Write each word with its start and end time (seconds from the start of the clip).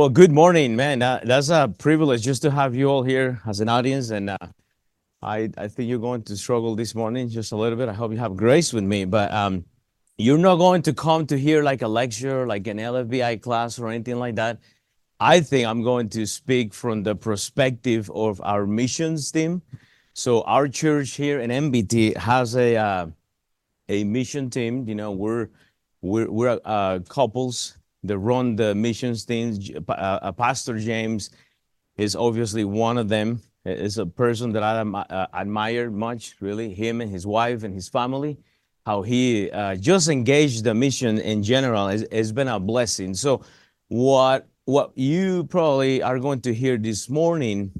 Well, 0.00 0.08
good 0.08 0.32
morning, 0.32 0.76
man. 0.76 1.02
Uh, 1.02 1.20
that's 1.22 1.50
a 1.50 1.74
privilege 1.76 2.22
just 2.22 2.40
to 2.40 2.50
have 2.50 2.74
you 2.74 2.86
all 2.86 3.02
here 3.02 3.42
as 3.46 3.60
an 3.60 3.68
audience, 3.68 4.08
and 4.08 4.30
uh, 4.30 4.38
I 5.20 5.50
I 5.58 5.68
think 5.68 5.90
you're 5.90 5.98
going 5.98 6.22
to 6.22 6.38
struggle 6.38 6.74
this 6.74 6.94
morning 6.94 7.28
just 7.28 7.52
a 7.52 7.56
little 7.56 7.76
bit. 7.76 7.86
I 7.90 7.92
hope 7.92 8.10
you 8.10 8.16
have 8.16 8.34
grace 8.34 8.72
with 8.72 8.82
me, 8.82 9.04
but 9.04 9.30
um, 9.30 9.66
you're 10.16 10.38
not 10.38 10.56
going 10.56 10.80
to 10.88 10.94
come 10.94 11.26
to 11.26 11.38
hear 11.38 11.62
like 11.62 11.82
a 11.82 11.86
lecture, 11.86 12.46
like 12.46 12.66
an 12.66 12.78
LFBI 12.78 13.42
class 13.42 13.78
or 13.78 13.90
anything 13.90 14.18
like 14.18 14.36
that. 14.36 14.60
I 15.20 15.42
think 15.42 15.68
I'm 15.68 15.82
going 15.82 16.08
to 16.16 16.26
speak 16.26 16.72
from 16.72 17.02
the 17.02 17.14
perspective 17.14 18.10
of 18.14 18.40
our 18.42 18.66
missions 18.66 19.30
team. 19.30 19.60
So 20.14 20.40
our 20.44 20.66
church 20.66 21.10
here 21.10 21.40
in 21.40 21.50
MBT 21.50 22.16
has 22.16 22.56
a 22.56 22.76
uh, 22.76 23.06
a 23.90 24.04
mission 24.04 24.48
team. 24.48 24.88
You 24.88 24.94
know, 24.94 25.10
we're 25.10 25.50
we're 26.00 26.30
we're 26.30 26.58
uh, 26.64 27.00
couples 27.06 27.76
that 28.04 28.18
run 28.18 28.56
the 28.56 28.74
missions 28.74 29.24
things. 29.24 29.70
Uh, 29.70 29.92
uh, 29.92 30.32
Pastor 30.32 30.78
James 30.78 31.30
is 31.96 32.16
obviously 32.16 32.64
one 32.64 32.98
of 32.98 33.08
them. 33.08 33.42
Is 33.66 33.98
a 33.98 34.06
person 34.06 34.52
that 34.52 34.62
I 34.62 34.80
uh, 34.80 35.26
admire 35.34 35.90
much, 35.90 36.36
really. 36.40 36.72
Him 36.72 37.02
and 37.02 37.10
his 37.10 37.26
wife 37.26 37.62
and 37.62 37.74
his 37.74 37.90
family, 37.90 38.38
how 38.86 39.02
he 39.02 39.50
uh, 39.50 39.76
just 39.76 40.08
engaged 40.08 40.64
the 40.64 40.72
mission 40.72 41.18
in 41.18 41.42
general 41.42 41.88
has, 41.88 42.06
has 42.10 42.32
been 42.32 42.48
a 42.48 42.58
blessing. 42.58 43.12
So, 43.12 43.42
what 43.88 44.48
what 44.64 44.96
you 44.96 45.44
probably 45.44 46.02
are 46.02 46.18
going 46.18 46.40
to 46.42 46.54
hear 46.54 46.78
this 46.78 47.10
morning 47.10 47.70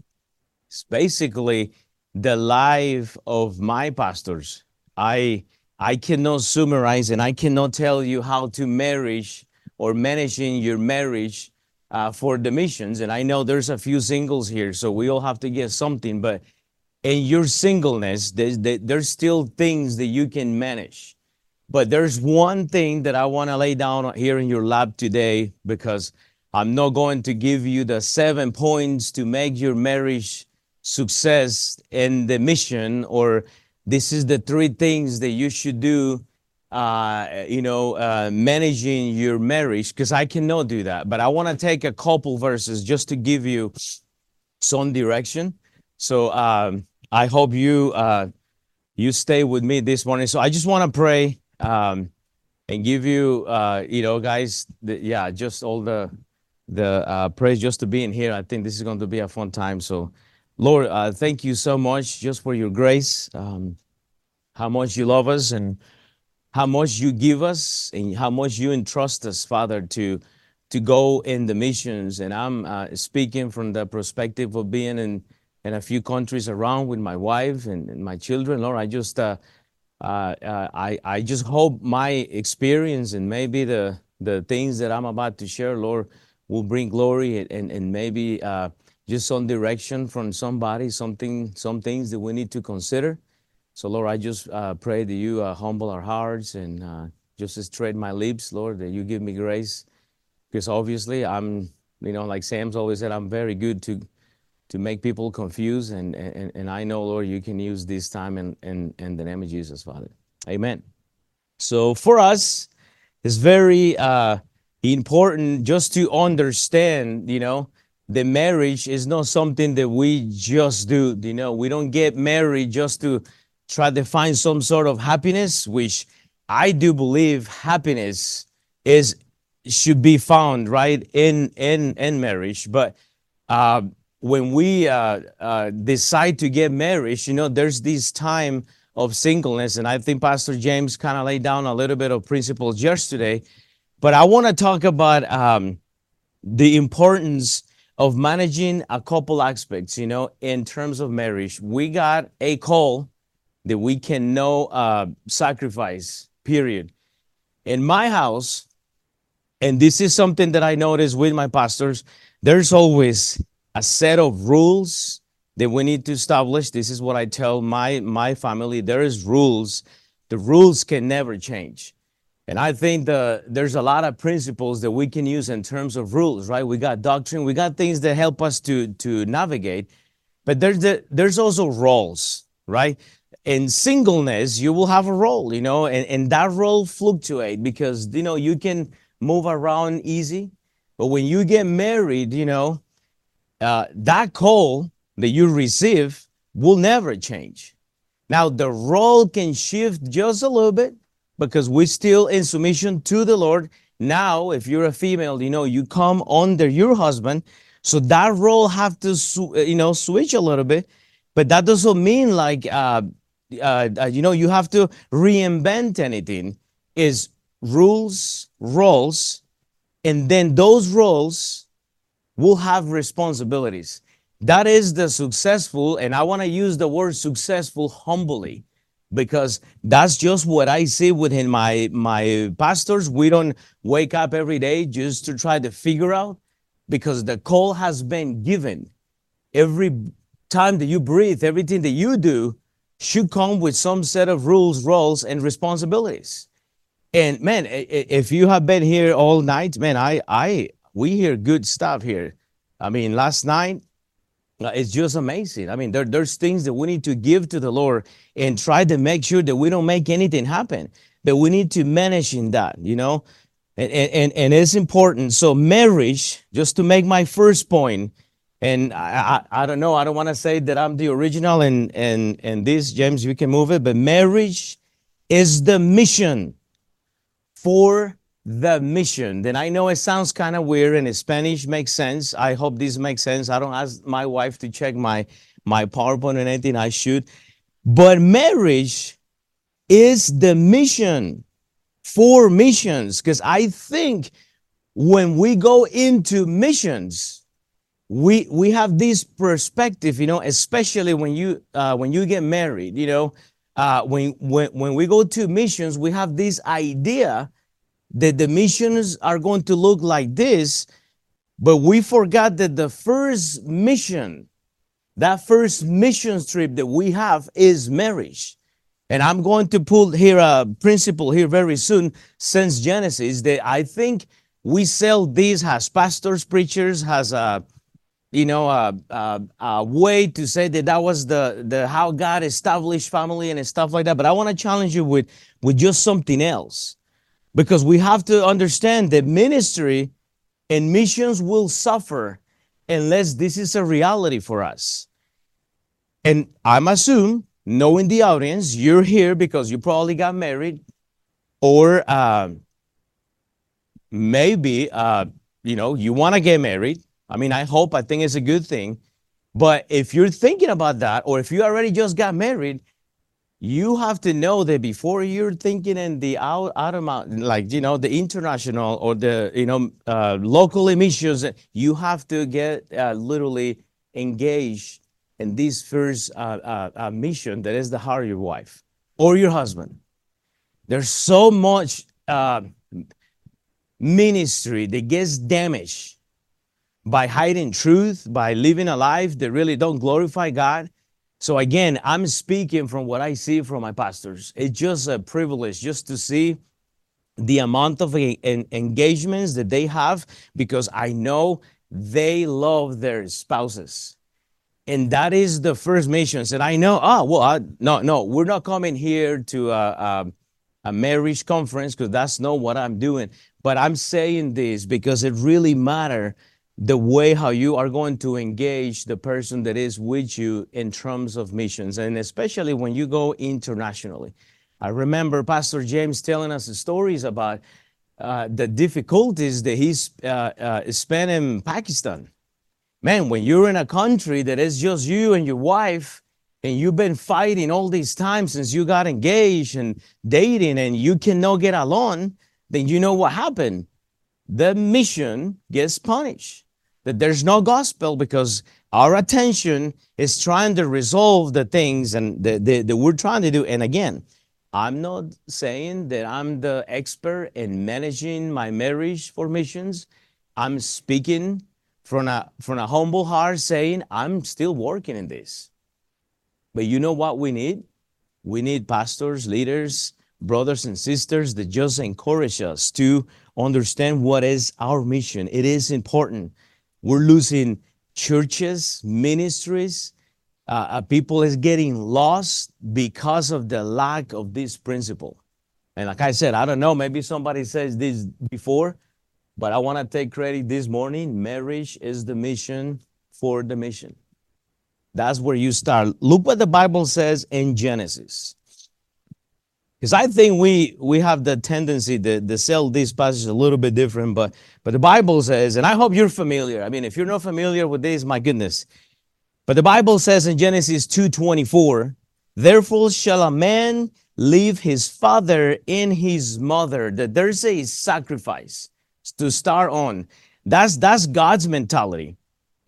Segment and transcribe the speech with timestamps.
[0.71, 1.73] is basically
[2.15, 4.65] the life of my pastors.
[4.99, 5.45] I
[5.79, 9.47] I cannot summarize and I cannot tell you how to marriage
[9.81, 11.50] or managing your marriage
[11.91, 13.00] uh, for the missions.
[13.00, 16.20] And I know there's a few singles here, so we all have to get something.
[16.20, 16.42] But
[17.03, 21.17] in your singleness, there's, there's still things that you can manage.
[21.70, 25.55] But there's one thing that I want to lay down here in your lap today
[25.64, 26.12] because
[26.53, 30.47] I'm not going to give you the seven points to make your marriage
[30.83, 33.44] success in the mission or
[33.87, 36.22] this is the three things that you should do
[36.71, 41.09] uh, you know, uh, managing your marriage, because I cannot do that.
[41.09, 43.73] But I want to take a couple verses just to give you
[44.61, 45.55] some direction.
[45.97, 48.29] So um, I hope you uh,
[48.97, 50.27] you stay with me this morning.
[50.27, 52.11] So I just want to pray um,
[52.69, 56.11] and give you, uh, you know, guys, the, yeah, just all the
[56.69, 58.33] the uh, praise just to be in here.
[58.33, 59.81] I think this is going to be a fun time.
[59.81, 60.12] So,
[60.56, 63.77] Lord, uh, thank you so much just for your grace, um,
[64.55, 65.78] how much you love us, and
[66.53, 70.21] how much you give us and how much you entrust us, Father, to
[70.71, 72.21] to go in the missions.
[72.21, 75.25] And I'm uh, speaking from the perspective of being in
[75.65, 78.62] in a few countries around with my wife and, and my children.
[78.62, 79.37] Lord, I just uh,
[80.00, 85.06] uh, uh I I just hope my experience and maybe the the things that I'm
[85.06, 86.09] about to share, Lord,
[86.49, 88.71] will bring glory and and maybe uh,
[89.09, 93.19] just some direction from somebody, something some things that we need to consider.
[93.81, 97.07] So, Lord, I just uh, pray that you uh, humble our hearts and uh,
[97.39, 99.87] just straighten my lips, Lord, that you give me grace.
[100.51, 101.71] Because obviously, I'm,
[102.03, 103.99] you know, like Sam's always said, I'm very good to
[104.69, 105.95] to make people confused.
[105.95, 109.25] And, and, and I know, Lord, you can use this time in, in, in the
[109.25, 110.11] name of Jesus, Father.
[110.47, 110.83] Amen.
[111.59, 112.69] So, for us,
[113.25, 114.41] it's very uh,
[114.83, 117.71] important just to understand, you know,
[118.11, 121.19] the marriage is not something that we just do.
[121.23, 123.23] You know, we don't get married just to
[123.70, 126.06] try to find some sort of happiness, which
[126.48, 128.47] I do believe happiness
[128.84, 129.16] is
[129.66, 132.70] should be found right in in in marriage.
[132.70, 132.97] But
[133.48, 133.82] uh,
[134.20, 138.64] when we uh, uh, decide to get married, you know, there's this time
[138.97, 142.26] of singleness, and I think Pastor James kind of laid down a little bit of
[142.26, 143.42] principles yesterday.
[144.00, 145.78] But I want to talk about um,
[146.42, 147.62] the importance
[147.98, 151.60] of managing a couple aspects, you know, in terms of marriage.
[151.60, 153.10] We got a call
[153.65, 156.93] that we can know uh, sacrifice, period.
[157.65, 158.66] In my house,
[159.60, 162.04] and this is something that I notice with my pastors,
[162.43, 163.43] there's always
[163.75, 165.20] a set of rules
[165.56, 166.70] that we need to establish.
[166.70, 168.81] This is what I tell my, my family.
[168.81, 169.82] There is rules.
[170.31, 171.94] The rules can never change.
[172.49, 175.97] And I think the, there's a lot of principles that we can use in terms
[175.97, 176.65] of rules, right?
[176.65, 179.91] We got doctrine, we got things that help us to, to navigate,
[180.44, 182.99] but there's, the, there's also roles, right?
[183.44, 188.08] In singleness you will have a role you know and, and that role fluctuate because
[188.14, 190.50] you know you can move around easy
[190.98, 192.81] but when you get married you know
[193.60, 197.76] uh, that call that you receive will never change.
[198.28, 200.94] Now the role can shift just a little bit
[201.38, 203.70] because we're still in submission to the lord.
[203.98, 207.42] Now if you're a female you know you come under your husband
[207.82, 209.16] so that role have to
[209.56, 210.88] you know switch a little bit
[211.34, 213.02] but that doesn't mean like uh,
[213.61, 216.58] uh, uh, you know, you have to reinvent anything
[216.97, 217.29] is
[217.62, 219.43] rules, roles,
[220.05, 221.67] and then those roles
[222.37, 224.02] will have responsibilities.
[224.41, 228.64] That is the successful, and I want to use the word successful humbly
[229.12, 233.11] because that's just what I see within my my pastors.
[233.11, 236.38] We don't wake up every day just to try to figure out
[236.88, 238.91] because the call has been given.
[239.52, 239.91] Every
[240.49, 242.56] time that you breathe, everything that you do
[243.00, 246.49] should come with some set of rules, roles, and responsibilities.
[247.12, 251.67] And man, if you have been here all night, man, I I we hear good
[251.67, 252.37] stuff here.
[252.79, 253.82] I mean, last night
[254.62, 255.70] uh, it's just amazing.
[255.70, 258.06] I mean, there, there's things that we need to give to the Lord
[258.37, 260.91] and try to make sure that we don't make anything happen.
[261.25, 263.25] But we need to manage in that, you know,
[263.76, 265.32] and, and, and it's important.
[265.32, 268.12] So marriage, just to make my first point,
[268.62, 271.62] and I, I, I don't know, I don't want to say that I'm the original
[271.62, 274.79] and, and, and this, James, you can move it, but marriage
[275.29, 276.55] is the mission
[277.55, 279.43] for the mission.
[279.43, 282.35] Then I know it sounds kind of weird and Spanish makes sense.
[282.35, 283.49] I hope this makes sense.
[283.49, 285.27] I don't ask my wife to check my
[285.65, 287.29] my PowerPoint and anything I should.
[287.85, 289.19] But marriage
[289.89, 291.45] is the mission
[292.03, 294.31] for missions because I think
[294.95, 297.39] when we go into missions,
[298.11, 302.99] we we have this perspective, you know, especially when you uh, when you get married,
[302.99, 303.33] you know,
[303.77, 307.53] uh, when when when we go to missions, we have this idea
[308.15, 310.89] that the missions are going to look like this,
[311.61, 314.49] but we forgot that the first mission,
[315.17, 318.57] that first mission trip that we have is marriage.
[319.09, 323.85] And I'm going to pull here a principle here very soon since Genesis that I
[323.85, 324.27] think
[324.65, 327.65] we sell these as pastors, preachers, has a
[328.32, 332.43] you know a, a, a, way to say that that was the the how God
[332.43, 334.17] established family and stuff like that.
[334.17, 335.29] But I want to challenge you with
[335.62, 336.97] with just something else.
[337.55, 340.11] Because we have to understand that ministry
[340.69, 342.38] and missions will suffer
[342.88, 345.09] unless this is a reality for us.
[346.25, 350.85] And I'm assume, knowing the audience, you're here because you probably got married,
[351.61, 352.50] or uh,
[354.11, 355.25] maybe uh,
[355.65, 357.03] you know you want to get married.
[357.31, 357.94] I mean, I hope.
[357.94, 358.99] I think it's a good thing.
[359.55, 362.81] But if you're thinking about that, or if you already just got married,
[363.61, 367.82] you have to know that before you're thinking in the out, out of like you
[367.82, 371.44] know the international or the you know uh, local emissions
[371.75, 373.79] you have to get uh, literally
[374.15, 375.06] engaged
[375.38, 378.83] in this first uh, uh, uh, mission that is the heart of your wife
[379.19, 379.94] or your husband
[380.88, 382.62] there's so much uh,
[383.99, 386.17] ministry that gets damaged
[387.05, 390.91] by hiding truth by living a life that really don't glorify god
[391.41, 394.52] so again, I'm speaking from what I see from my pastors.
[394.55, 396.58] It's just a privilege just to see
[397.38, 404.19] the amount of engagements that they have because I know they love their spouses.
[404.87, 406.44] And that is the first mission.
[406.52, 410.32] And I know, oh, well, I, no, no, we're not coming here to a, a,
[410.85, 413.31] a marriage conference because that's not what I'm doing.
[413.62, 416.35] But I'm saying this because it really matters
[416.82, 420.91] the way how you are going to engage the person that is with you in
[420.91, 424.32] terms of missions, and especially when you go internationally.
[424.81, 427.61] I remember Pastor James telling us stories about
[428.19, 432.31] uh, the difficulties that he's uh, uh, spent in Pakistan.
[433.03, 436.23] Man, when you're in a country that is just you and your wife,
[436.62, 441.19] and you've been fighting all this time since you got engaged and dating, and you
[441.19, 442.37] cannot get along,
[442.71, 443.87] then you know what happened.
[444.49, 446.64] The mission gets punished
[447.04, 452.64] that there's no gospel because our attention is trying to resolve the things and that
[452.64, 453.64] the, the, we're trying to do.
[453.64, 454.25] And again,
[454.73, 460.07] I'm not saying that I'm the expert in managing my marriage for missions.
[460.57, 461.62] I'm speaking
[462.04, 465.71] from a from a humble heart, saying I'm still working in this.
[466.75, 467.85] But you know what we need?
[468.45, 473.26] We need pastors, leaders, brothers and sisters that just encourage us to
[473.57, 475.49] understand what is our mission.
[475.50, 476.52] It is important
[477.02, 477.80] we're losing
[478.14, 480.12] churches, ministries.
[480.69, 485.42] Uh, uh, people is getting lost because of the lack of this principle.
[485.97, 488.97] And like I said, I don't know, maybe somebody says this before,
[489.59, 491.42] but I want to take credit this morning.
[491.42, 493.00] Marriage is the mission
[493.33, 494.14] for the mission.
[495.14, 496.09] That's where you start.
[496.21, 498.54] Look what the Bible says in Genesis.
[500.00, 503.76] Because I think we we have the tendency to, to sell these passages a little
[503.76, 506.83] bit different, but but the Bible says, and I hope you're familiar.
[506.83, 508.87] I mean, if you're not familiar with this, my goodness.
[509.66, 512.16] But the Bible says in Genesis 2:24,
[512.57, 517.11] therefore shall a man leave his father and his mother.
[517.11, 518.88] That there's a sacrifice
[519.37, 520.28] to start on.
[520.64, 522.38] That's that's God's mentality.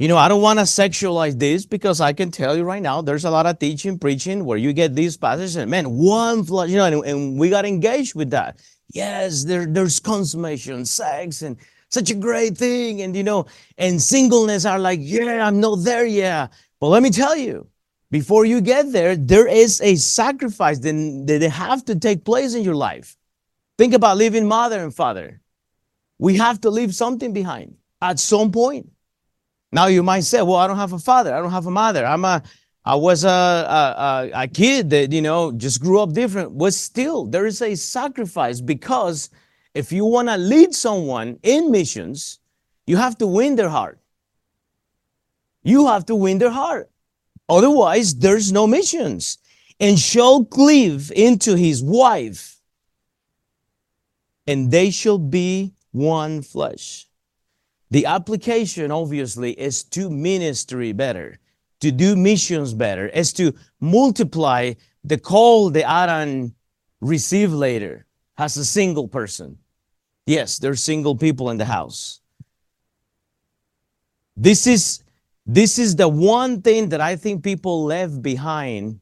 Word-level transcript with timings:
You 0.02 0.08
know, 0.08 0.16
I 0.16 0.26
don't 0.26 0.42
want 0.42 0.58
to 0.58 0.64
sexualize 0.64 1.38
this 1.38 1.64
because 1.64 2.00
I 2.00 2.12
can 2.12 2.32
tell 2.32 2.56
you 2.56 2.64
right 2.64 2.82
now, 2.82 3.02
there's 3.02 3.24
a 3.24 3.30
lot 3.30 3.46
of 3.46 3.60
teaching, 3.60 4.00
preaching 4.00 4.44
where 4.44 4.58
you 4.58 4.72
get 4.72 4.96
these 4.96 5.16
passages 5.16 5.54
and 5.54 5.70
man, 5.70 5.96
one 5.96 6.42
flesh, 6.42 6.70
you 6.70 6.76
know, 6.78 6.86
and, 6.86 7.04
and 7.06 7.38
we 7.38 7.50
got 7.50 7.64
engaged 7.64 8.16
with 8.16 8.30
that. 8.30 8.58
Yes, 8.92 9.44
there, 9.44 9.64
there's 9.64 10.00
consummation, 10.00 10.84
sex, 10.86 11.42
and 11.42 11.56
such 11.88 12.10
a 12.10 12.16
great 12.16 12.58
thing. 12.58 13.02
And, 13.02 13.14
you 13.14 13.22
know, 13.22 13.46
and 13.78 14.02
singleness 14.02 14.64
are 14.64 14.80
like, 14.80 14.98
yeah, 15.00 15.46
I'm 15.46 15.60
not 15.60 15.84
there 15.84 16.04
yet. 16.04 16.52
But 16.80 16.88
let 16.88 17.04
me 17.04 17.10
tell 17.10 17.36
you, 17.36 17.68
before 18.10 18.44
you 18.44 18.60
get 18.60 18.90
there, 18.90 19.14
there 19.14 19.46
is 19.46 19.80
a 19.82 19.94
sacrifice 19.94 20.80
that, 20.80 21.24
that 21.28 21.48
have 21.48 21.84
to 21.84 21.94
take 21.94 22.24
place 22.24 22.54
in 22.54 22.64
your 22.64 22.74
life. 22.74 23.16
Think 23.78 23.94
about 23.94 24.16
leaving 24.16 24.48
mother 24.48 24.82
and 24.82 24.92
father. 24.92 25.40
We 26.18 26.38
have 26.38 26.60
to 26.62 26.70
leave 26.70 26.92
something 26.92 27.32
behind 27.32 27.76
at 28.00 28.18
some 28.18 28.50
point. 28.50 28.88
Now 29.72 29.86
you 29.86 30.02
might 30.02 30.24
say, 30.24 30.42
well, 30.42 30.56
I 30.56 30.66
don't 30.66 30.76
have 30.76 30.92
a 30.92 30.98
father. 30.98 31.34
I 31.34 31.40
don't 31.40 31.50
have 31.50 31.66
a 31.66 31.70
mother. 31.70 32.04
I'm 32.04 32.24
a, 32.26 32.42
I 32.84 32.94
was 32.94 33.24
a, 33.24 33.28
a, 33.28 34.30
a, 34.34 34.48
kid 34.48 34.90
that, 34.90 35.12
you 35.12 35.22
know, 35.22 35.50
just 35.52 35.80
grew 35.80 36.00
up 36.00 36.12
different. 36.12 36.58
But 36.58 36.74
still, 36.74 37.24
there 37.24 37.46
is 37.46 37.62
a 37.62 37.74
sacrifice 37.74 38.60
because 38.60 39.30
if 39.74 39.90
you 39.90 40.04
want 40.04 40.28
to 40.28 40.36
lead 40.36 40.74
someone 40.74 41.38
in 41.42 41.70
missions, 41.70 42.38
you 42.86 42.98
have 42.98 43.16
to 43.18 43.26
win 43.26 43.56
their 43.56 43.70
heart. 43.70 43.98
You 45.62 45.86
have 45.86 46.04
to 46.06 46.14
win 46.14 46.38
their 46.38 46.50
heart. 46.50 46.90
Otherwise, 47.48 48.16
there's 48.16 48.52
no 48.52 48.66
missions. 48.66 49.38
And 49.80 49.98
shall 49.98 50.44
cleave 50.44 51.10
into 51.12 51.56
his 51.56 51.82
wife, 51.82 52.60
and 54.46 54.70
they 54.70 54.90
shall 54.90 55.18
be 55.18 55.72
one 55.90 56.42
flesh. 56.42 57.08
The 57.92 58.06
application, 58.06 58.90
obviously, 58.90 59.52
is 59.52 59.84
to 59.84 60.08
ministry 60.08 60.92
better, 60.92 61.38
to 61.80 61.92
do 61.92 62.16
missions 62.16 62.72
better, 62.72 63.08
is 63.08 63.34
to 63.34 63.52
multiply 63.80 64.72
the 65.04 65.18
call 65.18 65.68
the 65.68 65.84
Aaron 65.86 66.54
received 67.02 67.52
later 67.52 68.06
as 68.38 68.56
a 68.56 68.64
single 68.64 69.08
person. 69.08 69.58
Yes, 70.24 70.58
there's 70.58 70.82
single 70.82 71.16
people 71.16 71.50
in 71.50 71.58
the 71.58 71.66
house. 71.66 72.22
This 74.38 74.66
is 74.66 75.04
this 75.44 75.78
is 75.78 75.94
the 75.94 76.08
one 76.08 76.62
thing 76.62 76.88
that 76.88 77.02
I 77.02 77.16
think 77.16 77.44
people 77.44 77.84
left 77.84 78.22
behind 78.22 79.00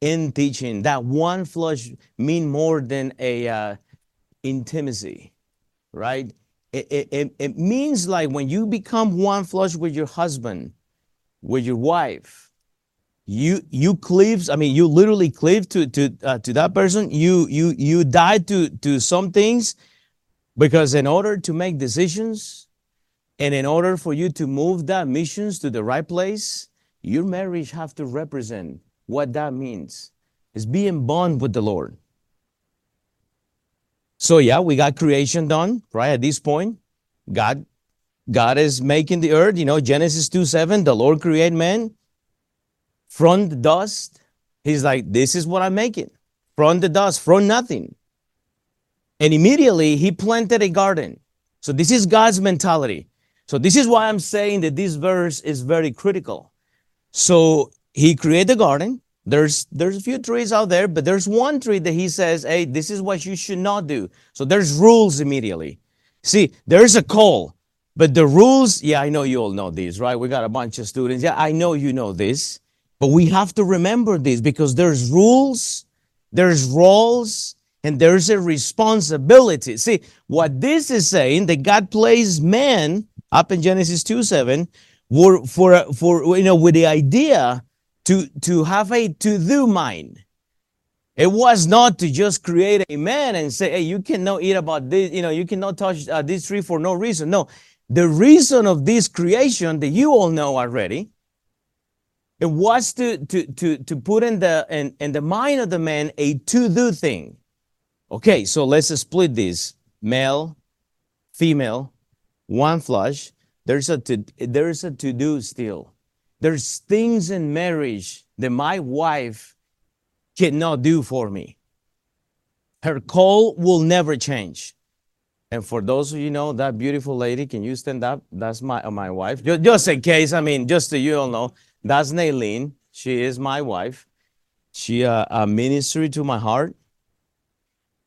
in 0.00 0.32
teaching. 0.32 0.80
That 0.84 1.04
one 1.04 1.44
flush 1.44 1.90
mean 2.16 2.48
more 2.48 2.80
than 2.80 3.12
a 3.18 3.46
uh, 3.46 3.76
intimacy, 4.42 5.34
right? 5.92 6.32
It, 6.72 6.86
it, 6.90 7.34
it, 7.38 7.56
means 7.56 8.06
like 8.06 8.30
when 8.30 8.48
you 8.48 8.66
become 8.66 9.16
one 9.16 9.44
flesh 9.44 9.74
with 9.74 9.94
your 9.94 10.06
husband, 10.06 10.72
with 11.40 11.64
your 11.64 11.76
wife, 11.76 12.50
you 13.24 13.62
you 13.70 13.96
cleave. 13.96 14.50
I 14.50 14.56
mean, 14.56 14.74
you 14.74 14.86
literally 14.86 15.30
cleave 15.30 15.68
to 15.70 15.86
to 15.86 16.16
uh, 16.22 16.38
to 16.40 16.52
that 16.54 16.74
person. 16.74 17.10
You 17.10 17.46
you 17.48 17.74
you 17.76 18.04
die 18.04 18.38
to 18.38 18.68
to 18.68 19.00
some 19.00 19.32
things 19.32 19.76
because 20.58 20.92
in 20.94 21.06
order 21.06 21.38
to 21.38 21.52
make 21.54 21.78
decisions 21.78 22.68
and 23.38 23.54
in 23.54 23.64
order 23.64 23.96
for 23.96 24.12
you 24.12 24.28
to 24.30 24.46
move 24.46 24.86
that 24.88 25.08
missions 25.08 25.58
to 25.60 25.70
the 25.70 25.84
right 25.84 26.06
place, 26.06 26.68
your 27.02 27.24
marriage 27.24 27.70
have 27.70 27.94
to 27.94 28.04
represent 28.04 28.80
what 29.06 29.32
that 29.32 29.52
means. 29.52 30.12
Is 30.54 30.66
being 30.66 31.06
bond 31.06 31.40
with 31.40 31.52
the 31.52 31.62
Lord. 31.62 31.96
So 34.18 34.38
yeah, 34.38 34.60
we 34.60 34.76
got 34.76 34.96
creation 34.96 35.48
done, 35.48 35.82
right? 35.92 36.10
At 36.10 36.20
this 36.20 36.38
point, 36.38 36.78
God 37.32 37.64
God 38.30 38.58
is 38.58 38.82
making 38.82 39.20
the 39.20 39.32
earth, 39.32 39.56
you 39.56 39.64
know, 39.64 39.80
Genesis 39.80 40.28
2 40.28 40.44
7, 40.44 40.84
the 40.84 40.94
Lord 40.94 41.20
create 41.20 41.52
man 41.52 41.94
from 43.08 43.48
the 43.48 43.56
dust. 43.56 44.20
He's 44.64 44.84
like, 44.84 45.10
this 45.10 45.34
is 45.34 45.46
what 45.46 45.62
I'm 45.62 45.74
making. 45.74 46.10
From 46.56 46.80
the 46.80 46.88
dust, 46.88 47.22
from 47.22 47.46
nothing. 47.46 47.94
And 49.20 49.32
immediately 49.32 49.96
he 49.96 50.12
planted 50.12 50.62
a 50.62 50.68
garden. 50.68 51.20
So 51.60 51.72
this 51.72 51.90
is 51.90 52.06
God's 52.06 52.40
mentality. 52.40 53.08
So 53.46 53.56
this 53.56 53.76
is 53.76 53.86
why 53.86 54.08
I'm 54.08 54.20
saying 54.20 54.60
that 54.60 54.76
this 54.76 54.96
verse 54.96 55.40
is 55.40 55.62
very 55.62 55.90
critical. 55.90 56.52
So 57.12 57.70
he 57.94 58.14
created 58.14 58.48
the 58.48 58.56
garden. 58.56 59.00
There's 59.28 59.66
there's 59.70 59.96
a 59.96 60.00
few 60.00 60.18
trees 60.18 60.52
out 60.52 60.68
there, 60.70 60.88
but 60.88 61.04
there's 61.04 61.28
one 61.28 61.60
tree 61.60 61.78
that 61.80 61.92
he 61.92 62.08
says, 62.08 62.44
"Hey, 62.44 62.64
this 62.64 62.90
is 62.90 63.02
what 63.02 63.26
you 63.26 63.36
should 63.36 63.58
not 63.58 63.86
do." 63.86 64.08
So 64.32 64.44
there's 64.44 64.72
rules 64.72 65.20
immediately. 65.20 65.78
See, 66.22 66.52
there's 66.66 66.96
a 66.96 67.02
call, 67.02 67.54
but 67.94 68.14
the 68.14 68.26
rules, 68.26 68.82
yeah, 68.82 69.00
I 69.00 69.08
know 69.08 69.24
you 69.24 69.38
all 69.38 69.52
know 69.52 69.70
these, 69.70 70.00
right? 70.00 70.16
We 70.16 70.28
got 70.28 70.44
a 70.44 70.48
bunch 70.48 70.78
of 70.78 70.88
students. 70.88 71.22
Yeah, 71.22 71.34
I 71.36 71.52
know 71.52 71.74
you 71.74 71.92
know 71.92 72.12
this, 72.12 72.60
but 72.98 73.08
we 73.08 73.26
have 73.26 73.54
to 73.54 73.64
remember 73.64 74.18
this 74.18 74.40
because 74.40 74.74
there's 74.74 75.10
rules, 75.10 75.84
there's 76.32 76.64
roles, 76.64 77.56
and 77.84 77.98
there's 77.98 78.30
a 78.30 78.40
responsibility. 78.40 79.76
See, 79.76 80.00
what 80.26 80.60
this 80.60 80.90
is 80.90 81.08
saying 81.08 81.46
that 81.46 81.62
God 81.62 81.90
placed 81.90 82.42
man 82.42 83.06
up 83.30 83.52
in 83.52 83.62
Genesis 83.62 84.02
2 84.04 84.22
7 84.22 84.68
for, 85.10 85.46
for, 85.46 85.84
for 85.92 86.36
you 86.36 86.44
know, 86.44 86.56
with 86.56 86.74
the 86.74 86.86
idea 86.86 87.62
to, 88.08 88.26
to 88.40 88.64
have 88.64 88.90
a 88.90 89.08
to 89.12 89.38
do 89.38 89.66
mind. 89.66 90.24
It 91.14 91.30
was 91.30 91.66
not 91.66 91.98
to 91.98 92.10
just 92.10 92.42
create 92.42 92.82
a 92.88 92.96
man 92.96 93.34
and 93.34 93.52
say, 93.52 93.70
hey, 93.70 93.80
you 93.82 94.00
cannot 94.00 94.42
eat 94.42 94.54
about 94.54 94.88
this, 94.88 95.12
you 95.12 95.20
know, 95.20 95.28
you 95.28 95.44
cannot 95.44 95.76
touch 95.76 96.08
uh, 96.08 96.22
this 96.22 96.46
tree 96.46 96.62
for 96.62 96.78
no 96.78 96.94
reason. 96.94 97.28
No, 97.28 97.48
the 97.90 98.08
reason 98.08 98.66
of 98.66 98.86
this 98.86 99.08
creation 99.08 99.80
that 99.80 99.88
you 99.88 100.10
all 100.10 100.30
know 100.30 100.56
already, 100.56 101.10
it 102.40 102.46
was 102.46 102.94
to, 102.94 103.18
to, 103.26 103.46
to, 103.52 103.76
to 103.76 103.96
put 103.96 104.22
in 104.22 104.38
the, 104.38 104.66
in, 104.70 104.96
in 105.00 105.12
the 105.12 105.20
mind 105.20 105.60
of 105.60 105.68
the 105.68 105.78
man 105.78 106.10
a 106.16 106.38
to 106.38 106.70
do 106.70 106.92
thing. 106.92 107.36
Okay, 108.10 108.46
so 108.46 108.64
let's 108.64 108.88
split 108.88 109.34
this 109.34 109.74
male, 110.00 110.56
female, 111.34 111.92
one 112.46 112.80
flush. 112.80 113.32
There's 113.66 113.90
a 113.90 113.98
to, 113.98 114.24
there's 114.38 114.82
a 114.82 114.92
to 114.92 115.12
do 115.12 115.42
still. 115.42 115.92
There's 116.40 116.78
things 116.78 117.30
in 117.30 117.52
marriage 117.52 118.24
that 118.38 118.50
my 118.50 118.78
wife 118.78 119.56
cannot 120.36 120.82
do 120.82 121.02
for 121.02 121.30
me. 121.30 121.56
Her 122.82 123.00
call 123.00 123.56
will 123.56 123.80
never 123.80 124.16
change. 124.16 124.74
And 125.50 125.64
for 125.64 125.80
those 125.80 126.12
of 126.12 126.20
you 126.20 126.30
know 126.30 126.52
that 126.52 126.78
beautiful 126.78 127.16
lady, 127.16 127.46
can 127.46 127.64
you 127.64 127.74
stand 127.74 128.04
up? 128.04 128.22
That's 128.30 128.62
my 128.62 128.82
uh, 128.82 128.90
my 128.90 129.10
wife. 129.10 129.42
Just, 129.42 129.62
just 129.62 129.88
in 129.88 130.00
case, 130.00 130.32
I 130.32 130.40
mean, 130.40 130.68
just 130.68 130.90
so 130.90 130.96
you 130.96 131.18
all 131.18 131.28
know, 131.28 131.54
that's 131.82 132.12
Naylene. 132.12 132.72
She 132.92 133.22
is 133.22 133.38
my 133.38 133.62
wife. 133.62 134.06
She 134.72 135.04
uh, 135.04 135.24
a 135.30 135.46
ministry 135.46 136.08
to 136.10 136.22
my 136.22 136.38
heart. 136.38 136.76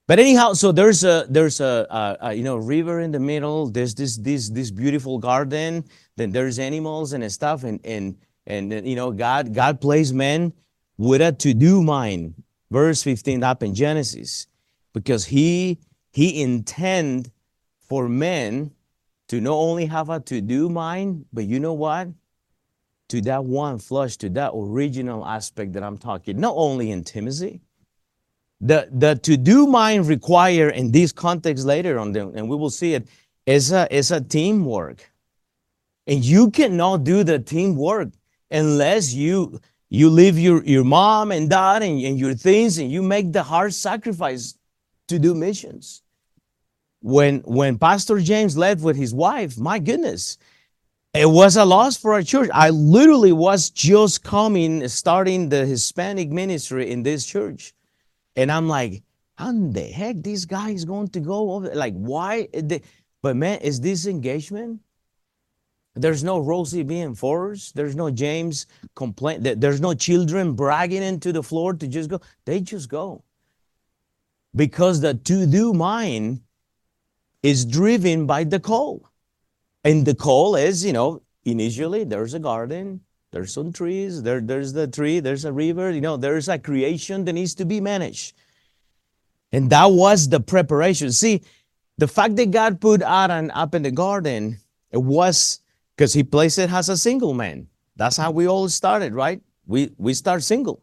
But 0.08 0.20
anyhow, 0.20 0.54
so 0.54 0.72
there's 0.72 1.04
a 1.04 1.26
there's 1.30 1.60
a, 1.60 1.88
a, 1.90 2.18
a, 2.28 2.34
you 2.34 2.44
know 2.44 2.58
river 2.58 3.00
in 3.00 3.12
the 3.12 3.20
middle. 3.20 3.70
There's 3.70 3.96
this 3.96 4.18
this 4.18 4.50
this 4.50 4.72
beautiful 4.72 5.20
garden. 5.20 5.86
Then 6.18 6.32
there's 6.32 6.60
animals 6.60 7.14
and 7.14 7.30
stuff, 7.32 7.64
and 7.64 7.80
and 7.86 8.18
and 8.48 8.74
uh, 8.74 8.82
you 8.84 8.96
know 8.96 9.12
God 9.12 9.54
God 9.54 9.80
plays 9.80 10.12
men 10.12 10.54
with 10.98 11.22
a 11.22 11.32
to 11.32 11.54
do 11.54 11.82
mind. 11.82 12.44
Verse 12.72 13.04
15 13.04 13.44
up 13.44 13.64
in 13.64 13.76
Genesis, 13.76 14.48
because 14.94 15.26
He 15.26 15.80
He 16.12 16.42
intend 16.42 17.32
for 17.80 18.10
men 18.10 18.72
to 19.28 19.40
not 19.40 19.54
only 19.56 19.86
have 19.86 20.10
a 20.10 20.20
to 20.20 20.42
do 20.42 20.68
mind, 20.68 21.26
but 21.32 21.46
you 21.46 21.60
know 21.60 21.74
what? 21.74 22.10
To 23.10 23.22
that 23.22 23.46
one 23.46 23.78
flush, 23.78 24.18
to 24.18 24.30
that 24.30 24.52
original 24.54 25.26
aspect 25.26 25.74
that 25.74 25.84
I'm 25.84 25.98
talking. 25.98 26.40
Not 26.40 26.54
only 26.58 26.92
intimacy 26.92 27.62
the, 28.62 28.88
the 28.92 29.16
to-do 29.16 29.66
mind 29.66 30.08
require 30.08 30.70
in 30.70 30.92
this 30.92 31.12
context 31.12 31.66
later 31.66 31.98
on, 32.00 32.16
and 32.16 32.48
we 32.48 32.56
will 32.56 32.70
see 32.70 32.94
it, 32.94 33.08
is 33.46 33.72
a, 33.72 33.94
is 33.94 34.12
a 34.12 34.22
teamwork. 34.22 35.12
And 36.06 36.24
you 36.24 36.52
cannot 36.52 37.04
do 37.04 37.24
the 37.24 37.40
teamwork 37.40 38.10
unless 38.50 39.14
you 39.14 39.60
you 39.94 40.10
leave 40.10 40.40
your, 40.40 40.64
your 40.64 40.86
mom 40.86 41.34
and 41.34 41.50
dad 41.50 41.84
and, 41.84 42.02
and 42.02 42.18
your 42.18 42.34
things 42.34 42.78
and 42.78 42.90
you 42.90 43.04
make 43.04 43.34
the 43.34 43.44
hard 43.44 43.74
sacrifice 43.74 44.58
to 45.10 45.20
do 45.20 45.36
missions. 45.36 46.02
When 47.02 47.40
when 47.40 47.78
Pastor 47.78 48.20
James 48.20 48.58
left 48.58 48.82
with 48.82 48.96
his 48.96 49.14
wife, 49.14 49.58
my 49.58 49.80
goodness, 49.80 50.38
it 51.14 51.30
was 51.30 51.58
a 51.58 51.66
loss 51.66 51.98
for 51.98 52.14
our 52.14 52.24
church. 52.24 52.50
I 52.54 52.70
literally 52.70 53.34
was 53.34 53.70
just 53.70 54.24
coming, 54.24 54.88
starting 54.88 55.50
the 55.50 55.66
Hispanic 55.66 56.30
ministry 56.30 56.90
in 56.90 57.04
this 57.04 57.26
church. 57.26 57.74
And 58.36 58.52
I'm 58.52 58.68
like, 58.68 59.04
how 59.36 59.52
the 59.52 59.84
heck 59.84 60.18
this 60.18 60.46
guy 60.46 60.70
is 60.70 60.86
going 60.86 61.10
to 61.10 61.20
go 61.20 61.52
over? 61.52 61.74
Like, 61.74 61.96
why? 61.96 62.48
But 63.22 63.36
man, 63.36 63.60
is 63.60 63.82
this 63.82 64.06
engagement? 64.06 64.82
There's 65.96 66.24
no 66.24 66.40
Rosie 66.40 66.84
being 66.84 67.16
forced. 67.16 67.76
There's 67.76 67.96
no 67.96 68.10
James 68.10 68.66
complain. 68.96 69.44
There's 69.44 69.82
no 69.82 69.94
children 69.94 70.54
bragging 70.54 71.04
into 71.04 71.34
the 71.34 71.44
floor 71.44 71.74
to 71.74 71.88
just 71.88 72.10
go. 72.10 72.22
They 72.46 72.62
just 72.62 72.88
go. 72.88 73.24
Because 74.56 75.02
the 75.02 75.16
to-do 75.16 75.74
mind 75.74 76.42
is 77.44 77.66
driven 77.66 78.26
by 78.26 78.46
the 78.46 78.60
call. 78.60 79.10
And 79.84 80.06
the 80.06 80.16
call 80.16 80.56
is, 80.56 80.86
you 80.86 80.94
know, 80.94 81.24
initially 81.44 82.06
there's 82.06 82.36
a 82.36 82.40
garden, 82.40 83.02
there's 83.32 83.54
some 83.54 83.72
trees, 83.72 84.24
there, 84.24 84.42
there's 84.42 84.74
the 84.74 84.88
tree, 84.88 85.20
there's 85.20 85.46
a 85.46 85.54
river, 85.54 85.92
you 85.92 86.02
know, 86.02 86.18
there's 86.18 86.50
a 86.50 86.60
creation 86.60 87.26
that 87.26 87.34
needs 87.34 87.56
to 87.56 87.66
be 87.66 87.80
managed. 87.80 88.36
And 89.52 89.70
that 89.70 89.86
was 89.86 90.30
the 90.30 90.40
preparation. 90.40 91.12
See, 91.12 91.42
the 91.98 92.08
fact 92.08 92.36
that 92.38 92.52
God 92.52 92.82
put 92.82 93.02
Adam 93.02 93.52
up 93.54 93.76
in 93.76 93.84
the 93.84 93.92
garden, 93.92 94.60
it 94.92 95.02
was 95.02 95.60
because 95.96 96.14
he 96.14 96.24
placed 96.24 96.58
it 96.58 96.72
as 96.72 96.90
a 96.90 96.98
single 96.98 97.34
man. 97.34 97.68
That's 97.96 98.18
how 98.18 98.32
we 98.32 98.48
all 98.48 98.68
started, 98.70 99.14
right? 99.14 99.42
We 99.68 99.92
we 99.98 100.14
start 100.14 100.44
single. 100.44 100.82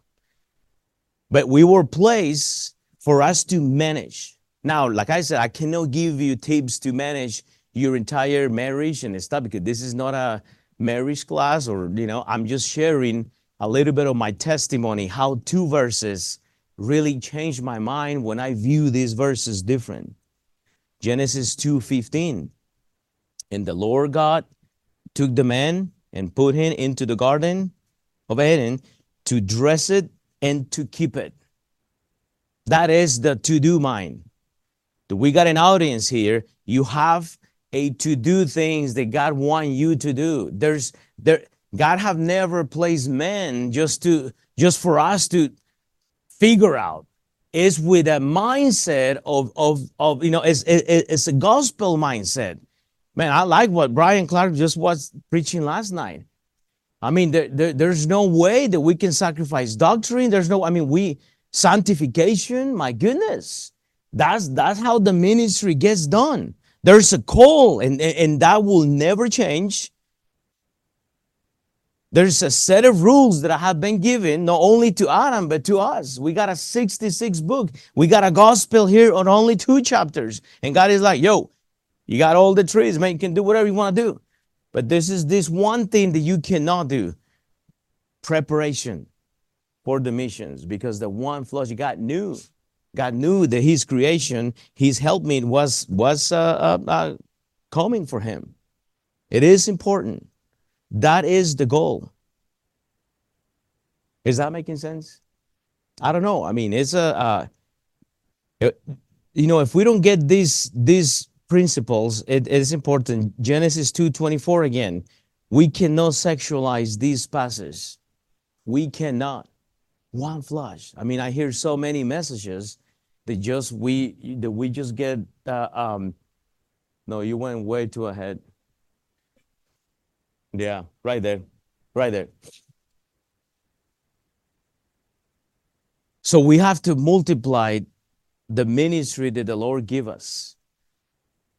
But 1.30 1.48
we 1.48 1.64
were 1.64 1.84
placed 1.84 2.76
for 2.98 3.22
us 3.22 3.44
to 3.44 3.60
manage. 3.60 4.38
Now, 4.62 4.88
like 4.88 5.10
I 5.10 5.20
said, 5.22 5.40
I 5.40 5.48
cannot 5.48 5.90
give 5.90 6.20
you 6.20 6.36
tips 6.36 6.78
to 6.80 6.92
manage 6.92 7.42
your 7.72 7.96
entire 7.96 8.48
marriage 8.48 9.04
and 9.04 9.20
stuff 9.22 9.42
because 9.44 9.62
this 9.62 9.82
is 9.82 9.94
not 9.94 10.14
a 10.14 10.42
marriage 10.78 11.26
class 11.26 11.68
or 11.68 11.90
you 11.94 12.06
know, 12.06 12.24
I'm 12.26 12.46
just 12.46 12.68
sharing 12.68 13.30
a 13.60 13.68
little 13.68 13.92
bit 13.92 14.06
of 14.06 14.16
my 14.16 14.32
testimony 14.32 15.06
how 15.08 15.40
two 15.44 15.66
verses 15.68 16.38
really 16.76 17.18
changed 17.18 17.62
my 17.62 17.78
mind 17.78 18.24
when 18.24 18.38
I 18.38 18.54
view 18.54 18.90
these 18.90 19.12
verses 19.12 19.62
different. 19.62 20.14
Genesis 21.00 21.56
2:15. 21.56 22.50
And 23.50 23.66
the 23.66 23.74
Lord 23.74 24.12
God 24.12 24.44
took 25.14 25.34
the 25.34 25.44
man 25.44 25.92
and 26.12 26.34
put 26.34 26.54
him 26.54 26.72
into 26.74 27.06
the 27.06 27.16
garden 27.16 27.72
of 28.28 28.40
Eden 28.40 28.80
to 29.24 29.40
dress 29.40 29.90
it 29.90 30.10
and 30.40 30.70
to 30.70 30.84
keep 30.84 31.16
it. 31.16 31.34
That 32.66 32.90
is 32.90 33.20
the 33.20 33.34
to-do 33.34 33.80
mind. 33.80 34.24
We 35.10 35.32
got 35.32 35.46
an 35.46 35.56
audience 35.56 36.08
here. 36.08 36.44
You 36.66 36.84
have 36.84 37.38
a 37.72 37.90
to-do 37.90 38.46
things 38.46 38.94
that 38.94 39.06
God 39.06 39.34
want 39.34 39.68
you 39.68 39.96
to 39.96 40.12
do. 40.12 40.50
There's 40.52 40.92
there 41.18 41.44
God 41.76 41.98
have 41.98 42.18
never 42.18 42.64
placed 42.64 43.08
men 43.08 43.72
just 43.72 44.02
to 44.04 44.32
just 44.58 44.80
for 44.80 44.98
us 44.98 45.28
to 45.28 45.50
figure 46.28 46.76
out 46.76 47.06
is 47.52 47.80
with 47.80 48.06
a 48.06 48.20
mindset 48.20 49.18
of, 49.24 49.52
of, 49.56 49.80
of 49.98 50.22
you 50.22 50.30
know, 50.30 50.42
it's, 50.42 50.62
it, 50.64 50.84
it's 51.08 51.26
a 51.26 51.32
gospel 51.32 51.96
mindset. 51.96 52.60
Man, 53.14 53.32
I 53.32 53.42
like 53.42 53.70
what 53.70 53.94
Brian 53.94 54.26
Clark 54.26 54.54
just 54.54 54.76
was 54.76 55.12
preaching 55.30 55.62
last 55.62 55.90
night. 55.90 56.24
I 57.00 57.10
mean, 57.10 57.30
there, 57.30 57.48
there, 57.48 57.72
there's 57.72 58.06
no 58.06 58.26
way 58.26 58.66
that 58.66 58.80
we 58.80 58.94
can 58.94 59.12
sacrifice 59.12 59.74
doctrine. 59.76 60.30
There's 60.30 60.48
no, 60.48 60.64
I 60.64 60.70
mean, 60.70 60.88
we, 60.88 61.18
sanctification, 61.52 62.76
my 62.76 62.92
goodness. 62.92 63.72
That's, 64.12 64.48
that's 64.48 64.80
how 64.80 64.98
the 64.98 65.12
ministry 65.12 65.74
gets 65.74 66.06
done. 66.06 66.54
There's 66.82 67.12
a 67.12 67.20
call, 67.20 67.80
and, 67.80 68.00
and 68.00 68.40
that 68.40 68.64
will 68.64 68.84
never 68.84 69.28
change. 69.28 69.90
There's 72.10 72.42
a 72.42 72.50
set 72.50 72.86
of 72.86 73.02
rules 73.02 73.42
that 73.42 73.50
I 73.50 73.58
have 73.58 73.80
been 73.80 74.00
given 74.00 74.46
not 74.46 74.60
only 74.62 74.92
to 74.92 75.10
Adam 75.10 75.48
but 75.48 75.64
to 75.64 75.78
us. 75.78 76.18
We 76.18 76.32
got 76.32 76.48
a 76.48 76.56
66 76.56 77.40
book. 77.42 77.70
We 77.94 78.06
got 78.06 78.24
a 78.24 78.30
gospel 78.30 78.86
here 78.86 79.12
on 79.12 79.28
only 79.28 79.56
two 79.56 79.82
chapters. 79.82 80.40
And 80.62 80.74
God 80.74 80.90
is 80.90 81.02
like, 81.02 81.20
yo, 81.20 81.50
you 82.06 82.16
got 82.16 82.36
all 82.36 82.54
the 82.54 82.64
trees, 82.64 82.98
man. 82.98 83.12
You 83.12 83.18
can 83.18 83.34
do 83.34 83.42
whatever 83.42 83.66
you 83.66 83.74
want 83.74 83.94
to 83.94 84.02
do. 84.02 84.20
But 84.72 84.88
this 84.88 85.10
is 85.10 85.26
this 85.26 85.50
one 85.50 85.88
thing 85.88 86.12
that 86.12 86.20
you 86.20 86.40
cannot 86.40 86.88
do. 86.88 87.14
Preparation 88.22 89.06
for 89.84 90.00
the 90.00 90.12
missions. 90.12 90.64
Because 90.64 90.98
the 90.98 91.10
one 91.10 91.44
flush 91.44 91.70
God 91.72 91.98
knew. 91.98 92.38
God 92.96 93.14
knew 93.14 93.46
that 93.46 93.62
his 93.62 93.84
creation, 93.84 94.54
his 94.74 94.98
helpmeet 94.98 95.44
was 95.44 95.86
was 95.88 96.32
uh, 96.32 96.36
uh, 96.36 96.90
uh, 96.90 97.16
coming 97.70 98.06
for 98.06 98.20
him. 98.20 98.54
It 99.30 99.42
is 99.42 99.68
important. 99.68 100.26
That 100.90 101.24
is 101.24 101.56
the 101.56 101.66
goal. 101.66 102.10
Is 104.24 104.38
that 104.38 104.52
making 104.52 104.76
sense? 104.76 105.20
I 106.00 106.12
don't 106.12 106.22
know. 106.22 106.44
I 106.44 106.52
mean, 106.52 106.72
it's 106.72 106.94
a, 106.94 107.16
uh, 107.18 107.46
it, 108.60 108.80
you 109.34 109.46
know, 109.46 109.60
if 109.60 109.74
we 109.74 109.84
don't 109.84 110.00
get 110.00 110.28
these 110.28 110.70
these 110.74 111.28
principles, 111.48 112.22
it, 112.26 112.46
it 112.46 112.60
is 112.60 112.72
important. 112.72 113.40
Genesis 113.40 113.92
two 113.92 114.10
twenty 114.10 114.38
four 114.38 114.64
again. 114.64 115.04
We 115.50 115.68
cannot 115.68 116.12
sexualize 116.12 116.98
these 116.98 117.26
passages. 117.26 117.98
We 118.66 118.90
cannot. 118.90 119.48
One 120.10 120.42
flush. 120.42 120.92
I 120.96 121.04
mean, 121.04 121.20
I 121.20 121.30
hear 121.30 121.52
so 121.52 121.76
many 121.76 122.02
messages 122.04 122.78
that 123.26 123.36
just 123.36 123.72
we 123.72 124.36
that 124.40 124.50
we 124.50 124.68
just 124.68 124.94
get. 124.94 125.18
Uh, 125.46 125.68
um, 125.72 126.14
no, 127.06 127.20
you 127.20 127.36
went 127.36 127.64
way 127.64 127.86
too 127.86 128.06
ahead. 128.06 128.40
Yeah, 130.52 130.84
right 131.02 131.22
there. 131.22 131.40
Right 131.94 132.10
there. 132.10 132.28
So 136.22 136.40
we 136.40 136.58
have 136.58 136.82
to 136.82 136.94
multiply 136.94 137.80
the 138.48 138.64
ministry 138.64 139.30
that 139.30 139.46
the 139.46 139.56
Lord 139.56 139.86
give 139.86 140.08
us. 140.08 140.56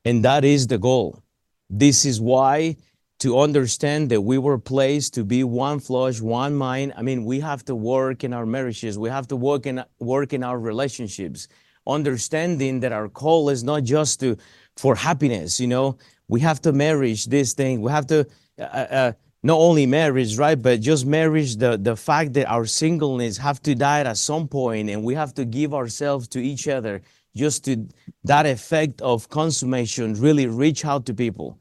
And 0.06 0.24
that 0.26 0.44
is 0.46 0.68
the 0.68 0.78
goal. 0.78 1.24
This 1.70 2.06
is 2.06 2.20
why 2.22 2.78
to 3.20 3.40
understand 3.40 4.10
that 4.10 4.22
we 4.22 4.38
were 4.38 4.58
placed 4.58 5.14
to 5.14 5.24
be 5.24 5.44
one 5.44 5.80
flesh, 5.80 6.22
one 6.22 6.56
mind. 6.56 6.94
I 6.96 7.02
mean, 7.02 7.26
we 7.26 7.40
have 7.42 7.64
to 7.66 7.76
work 7.76 8.24
in 8.24 8.34
our 8.34 8.46
marriages. 8.46 8.98
We 8.98 9.10
have 9.10 9.28
to 9.28 9.36
work 9.36 9.66
in 9.66 9.84
work 10.00 10.34
in 10.34 10.44
our 10.44 10.58
relationships, 10.58 11.48
understanding 11.86 12.80
that 12.80 12.92
our 12.92 13.10
call 13.10 13.50
is 13.50 13.64
not 13.64 13.84
just 13.84 14.20
to 14.22 14.38
for 14.78 14.96
happiness. 14.96 15.60
You 15.60 15.68
know, 15.68 15.98
we 16.28 16.40
have 16.42 16.62
to 16.62 16.72
marriage 16.72 17.26
this 17.26 17.54
thing. 17.54 17.82
We 17.82 17.92
have 17.92 18.08
to 18.08 18.26
uh, 18.58 18.64
uh, 18.64 19.12
not 19.42 19.58
only 19.58 19.86
marriage, 19.86 20.38
right, 20.38 20.62
but 20.62 20.82
just 20.82 21.06
marriage, 21.06 21.56
the, 21.56 21.78
the 21.78 21.96
fact 21.96 22.34
that 22.34 22.50
our 22.50 22.66
singleness 22.66 23.38
have 23.38 23.62
to 23.64 23.74
die 23.74 24.02
at 24.02 24.18
some 24.18 24.48
point 24.48 24.90
and 24.90 25.04
we 25.04 25.16
have 25.16 25.34
to 25.36 25.46
give 25.46 25.74
ourselves 25.74 26.28
to 26.30 26.40
each 26.40 26.68
other 26.68 27.02
just 27.36 27.64
to 27.66 27.88
that 28.26 28.46
effect 28.46 29.02
of 29.02 29.30
consummation 29.30 30.14
really 30.16 30.48
reach 30.48 30.84
out 30.84 31.06
to 31.06 31.14
people. 31.14 31.58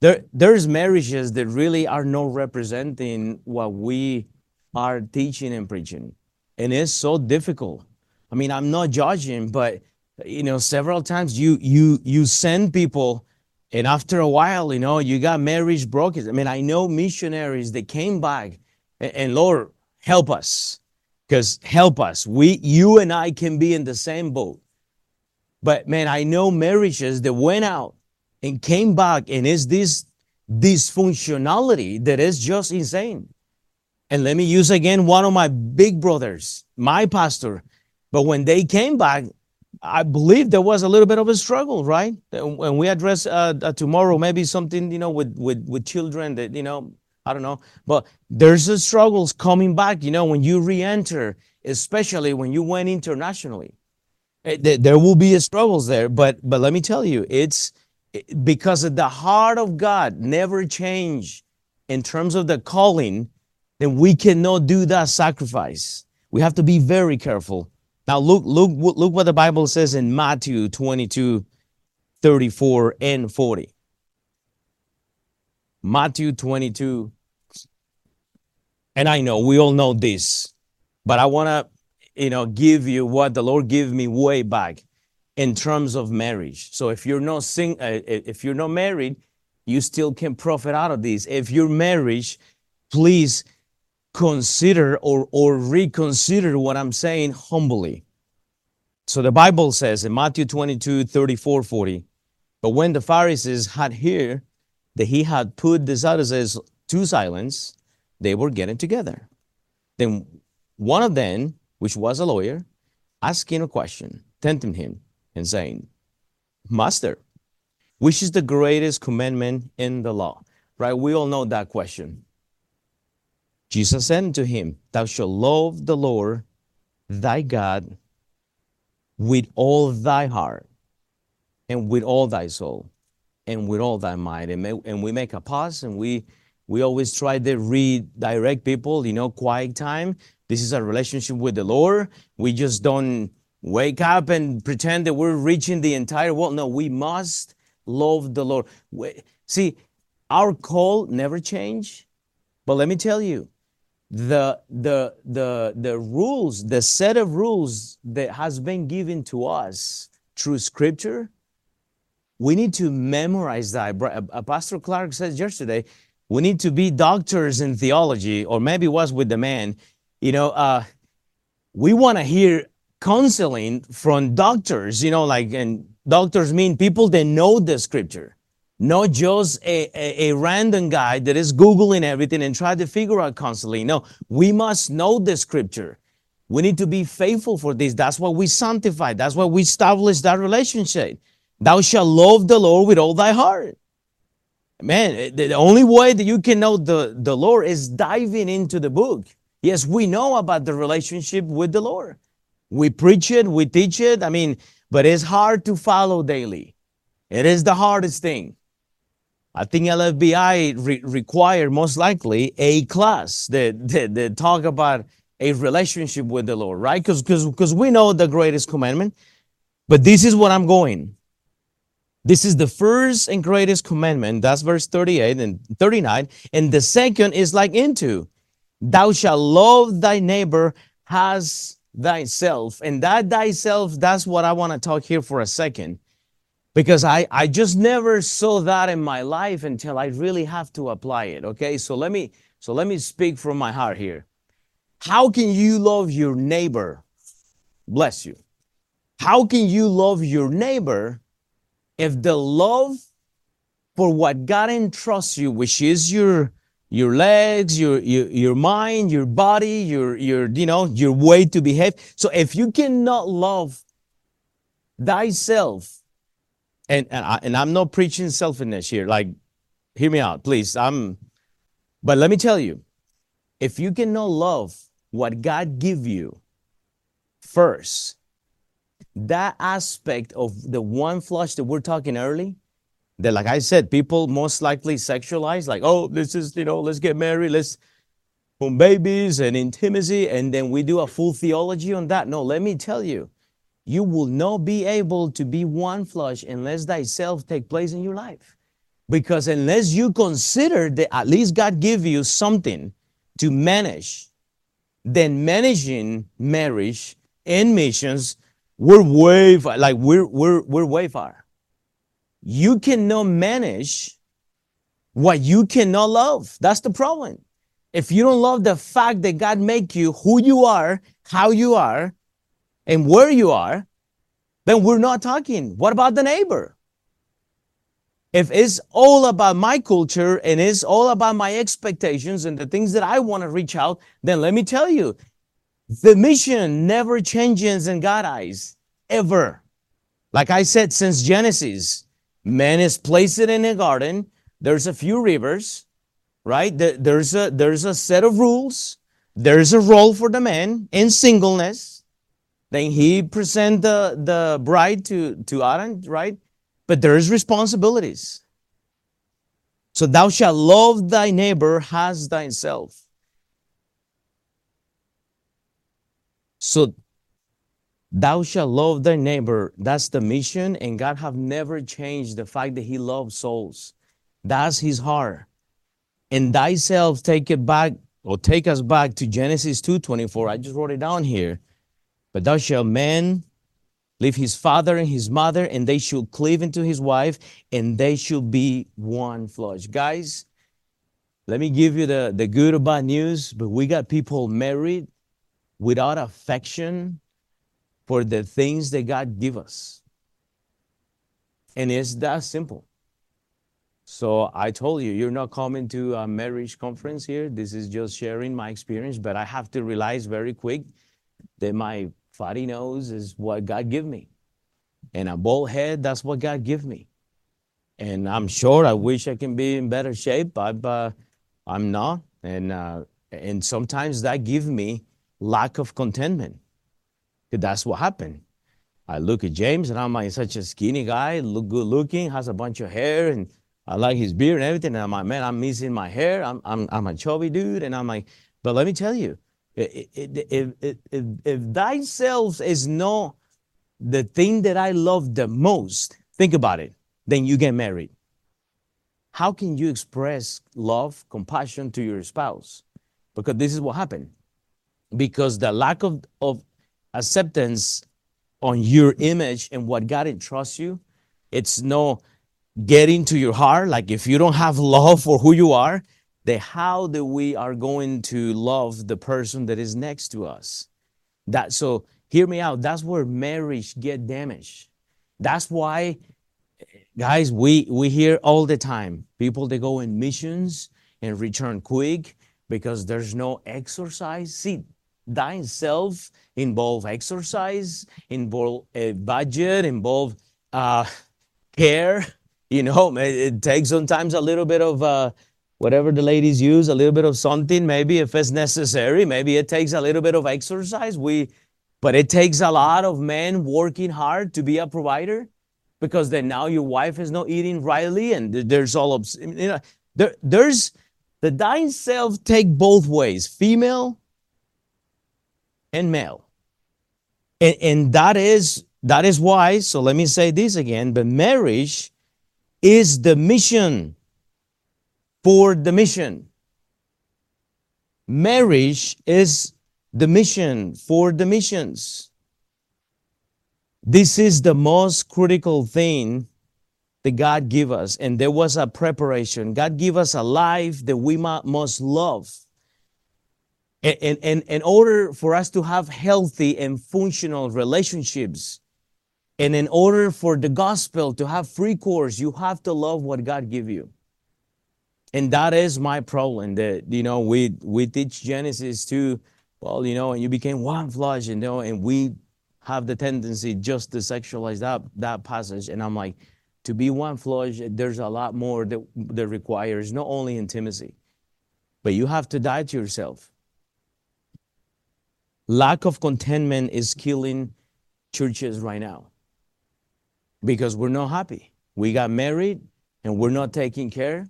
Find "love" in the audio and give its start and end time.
125.30-125.86, 147.86-148.34, 192.08-192.48, 229.40-230.00, 245.78-246.10, 249.88-250.22, 252.36-252.96, 263.28-263.80, 274.26-274.76, 316.10-316.56, 318.40-318.64, 360.56-361.10, 368.70-369.02, 444.92-445.34, 450.76-451.24, 464.78-465.22, 468.54-469.06, 542.00-542.50, 552.94-553.22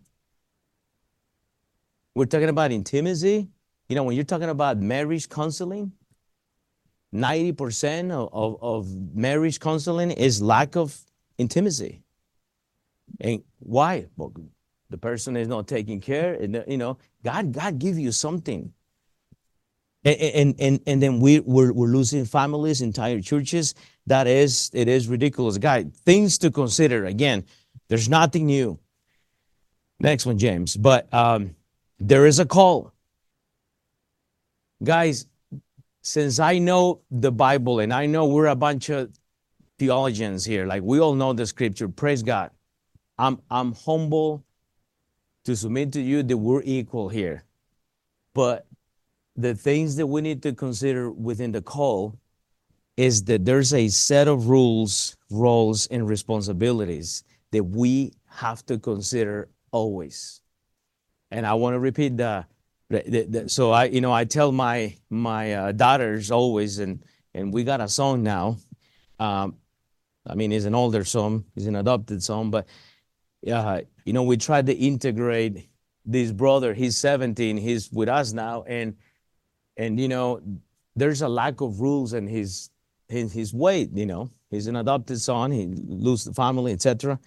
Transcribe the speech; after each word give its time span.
We're 2.14 2.24
talking 2.24 2.48
about 2.48 2.72
intimacy. 2.72 3.48
You 3.90 3.96
know, 3.96 4.04
when 4.04 4.16
you're 4.16 4.24
talking 4.24 4.48
about 4.48 4.78
marriage 4.78 5.28
counseling, 5.28 5.92
90% 7.14 8.12
of, 8.12 8.30
of, 8.32 8.62
of 8.62 9.14
marriage 9.14 9.60
counseling 9.60 10.12
is 10.12 10.40
lack 10.40 10.74
of 10.74 10.98
intimacy. 11.36 12.00
And 13.20 13.42
why? 13.58 14.06
Well, 14.16 14.32
the 14.88 14.96
person 14.96 15.36
is 15.36 15.48
not 15.48 15.68
taking 15.68 16.00
care. 16.00 16.32
And, 16.32 16.64
you 16.66 16.78
know, 16.78 16.96
God, 17.22 17.52
God 17.52 17.78
give 17.78 17.98
you 17.98 18.10
something 18.10 18.72
and 20.04 20.54
and 20.58 20.80
and 20.86 21.02
then 21.02 21.20
we 21.20 21.40
we're, 21.40 21.72
we're 21.72 21.88
losing 21.88 22.24
families 22.24 22.80
entire 22.80 23.20
churches. 23.20 23.74
That 24.06 24.26
is 24.26 24.70
it 24.72 24.88
is 24.88 25.08
ridiculous. 25.08 25.58
Guy 25.58 25.84
things 26.04 26.38
to 26.38 26.50
consider. 26.50 27.04
Again 27.04 27.44
there's 27.88 28.08
nothing 28.08 28.46
new. 28.46 28.78
Next 29.98 30.26
one 30.26 30.38
james. 30.38 30.76
But 30.76 31.12
um, 31.12 31.54
there 31.98 32.26
is 32.26 32.38
a 32.38 32.46
call. 32.46 32.92
Guys 34.82 35.26
since 36.02 36.38
i 36.38 36.58
know 36.58 37.02
the 37.10 37.30
bible 37.30 37.80
and 37.80 37.92
i 37.92 38.06
know 38.06 38.24
we're 38.24 38.46
a 38.46 38.56
bunch 38.56 38.88
of 38.88 39.10
theologians 39.78 40.46
here 40.46 40.64
like 40.64 40.82
we 40.82 40.98
all 40.98 41.14
know 41.14 41.32
the 41.32 41.46
scripture. 41.46 41.88
Praise 41.88 42.22
god. 42.22 42.50
I'm 43.18 43.40
i'm 43.50 43.74
humble 43.74 44.44
to 45.44 45.56
submit 45.56 45.92
to 45.92 46.00
you 46.00 46.22
that 46.22 46.36
we're 46.36 46.62
equal 46.64 47.08
here. 47.08 47.44
But 48.34 48.66
the 49.40 49.54
things 49.54 49.96
that 49.96 50.06
we 50.06 50.20
need 50.20 50.42
to 50.42 50.52
consider 50.52 51.10
within 51.10 51.52
the 51.52 51.62
call 51.62 52.18
is 52.96 53.24
that 53.24 53.44
there's 53.44 53.72
a 53.72 53.88
set 53.88 54.28
of 54.28 54.48
rules, 54.48 55.16
roles, 55.30 55.86
and 55.86 56.08
responsibilities 56.08 57.24
that 57.50 57.64
we 57.64 58.12
have 58.28 58.64
to 58.66 58.78
consider 58.78 59.48
always. 59.70 60.40
And 61.30 61.46
I 61.46 61.54
want 61.54 61.74
to 61.74 61.78
repeat 61.78 62.16
that. 62.18 62.46
So 63.46 63.70
I, 63.70 63.84
you 63.84 64.00
know, 64.00 64.12
I 64.12 64.24
tell 64.24 64.50
my 64.50 64.96
my 65.08 65.54
uh, 65.54 65.72
daughters 65.72 66.30
always, 66.30 66.80
and 66.80 67.04
and 67.34 67.52
we 67.52 67.62
got 67.62 67.80
a 67.80 67.88
son 67.88 68.24
now. 68.24 68.58
Um, 69.20 69.56
I 70.26 70.34
mean, 70.34 70.50
he's 70.50 70.64
an 70.64 70.74
older 70.74 71.04
son, 71.04 71.44
he's 71.54 71.66
an 71.66 71.76
adopted 71.76 72.22
son, 72.22 72.50
but 72.50 72.66
uh, 73.50 73.82
you 74.04 74.12
know, 74.12 74.24
we 74.24 74.36
try 74.36 74.60
to 74.60 74.74
integrate 74.74 75.68
this 76.04 76.32
brother. 76.32 76.74
He's 76.74 76.96
17, 76.96 77.56
he's 77.56 77.90
with 77.92 78.08
us 78.08 78.32
now, 78.32 78.64
and 78.64 78.96
and 79.80 79.98
you 79.98 80.08
know 80.08 80.40
there's 80.94 81.22
a 81.22 81.28
lack 81.28 81.60
of 81.60 81.80
rules 81.80 82.12
in 82.12 82.26
his 82.26 82.70
in 83.08 83.28
his 83.28 83.52
way 83.52 83.88
you 83.92 84.06
know. 84.06 84.30
He's 84.50 84.66
an 84.66 84.76
adopted 84.76 85.20
son 85.20 85.52
he 85.52 85.66
lose 85.66 86.24
the 86.24 86.34
family 86.34 86.72
etc 86.72 87.18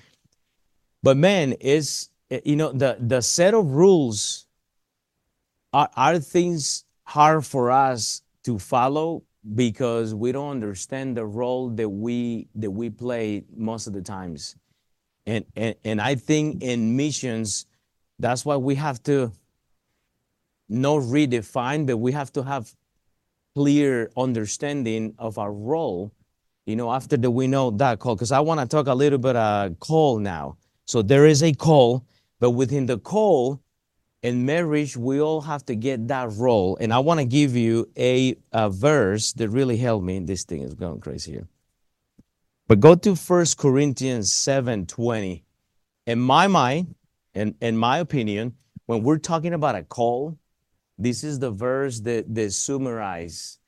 but 1.01 1.15
man 1.17 1.53
is 1.53 2.09
you 2.43 2.55
know 2.57 2.71
the 2.71 2.97
the 2.99 3.21
set 3.21 3.53
of 3.53 3.65
rules 3.71 4.45
are, 5.71 5.89
are 5.95 6.19
things 6.19 6.85
hard 7.03 7.45
for 7.45 7.71
us 7.71 8.21
to 8.43 8.59
follow 8.59 9.23
because 9.55 10.13
we 10.13 10.31
don't 10.31 10.51
understand 10.51 11.17
the 11.17 11.25
role 11.25 11.69
that 11.69 11.89
we 11.89 12.47
that 12.55 12.71
we 12.71 12.89
play 12.89 13.43
most 13.55 13.87
of 13.87 13.93
the 13.93 14.01
times. 14.01 14.55
And 15.25 15.45
and, 15.55 15.75
and 15.85 16.01
i 16.01 16.15
think 16.15 16.61
in 16.61 16.97
missions 16.97 17.65
that's 18.19 18.43
why 18.45 18.57
we 18.57 18.75
have 18.75 19.01
to 19.03 19.31
not 20.73 21.01
redefined, 21.01 21.88
but 21.88 21.97
we 21.97 22.12
have 22.12 22.31
to 22.33 22.43
have 22.43 22.75
clear 23.55 24.12
understanding 24.17 25.13
of 25.19 25.38
our 25.38 25.53
role, 25.53 26.12
you 26.65 26.75
know, 26.75 26.91
after 26.91 27.15
that 27.17 27.31
we 27.31 27.47
know 27.47 27.69
that 27.71 27.99
call. 27.99 28.15
Because 28.15 28.31
I 28.31 28.39
want 28.39 28.59
to 28.59 28.65
talk 28.65 28.88
a 28.88 28.93
little 28.93 29.19
bit 29.19 29.36
uh 29.36 29.69
call 29.79 30.19
now. 30.19 30.57
So 30.86 31.01
there 31.01 31.25
is 31.25 31.43
a 31.43 31.53
call, 31.53 32.05
but 32.39 32.51
within 32.51 32.88
the 32.88 32.97
call 32.97 33.62
in 34.23 34.45
marriage, 34.45 34.95
we 34.95 35.21
all 35.21 35.41
have 35.41 35.65
to 35.65 35.75
get 35.75 36.07
that 36.07 36.31
role. 36.33 36.77
And 36.79 36.93
I 36.93 36.99
want 36.99 37.19
to 37.19 37.25
give 37.25 37.55
you 37.55 37.89
a, 37.97 38.36
a 38.53 38.69
verse 38.69 39.33
that 39.33 39.49
really 39.49 39.77
helped 39.77 40.05
me. 40.05 40.19
This 40.19 40.45
thing 40.45 40.62
is 40.62 40.73
going 40.73 41.01
crazy 41.01 41.33
here. 41.33 41.47
But 42.67 42.79
go 42.79 42.95
to 42.95 43.15
First 43.15 43.57
Corinthians 43.57 44.31
7 44.33 44.86
20. 44.86 45.43
In 46.07 46.19
my 46.19 46.47
mind, 46.47 46.95
and 47.36 47.55
in 47.62 47.77
my 47.77 47.99
opinion, 47.99 48.55
when 48.86 49.03
we're 49.03 49.17
talking 49.17 49.53
about 49.53 49.75
a 49.75 49.83
call, 49.83 50.38
this 50.97 51.23
is 51.23 51.39
the 51.39 51.51
verse 51.51 51.99
that, 52.01 52.34
that 52.34 52.51
summarizes 52.51 53.60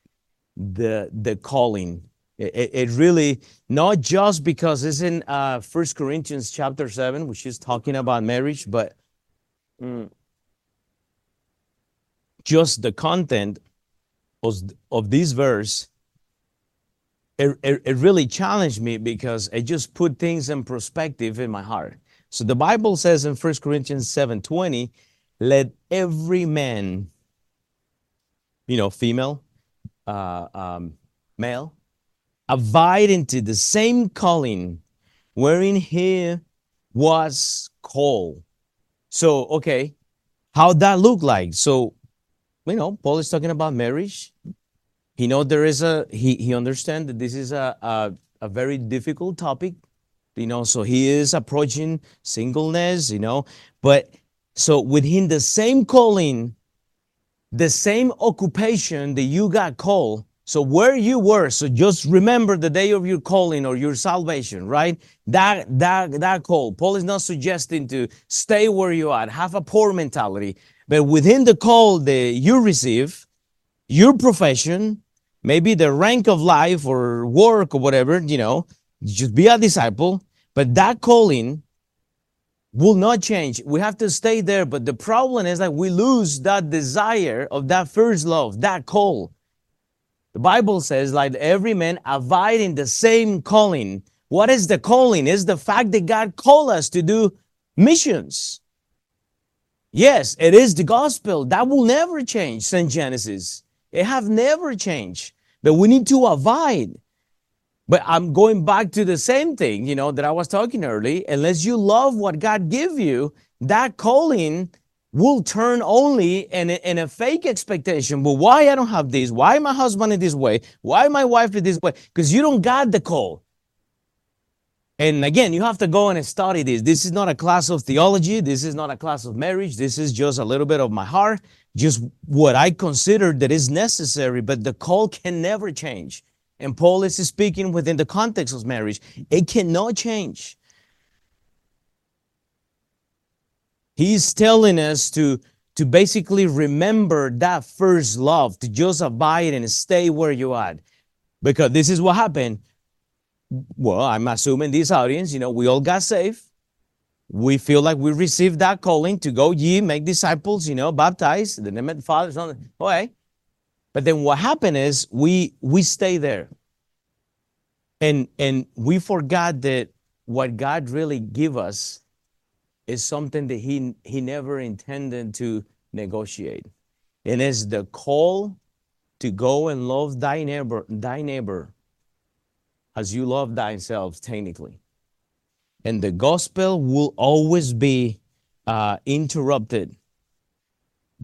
the, 0.56 1.10
the 1.12 1.36
calling. 1.36 2.02
It, 2.38 2.70
it 2.72 2.90
really, 2.90 3.40
not 3.68 4.00
just 4.00 4.44
because 4.44 4.84
it's 4.84 5.00
in 5.00 5.22
uh, 5.26 5.60
1 5.60 5.86
Corinthians 5.94 6.50
chapter 6.50 6.88
7, 6.88 7.26
which 7.26 7.46
is 7.46 7.58
talking 7.58 7.96
about 7.96 8.22
marriage, 8.24 8.70
but 8.70 8.94
mm, 9.82 10.10
just 12.44 12.82
the 12.82 12.92
content 12.92 13.58
of, 14.42 14.54
of 14.92 15.10
this 15.10 15.32
verse, 15.32 15.88
it, 17.38 17.58
it, 17.62 17.82
it 17.84 17.96
really 17.96 18.26
challenged 18.26 18.80
me 18.80 18.96
because 18.96 19.48
it 19.52 19.62
just 19.62 19.94
put 19.94 20.18
things 20.18 20.48
in 20.48 20.64
perspective 20.64 21.38
in 21.38 21.50
my 21.50 21.62
heart. 21.62 21.98
So 22.30 22.44
the 22.44 22.56
Bible 22.56 22.96
says 22.96 23.24
in 23.24 23.34
1 23.34 23.54
Corinthians 23.62 24.08
7:20, 24.08 24.90
let 25.38 25.72
every 25.90 26.44
man, 26.44 27.10
you 28.66 28.76
know, 28.76 28.90
female, 28.90 29.42
uh, 30.06 30.48
um, 30.54 30.94
male, 31.38 31.74
abide 32.48 33.10
into 33.10 33.40
the 33.40 33.54
same 33.54 34.08
calling 34.08 34.80
wherein 35.34 35.76
he 35.76 36.36
was 36.92 37.70
called. 37.82 38.42
So, 39.10 39.46
okay, 39.46 39.94
how 40.54 40.72
that 40.74 40.98
look 40.98 41.22
like? 41.22 41.54
So, 41.54 41.94
you 42.66 42.76
know, 42.76 42.96
Paul 43.02 43.18
is 43.18 43.30
talking 43.30 43.50
about 43.50 43.74
marriage. 43.74 44.32
He 45.16 45.26
know 45.26 45.44
there 45.44 45.64
is 45.64 45.82
a 45.82 46.06
he 46.10 46.36
he 46.36 46.54
understand 46.54 47.08
that 47.08 47.18
this 47.18 47.34
is 47.34 47.52
a, 47.52 47.76
a 47.80 48.12
a 48.42 48.48
very 48.48 48.76
difficult 48.76 49.38
topic, 49.38 49.74
you 50.34 50.46
know. 50.46 50.64
So 50.64 50.82
he 50.82 51.08
is 51.08 51.32
approaching 51.32 52.00
singleness, 52.22 53.10
you 53.10 53.18
know. 53.18 53.46
But 53.80 54.10
so 54.54 54.80
within 54.80 55.28
the 55.28 55.40
same 55.40 55.84
calling, 55.86 56.54
the 57.56 57.70
same 57.70 58.12
occupation 58.20 59.14
that 59.14 59.22
you 59.22 59.48
got 59.48 59.76
called, 59.76 60.24
so 60.44 60.62
where 60.62 60.94
you 60.94 61.18
were, 61.18 61.50
so 61.50 61.68
just 61.68 62.04
remember 62.04 62.56
the 62.56 62.70
day 62.70 62.90
of 62.92 63.06
your 63.06 63.20
calling 63.20 63.66
or 63.66 63.76
your 63.76 63.94
salvation, 63.94 64.68
right? 64.68 65.00
That 65.26 65.66
that 65.78 66.20
that 66.20 66.42
call. 66.44 66.72
Paul 66.72 66.96
is 66.96 67.04
not 67.04 67.22
suggesting 67.22 67.88
to 67.88 68.08
stay 68.28 68.68
where 68.68 68.92
you 68.92 69.10
are, 69.10 69.28
have 69.28 69.54
a 69.54 69.60
poor 69.60 69.92
mentality, 69.92 70.56
but 70.86 71.02
within 71.04 71.44
the 71.44 71.56
call 71.56 71.98
that 71.98 72.32
you 72.34 72.60
receive, 72.60 73.26
your 73.88 74.14
profession, 74.14 75.02
maybe 75.42 75.74
the 75.74 75.92
rank 75.92 76.28
of 76.28 76.40
life 76.40 76.86
or 76.86 77.26
work 77.26 77.74
or 77.74 77.80
whatever, 77.80 78.20
you 78.20 78.38
know, 78.38 78.66
just 79.02 79.34
be 79.34 79.46
a 79.48 79.58
disciple. 79.58 80.22
But 80.54 80.74
that 80.74 81.00
calling 81.00 81.62
will 82.76 82.94
not 82.94 83.22
change. 83.22 83.62
We 83.64 83.80
have 83.80 83.96
to 83.98 84.10
stay 84.10 84.42
there. 84.42 84.66
But 84.66 84.84
the 84.84 84.94
problem 84.94 85.46
is 85.46 85.58
that 85.58 85.72
we 85.72 85.88
lose 85.90 86.40
that 86.42 86.70
desire 86.70 87.48
of 87.50 87.68
that 87.68 87.88
first 87.88 88.26
love, 88.26 88.60
that 88.60 88.86
call. 88.86 89.32
The 90.34 90.40
Bible 90.40 90.82
says, 90.82 91.14
like 91.14 91.34
every 91.36 91.72
man 91.72 91.98
abide 92.04 92.60
in 92.60 92.74
the 92.74 92.86
same 92.86 93.40
calling. 93.40 94.02
What 94.28 94.50
is 94.50 94.66
the 94.66 94.78
calling? 94.78 95.26
Is 95.26 95.46
the 95.46 95.56
fact 95.56 95.92
that 95.92 96.04
God 96.04 96.36
called 96.36 96.70
us 96.70 96.90
to 96.90 97.02
do 97.02 97.32
missions. 97.76 98.60
Yes, 99.92 100.36
it 100.38 100.52
is 100.52 100.74
the 100.74 100.84
gospel. 100.84 101.46
That 101.46 101.68
will 101.68 101.86
never 101.86 102.22
change, 102.22 102.64
St. 102.64 102.90
Genesis. 102.90 103.62
It 103.92 104.04
have 104.04 104.28
never 104.28 104.74
changed. 104.74 105.32
But 105.62 105.74
we 105.74 105.88
need 105.88 106.06
to 106.08 106.26
abide. 106.26 106.90
But 107.88 108.02
I'm 108.04 108.32
going 108.32 108.64
back 108.64 108.90
to 108.92 109.04
the 109.04 109.16
same 109.16 109.56
thing, 109.56 109.86
you 109.86 109.94
know, 109.94 110.10
that 110.10 110.24
I 110.24 110.32
was 110.32 110.48
talking 110.48 110.84
early. 110.84 111.24
Unless 111.28 111.64
you 111.64 111.76
love 111.76 112.16
what 112.16 112.38
God 112.38 112.68
give 112.68 112.98
you, 112.98 113.32
that 113.60 113.96
calling 113.96 114.70
will 115.12 115.42
turn 115.42 115.80
only 115.82 116.40
in 116.52 116.70
a, 116.70 116.80
in 116.84 116.98
a 116.98 117.08
fake 117.08 117.46
expectation. 117.46 118.22
But 118.22 118.34
why 118.34 118.68
I 118.68 118.74
don't 118.74 118.88
have 118.88 119.10
this? 119.10 119.30
Why 119.30 119.58
my 119.60 119.72
husband 119.72 120.12
is 120.12 120.18
this 120.18 120.34
way? 120.34 120.60
Why 120.82 121.08
my 121.08 121.24
wife 121.24 121.54
is 121.54 121.62
this 121.62 121.78
way? 121.80 121.92
Because 122.12 122.32
you 122.32 122.42
don't 122.42 122.60
got 122.60 122.90
the 122.90 123.00
call. 123.00 123.44
And 124.98 125.24
again, 125.24 125.52
you 125.52 125.62
have 125.62 125.78
to 125.78 125.86
go 125.86 126.08
and 126.08 126.24
study 126.24 126.62
this. 126.62 126.82
This 126.82 127.04
is 127.04 127.12
not 127.12 127.28
a 127.28 127.34
class 127.34 127.68
of 127.68 127.82
theology. 127.82 128.40
This 128.40 128.64
is 128.64 128.74
not 128.74 128.90
a 128.90 128.96
class 128.96 129.26
of 129.26 129.36
marriage. 129.36 129.76
This 129.76 129.98
is 129.98 130.12
just 130.12 130.38
a 130.38 130.44
little 130.44 130.66
bit 130.66 130.80
of 130.80 130.90
my 130.90 131.04
heart, 131.04 131.40
just 131.76 132.02
what 132.24 132.56
I 132.56 132.70
consider 132.70 133.32
that 133.34 133.52
is 133.52 133.68
necessary. 133.68 134.40
But 134.40 134.64
the 134.64 134.72
call 134.72 135.08
can 135.08 135.42
never 135.42 135.70
change. 135.70 136.24
And 136.58 136.76
Paul 136.76 137.02
is 137.02 137.16
speaking 137.16 137.72
within 137.72 137.96
the 137.96 138.06
context 138.06 138.54
of 138.54 138.64
marriage. 138.64 139.00
It 139.30 139.46
cannot 139.46 139.96
change. 139.96 140.56
He's 143.96 144.32
telling 144.34 144.78
us 144.78 145.10
to, 145.10 145.40
to 145.76 145.86
basically 145.86 146.46
remember 146.46 147.30
that 147.38 147.64
first 147.64 148.18
love, 148.18 148.58
to 148.60 148.68
just 148.68 149.00
abide 149.00 149.54
and 149.54 149.70
stay 149.70 150.10
where 150.10 150.32
you 150.32 150.52
are. 150.52 150.76
Because 151.42 151.70
this 151.72 151.88
is 151.88 152.00
what 152.00 152.16
happened. 152.16 152.60
Well, 153.76 154.00
I'm 154.00 154.26
assuming 154.28 154.70
this 154.70 154.90
audience, 154.90 155.32
you 155.32 155.38
know, 155.38 155.50
we 155.50 155.66
all 155.66 155.80
got 155.80 156.02
saved. 156.02 156.42
We 157.28 157.58
feel 157.58 157.82
like 157.82 157.98
we 157.98 158.12
received 158.12 158.58
that 158.60 158.80
calling 158.80 159.18
to 159.20 159.30
go 159.30 159.50
ye, 159.50 159.80
make 159.80 160.04
disciples, 160.04 160.68
you 160.68 160.74
know, 160.74 160.92
baptize, 160.92 161.56
the 161.56 161.70
name 161.70 161.88
of 161.88 161.96
the 161.96 162.02
Father, 162.02 162.32
Son. 162.32 162.70
Okay. 162.80 163.10
But 163.96 164.04
then 164.04 164.24
what 164.24 164.36
happened 164.36 164.76
is 164.76 165.08
we 165.10 165.54
we 165.62 165.82
stay 165.82 166.18
there. 166.18 166.50
And 167.98 168.28
and 168.38 168.66
we 168.74 168.98
forgot 168.98 169.62
that 169.62 169.88
what 170.26 170.58
God 170.58 170.90
really 170.90 171.18
give 171.18 171.56
us 171.56 172.02
is 172.86 173.02
something 173.02 173.46
that 173.46 173.56
he, 173.56 173.94
he 174.04 174.20
never 174.20 174.60
intended 174.60 175.32
to 175.36 175.64
negotiate. 175.94 176.66
And 177.24 177.40
it's 177.40 177.64
the 177.64 177.86
call 177.86 178.58
to 179.20 179.30
go 179.30 179.68
and 179.68 179.88
love 179.88 180.20
thy 180.20 180.44
neighbor, 180.44 180.84
thy 180.90 181.22
neighbor 181.22 181.72
as 182.96 183.14
you 183.14 183.24
love 183.24 183.56
thyself, 183.56 184.20
technically. 184.20 184.78
And 185.86 186.02
the 186.02 186.12
gospel 186.12 186.82
will 186.82 187.14
always 187.16 187.72
be 187.72 188.20
uh, 188.66 188.98
interrupted 189.06 189.96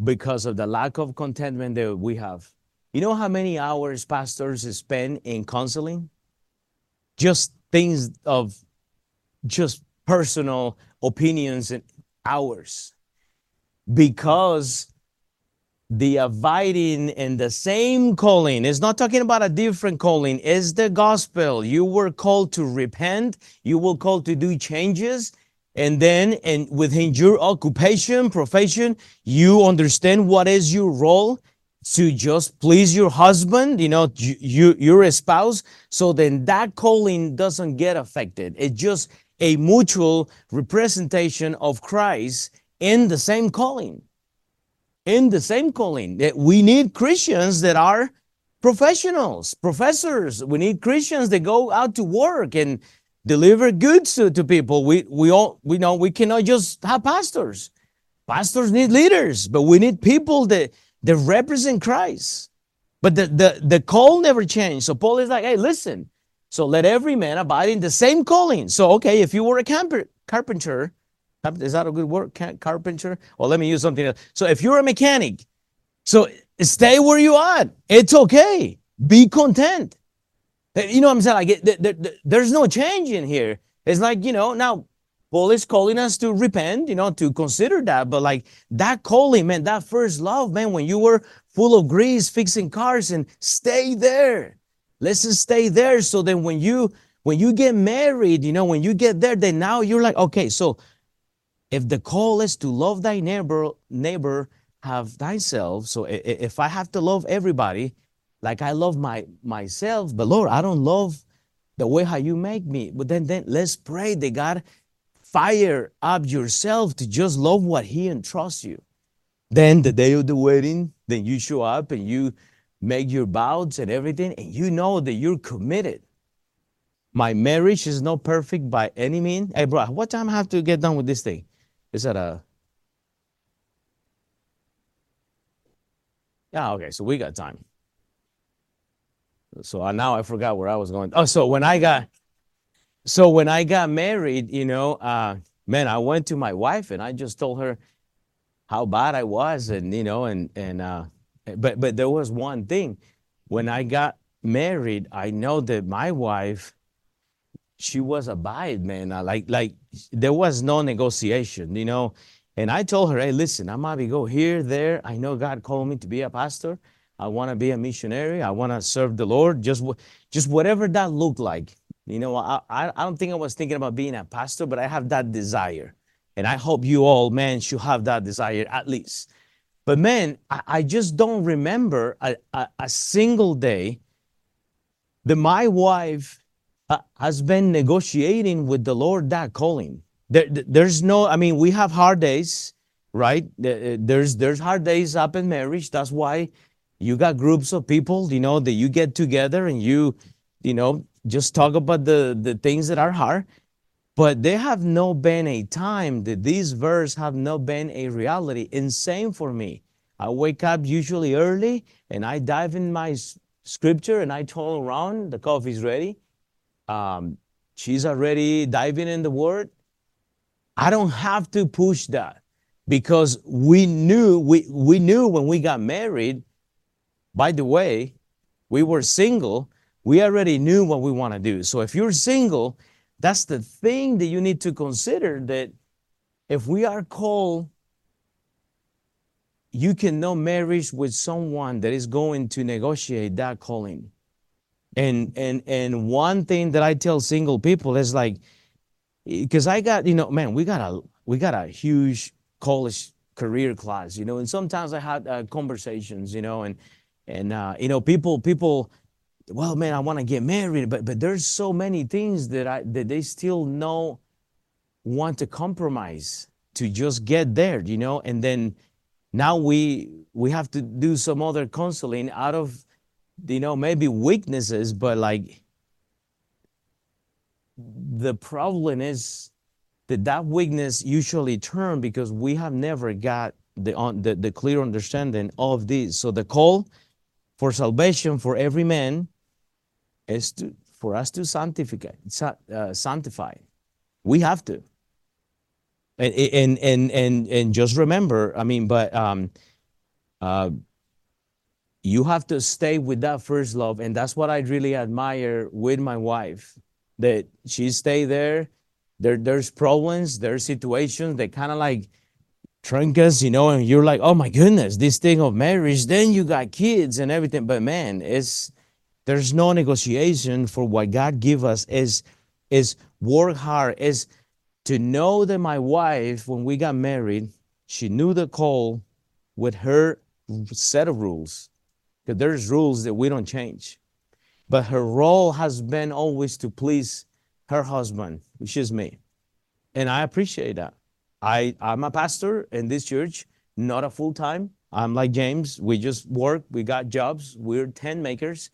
because 0.02 0.46
of 0.46 0.56
the 0.56 0.66
lack 0.66 0.96
of 0.96 1.14
contentment 1.14 1.74
that 1.74 1.94
we 1.98 2.16
have. 2.16 2.50
You 2.92 3.00
know 3.00 3.14
how 3.14 3.28
many 3.28 3.58
hours 3.58 4.04
pastors 4.04 4.62
spend 4.76 5.20
in 5.24 5.44
counseling? 5.44 6.10
Just 7.16 7.52
things 7.70 8.10
of 8.26 8.54
just 9.46 9.82
personal 10.06 10.78
opinions 11.02 11.70
and 11.70 11.82
hours. 12.26 12.94
because 13.92 14.88
the 15.90 16.16
abiding 16.16 17.10
in 17.10 17.36
the 17.36 17.50
same 17.50 18.16
calling 18.16 18.64
is 18.64 18.80
not 18.80 18.96
talking 18.96 19.20
about 19.20 19.42
a 19.42 19.48
different 19.48 20.00
calling 20.00 20.38
is 20.38 20.74
the 20.74 20.88
gospel 20.88 21.64
you 21.64 21.84
were 21.84 22.10
called 22.10 22.52
to 22.52 22.64
repent 22.64 23.36
you 23.64 23.78
were 23.78 23.96
called 23.96 24.24
to 24.24 24.34
do 24.34 24.56
changes 24.56 25.32
and 25.74 26.00
then 26.00 26.34
and 26.44 26.68
within 26.70 27.12
your 27.14 27.38
occupation 27.40 28.30
profession 28.30 28.96
you 29.24 29.62
understand 29.64 30.26
what 30.28 30.48
is 30.48 30.72
your 30.72 30.90
role 30.90 31.38
to 31.84 32.12
just 32.12 32.58
please 32.60 32.94
your 32.94 33.10
husband 33.10 33.80
you 33.80 33.88
know 33.88 34.10
you, 34.16 34.36
you 34.40 34.76
you're 34.78 35.02
a 35.02 35.12
spouse 35.12 35.62
so 35.90 36.12
then 36.12 36.44
that 36.44 36.74
calling 36.74 37.34
doesn't 37.34 37.76
get 37.76 37.96
affected 37.96 38.54
It's 38.56 38.78
just 38.80 39.10
a 39.42 39.56
mutual 39.56 40.30
representation 40.52 41.56
of 41.56 41.82
Christ 41.82 42.54
in 42.78 43.08
the 43.08 43.18
same 43.18 43.50
calling. 43.50 44.02
In 45.04 45.30
the 45.30 45.40
same 45.40 45.72
calling. 45.72 46.18
That 46.18 46.36
we 46.36 46.62
need 46.62 46.94
Christians 46.94 47.60
that 47.62 47.76
are 47.76 48.10
professionals, 48.62 49.54
professors. 49.54 50.44
We 50.44 50.58
need 50.58 50.80
Christians 50.80 51.28
that 51.30 51.40
go 51.40 51.72
out 51.72 51.96
to 51.96 52.04
work 52.04 52.54
and 52.54 52.80
deliver 53.26 53.72
goods 53.72 54.14
to, 54.14 54.30
to 54.30 54.44
people. 54.44 54.84
We 54.84 55.04
we 55.08 55.30
all 55.30 55.58
we 55.64 55.76
know 55.78 55.96
we 55.96 56.12
cannot 56.12 56.44
just 56.44 56.84
have 56.84 57.02
pastors. 57.02 57.70
Pastors 58.28 58.70
need 58.70 58.92
leaders, 58.92 59.48
but 59.48 59.62
we 59.62 59.80
need 59.80 60.00
people 60.00 60.46
that 60.46 60.70
that 61.02 61.16
represent 61.16 61.82
Christ. 61.82 62.50
But 63.00 63.14
the, 63.16 63.26
the, 63.26 63.60
the 63.62 63.80
call 63.80 64.20
never 64.20 64.44
changed. 64.44 64.86
So 64.86 64.94
Paul 64.94 65.18
is 65.18 65.28
like, 65.28 65.44
hey, 65.44 65.56
listen, 65.56 66.08
so 66.50 66.66
let 66.66 66.84
every 66.84 67.16
man 67.16 67.38
abide 67.38 67.68
in 67.68 67.80
the 67.80 67.90
same 67.90 68.24
calling. 68.24 68.68
So, 68.68 68.92
okay, 68.92 69.22
if 69.22 69.34
you 69.34 69.42
were 69.42 69.58
a 69.58 69.64
camper, 69.64 70.08
carpenter, 70.26 70.92
is 71.60 71.72
that 71.72 71.86
a 71.86 71.92
good 71.92 72.04
word? 72.04 72.32
Carpenter? 72.60 73.18
Or 73.38 73.48
let 73.48 73.58
me 73.58 73.68
use 73.68 73.82
something 73.82 74.06
else. 74.06 74.18
So 74.34 74.46
if 74.46 74.62
you're 74.62 74.78
a 74.78 74.82
mechanic, 74.82 75.44
so 76.04 76.28
stay 76.60 77.00
where 77.00 77.18
you 77.18 77.34
are. 77.34 77.68
It's 77.88 78.14
okay. 78.14 78.78
Be 79.04 79.28
content. 79.28 79.96
You 80.76 81.00
know 81.00 81.08
what 81.08 81.14
I'm 81.14 81.20
saying? 81.22 81.48
Like, 81.48 82.18
there's 82.24 82.52
no 82.52 82.66
change 82.66 83.10
in 83.10 83.24
here. 83.24 83.58
It's 83.84 84.00
like, 84.00 84.24
you 84.24 84.32
know, 84.32 84.54
now 84.54 84.86
Paul 85.32 85.50
is 85.50 85.64
calling 85.64 85.98
us 85.98 86.18
to 86.18 86.30
repent, 86.34 86.90
you 86.90 86.94
know, 86.94 87.10
to 87.10 87.32
consider 87.32 87.80
that. 87.82 88.10
But 88.10 88.20
like 88.20 88.44
that 88.70 89.02
calling, 89.02 89.46
man, 89.46 89.64
that 89.64 89.82
first 89.82 90.20
love, 90.20 90.52
man, 90.52 90.72
when 90.72 90.84
you 90.84 90.98
were 90.98 91.22
full 91.48 91.78
of 91.78 91.88
grease 91.88 92.28
fixing 92.28 92.68
cars 92.68 93.10
and 93.10 93.24
stay 93.40 93.94
there. 93.94 94.58
Let's 95.00 95.22
just 95.22 95.40
stay 95.40 95.70
there. 95.70 96.02
So 96.02 96.20
then 96.20 96.42
when 96.42 96.60
you 96.60 96.92
when 97.22 97.38
you 97.38 97.54
get 97.54 97.74
married, 97.74 98.44
you 98.44 98.52
know, 98.52 98.66
when 98.66 98.82
you 98.82 98.92
get 98.92 99.20
there, 99.20 99.34
then 99.34 99.58
now 99.58 99.80
you're 99.80 100.02
like, 100.02 100.16
okay, 100.16 100.50
so 100.50 100.76
if 101.70 101.88
the 101.88 101.98
call 101.98 102.42
is 102.42 102.56
to 102.58 102.68
love 102.68 103.02
thy 103.02 103.20
neighbor, 103.20 103.70
neighbor, 103.88 104.50
have 104.82 105.12
thyself. 105.12 105.86
So 105.86 106.04
if 106.04 106.58
I 106.58 106.68
have 106.68 106.92
to 106.92 107.00
love 107.00 107.24
everybody, 107.26 107.94
like 108.42 108.60
I 108.60 108.72
love 108.72 108.98
my 108.98 109.24
myself, 109.42 110.14
but 110.14 110.26
Lord, 110.28 110.50
I 110.50 110.60
don't 110.60 110.84
love 110.84 111.24
the 111.78 111.86
way 111.86 112.04
how 112.04 112.16
you 112.16 112.36
make 112.36 112.66
me. 112.66 112.90
But 112.90 113.08
then 113.08 113.26
then 113.26 113.44
let's 113.46 113.76
pray 113.76 114.14
that 114.14 114.34
God 114.34 114.62
fire 115.32 115.92
up 116.02 116.26
yourself 116.26 116.94
to 116.96 117.08
just 117.08 117.38
love 117.38 117.64
what 117.64 117.84
he 117.84 118.08
entrusts 118.08 118.64
you. 118.64 118.80
Then 119.50 119.82
the 119.82 119.92
day 119.92 120.12
of 120.12 120.26
the 120.26 120.36
wedding, 120.36 120.92
then 121.08 121.24
you 121.24 121.38
show 121.38 121.62
up 121.62 121.90
and 121.92 122.06
you 122.06 122.34
make 122.80 123.10
your 123.10 123.26
vows 123.26 123.78
and 123.78 123.90
everything, 123.90 124.34
and 124.34 124.52
you 124.52 124.70
know 124.70 125.00
that 125.00 125.12
you're 125.12 125.38
committed. 125.38 126.02
My 127.12 127.34
marriage 127.34 127.86
is 127.86 128.00
not 128.00 128.24
perfect 128.24 128.70
by 128.70 128.90
any 128.96 129.20
means. 129.20 129.52
Hey, 129.54 129.66
bro, 129.66 129.86
what 129.86 130.10
time 130.10 130.28
I 130.28 130.32
have 130.32 130.48
to 130.50 130.62
get 130.62 130.80
done 130.80 130.96
with 130.96 131.06
this 131.06 131.22
thing? 131.22 131.44
Is 131.92 132.04
that 132.04 132.16
a 132.16 132.42
Yeah, 136.52 136.72
okay, 136.72 136.90
so 136.90 137.04
we 137.04 137.16
got 137.16 137.34
time. 137.34 137.64
So 139.62 139.82
uh, 139.82 139.92
now 139.92 140.14
I 140.14 140.22
forgot 140.22 140.56
where 140.56 140.68
I 140.68 140.76
was 140.76 140.90
going. 140.90 141.12
Oh, 141.14 141.24
so 141.24 141.46
when 141.46 141.62
I 141.62 141.78
got 141.78 142.08
so 143.04 143.28
when 143.30 143.48
I 143.48 143.64
got 143.64 143.90
married, 143.90 144.50
you 144.50 144.64
know, 144.64 144.94
uh, 144.94 145.36
man, 145.66 145.88
I 145.88 145.98
went 145.98 146.26
to 146.28 146.36
my 146.36 146.52
wife 146.52 146.90
and 146.90 147.02
I 147.02 147.12
just 147.12 147.38
told 147.38 147.60
her 147.60 147.78
how 148.66 148.86
bad 148.86 149.14
I 149.14 149.24
was, 149.24 149.68
and 149.68 149.92
you 149.92 150.04
know, 150.04 150.24
and 150.24 150.50
and 150.56 150.80
uh, 150.80 151.04
but 151.56 151.80
but 151.80 151.96
there 151.96 152.08
was 152.08 152.30
one 152.30 152.66
thing. 152.66 152.98
When 153.48 153.68
I 153.68 153.82
got 153.82 154.16
married, 154.42 155.08
I 155.12 155.30
know 155.30 155.60
that 155.60 155.84
my 155.84 156.12
wife, 156.12 156.74
she 157.78 158.00
was 158.00 158.28
a 158.28 158.32
abide, 158.32 158.84
man. 158.84 159.10
Like 159.10 159.44
like 159.48 159.74
there 160.12 160.32
was 160.32 160.62
no 160.62 160.82
negotiation, 160.82 161.76
you 161.76 161.84
know. 161.84 162.14
And 162.56 162.70
I 162.70 162.82
told 162.82 163.10
her, 163.12 163.18
hey, 163.18 163.32
listen, 163.32 163.68
I 163.68 163.76
might 163.76 163.96
be 163.96 164.06
go 164.06 164.26
here, 164.26 164.62
there. 164.62 165.00
I 165.04 165.16
know 165.16 165.36
God 165.36 165.62
called 165.62 165.88
me 165.88 165.96
to 165.96 166.06
be 166.06 166.20
a 166.20 166.30
pastor. 166.30 166.78
I 167.18 167.28
want 167.28 167.50
to 167.50 167.56
be 167.56 167.70
a 167.70 167.78
missionary. 167.78 168.42
I 168.42 168.50
want 168.50 168.72
to 168.72 168.82
serve 168.82 169.16
the 169.16 169.26
Lord. 169.26 169.62
Just 169.62 169.82
just 170.30 170.48
whatever 170.48 170.88
that 170.88 171.12
looked 171.12 171.38
like. 171.38 171.76
You 172.06 172.18
know, 172.18 172.36
I, 172.36 172.60
I 172.68 173.04
don't 173.04 173.16
think 173.16 173.32
I 173.32 173.36
was 173.36 173.54
thinking 173.54 173.76
about 173.76 173.94
being 173.94 174.14
a 174.14 174.24
pastor, 174.24 174.66
but 174.66 174.78
I 174.78 174.88
have 174.88 175.08
that 175.10 175.30
desire. 175.30 175.94
And 176.36 176.46
I 176.46 176.56
hope 176.56 176.84
you 176.84 177.04
all, 177.04 177.30
men, 177.30 177.60
should 177.60 177.80
have 177.80 178.04
that 178.04 178.24
desire 178.24 178.66
at 178.68 178.88
least. 178.88 179.30
But 179.84 179.98
man, 179.98 180.38
I, 180.50 180.62
I 180.66 180.82
just 180.82 181.16
don't 181.16 181.44
remember 181.44 182.16
a, 182.20 182.36
a, 182.52 182.68
a, 182.78 182.88
single 182.88 183.54
day 183.54 184.00
that 185.24 185.36
my 185.36 185.68
wife 185.68 186.42
uh, 186.88 186.98
has 187.18 187.42
been 187.42 187.72
negotiating 187.72 188.66
with 188.66 188.84
the 188.84 188.94
Lord 188.94 189.30
that 189.30 189.52
calling. 189.52 190.02
There, 190.30 190.46
there's 190.48 191.02
no, 191.02 191.26
I 191.26 191.36
mean, 191.36 191.56
we 191.56 191.72
have 191.72 191.90
hard 191.90 192.20
days, 192.20 192.74
right? 193.12 193.46
There's 193.58 194.36
there's 194.36 194.58
hard 194.58 194.84
days 194.84 195.14
up 195.14 195.36
in 195.36 195.48
marriage. 195.48 195.90
That's 195.90 196.10
why 196.10 196.48
you 196.98 197.16
got 197.16 197.36
groups 197.36 197.72
of 197.72 197.86
people, 197.86 198.32
you 198.32 198.40
know, 198.40 198.60
that 198.60 198.72
you 198.72 198.88
get 198.88 199.14
together 199.14 199.66
and 199.66 199.82
you, 199.82 200.16
you 200.62 200.74
know, 200.74 201.04
just 201.26 201.54
talk 201.54 201.74
about 201.74 202.04
the, 202.04 202.36
the 202.40 202.54
things 202.54 202.88
that 202.88 202.98
are 202.98 203.12
hard. 203.12 203.46
But 204.14 204.42
there 204.42 204.58
have 204.58 204.84
no 204.84 205.14
been 205.14 205.46
a 205.46 205.62
time 205.62 206.24
that 206.24 206.42
these 206.42 206.72
verses 206.72 207.16
have 207.16 207.34
not 207.34 207.64
been 207.64 207.90
a 207.90 208.08
reality. 208.08 208.68
And 208.72 208.92
same 208.92 209.32
for 209.32 209.52
me. 209.52 209.82
I 210.18 210.28
wake 210.28 210.62
up 210.62 210.84
usually 210.84 211.34
early 211.34 211.84
and 212.10 212.24
I 212.24 212.38
dive 212.38 212.74
in 212.74 212.92
my 212.92 213.16
scripture 213.64 214.20
and 214.20 214.32
I 214.32 214.42
toll 214.42 214.82
around. 214.82 215.30
The 215.30 215.38
coffee's 215.38 215.82
ready. 215.82 216.18
Um, 216.88 217.38
she's 217.74 218.04
already 218.04 218.66
diving 218.66 219.08
in 219.08 219.22
the 219.22 219.30
word. 219.30 219.70
I 220.76 220.90
don't 220.90 221.10
have 221.10 221.50
to 221.52 221.66
push 221.66 222.06
that 222.08 222.42
because 222.86 223.38
we 223.44 223.86
knew 223.86 224.38
we, 224.38 224.66
we 224.70 224.98
knew 224.98 225.26
when 225.28 225.46
we 225.46 225.58
got 225.58 225.80
married. 225.80 226.42
By 227.34 227.52
the 227.52 227.64
way, 227.64 228.14
we 228.68 228.82
were 228.82 229.02
single 229.02 229.70
we 230.04 230.22
already 230.22 230.58
knew 230.58 230.84
what 230.84 231.00
we 231.00 231.12
want 231.12 231.34
to 231.34 231.40
do. 231.40 231.62
So 231.62 231.80
if 231.80 231.94
you're 231.94 232.12
single, 232.12 232.78
that's 233.20 233.44
the 233.44 233.60
thing 233.60 234.18
that 234.18 234.26
you 234.26 234.40
need 234.40 234.60
to 234.62 234.72
consider 234.72 235.40
that 235.46 235.70
if 236.48 236.66
we 236.66 236.84
are 236.84 237.04
called, 237.04 237.68
you 239.70 239.94
can 239.94 240.20
know 240.20 240.34
marriage 240.34 240.92
with 240.92 241.14
someone 241.14 241.80
that 241.80 241.92
is 241.92 242.06
going 242.06 242.48
to 242.50 242.64
negotiate 242.64 243.36
that 243.36 243.60
calling. 243.60 244.10
And 244.96 245.32
and 245.36 245.62
and 245.66 246.08
one 246.08 246.44
thing 246.44 246.72
that 246.72 246.82
I 246.82 246.92
tell 246.92 247.20
single 247.20 247.58
people 247.58 247.96
is 247.96 248.12
like, 248.12 248.36
because 249.24 249.66
I 249.66 249.80
got, 249.80 250.06
you 250.06 250.14
know, 250.14 250.30
man, 250.30 250.52
we 250.52 250.64
got 250.64 250.80
a 250.80 251.00
we 251.24 251.38
got 251.38 251.54
a 251.54 251.68
huge 251.68 252.34
college 252.60 253.12
career 253.34 253.74
class, 253.74 254.18
you 254.18 254.26
know, 254.26 254.38
and 254.38 254.48
sometimes 254.48 254.92
I 254.92 254.98
had 254.98 255.26
uh, 255.26 255.44
conversations, 255.44 256.34
you 256.34 256.42
know, 256.42 256.64
and 256.64 256.76
and 257.26 257.52
uh, 257.52 257.74
you 257.80 257.88
know, 257.88 258.00
people 258.02 258.38
people 258.38 258.90
well, 259.48 259.76
man, 259.76 259.94
I 259.94 260.00
want 260.00 260.18
to 260.18 260.24
get 260.24 260.42
married, 260.42 260.88
but 260.88 261.04
but 261.04 261.20
there's 261.20 261.46
so 261.46 261.72
many 261.72 262.04
things 262.04 262.48
that 262.48 262.66
I 262.66 262.82
that 262.84 263.08
they 263.08 263.22
still 263.22 263.64
know 263.64 264.20
want 265.04 265.38
to 265.38 265.46
compromise 265.46 266.48
to 266.74 266.88
just 266.88 267.24
get 267.24 267.54
there, 267.54 267.80
you 267.80 267.98
know, 267.98 268.20
and 268.20 268.42
then 268.42 268.76
now 269.32 269.56
we 269.56 270.10
we 270.32 270.50
have 270.50 270.70
to 270.72 270.82
do 270.82 271.16
some 271.16 271.42
other 271.42 271.66
counseling 271.66 272.30
out 272.30 272.54
of 272.54 272.84
you 273.46 273.60
know 273.60 273.76
maybe 273.76 274.08
weaknesses, 274.08 274.92
but 274.92 275.18
like 275.18 275.62
the 277.76 278.34
problem 278.34 279.00
is 279.00 279.50
that 280.08 280.24
that 280.24 280.44
weakness 280.44 281.04
usually 281.04 281.58
turn 281.58 282.00
because 282.00 282.32
we 282.32 282.54
have 282.54 282.72
never 282.72 283.12
got 283.12 283.54
the 283.76 283.94
on 283.94 284.22
the, 284.22 284.34
the 284.34 284.52
clear 284.52 284.82
understanding 284.82 285.50
of 285.58 285.88
this. 285.88 286.18
So 286.18 286.30
the 286.30 286.44
call 286.44 286.86
for 287.62 287.70
salvation 287.70 288.38
for 288.38 288.56
every 288.56 288.82
man 288.82 289.28
is 290.26 290.50
to, 290.50 290.74
for 290.98 291.14
us 291.14 291.30
to 291.30 291.44
sanctify, 291.44 292.08
uh, 292.74 292.92
sanctify. 292.92 293.54
We 294.24 294.40
have 294.40 294.64
to. 294.64 294.82
And, 296.18 296.34
and, 296.34 296.78
and, 296.80 297.12
and, 297.12 297.46
and 297.46 297.72
just 297.72 297.96
remember, 297.96 298.52
I 298.58 298.64
mean, 298.64 298.88
but 298.88 299.14
um, 299.14 299.52
uh, 300.40 300.70
you 302.02 302.24
have 302.24 302.48
to 302.48 302.60
stay 302.60 302.98
with 302.98 303.20
that 303.20 303.42
first 303.42 303.76
love. 303.76 304.00
And 304.00 304.12
that's 304.12 304.34
what 304.34 304.50
I 304.50 304.58
really 304.58 304.96
admire 304.96 305.68
with 305.70 306.00
my 306.00 306.16
wife, 306.16 306.76
that 307.20 307.46
she 307.64 307.90
stay 307.90 308.24
there. 308.24 308.70
There, 309.20 309.36
there's 309.36 309.70
problems, 309.70 310.40
there's 310.40 310.64
situations 310.64 311.36
that 311.36 311.52
kind 311.52 311.70
of 311.70 311.78
like 311.78 312.08
trunk 312.82 313.18
us, 313.18 313.42
you 313.42 313.50
know, 313.50 313.70
and 313.70 313.84
you're 313.86 314.04
like, 314.04 314.20
oh 314.22 314.34
my 314.34 314.48
goodness, 314.48 314.96
this 314.96 315.18
thing 315.18 315.40
of 315.40 315.54
marriage, 315.54 316.06
then 316.06 316.32
you 316.32 316.44
got 316.44 316.72
kids 316.72 317.18
and 317.18 317.30
everything. 317.30 317.66
But 317.66 317.82
man, 317.82 318.22
it's 318.22 318.72
there's 319.24 319.54
no 319.54 319.72
negotiation 319.72 320.66
for 320.66 320.84
what 320.84 321.10
God 321.10 321.40
give 321.40 321.64
us 321.64 321.84
is 321.86 322.22
is 322.70 322.96
work 323.20 323.56
hard, 323.56 323.98
is 323.98 324.26
to 324.84 324.98
know 324.98 325.44
that 325.44 325.58
my 325.58 325.78
wife, 325.78 326.48
when 326.48 326.64
we 326.64 326.76
got 326.76 326.94
married, 326.94 327.50
she 327.86 328.08
knew 328.08 328.34
the 328.34 328.48
call 328.48 329.02
with 329.56 329.74
her 329.74 330.20
set 330.72 331.06
of 331.06 331.18
rules. 331.18 331.68
Because 332.24 332.38
there's 332.38 332.70
rules 332.70 333.04
that 333.04 333.14
we 333.14 333.28
don't 333.28 333.46
change. 333.46 333.98
But 334.68 334.84
her 334.86 335.04
role 335.04 335.52
has 335.52 335.82
been 335.82 336.12
always 336.12 336.56
to 336.58 336.70
please 336.70 337.26
her 337.68 337.82
husband, 337.82 338.40
which 338.58 338.76
is 338.76 338.92
me. 338.92 339.18
And 339.94 340.08
I 340.08 340.22
appreciate 340.22 340.76
that. 340.76 340.94
I, 341.42 341.74
I'm 341.80 342.04
a 342.04 342.10
pastor 342.10 342.68
in 342.72 342.88
this 342.88 343.04
church, 343.04 343.46
not 343.76 344.04
a 344.04 344.10
full 344.10 344.32
time. 344.32 344.70
I'm 344.92 345.14
like 345.14 345.32
James. 345.32 345.80
We 345.80 345.98
just 345.98 346.26
work, 346.30 346.64
we 346.70 346.82
got 346.82 347.08
jobs, 347.08 347.56
we're 347.58 347.88
tent 347.88 348.20
makers 348.20 348.70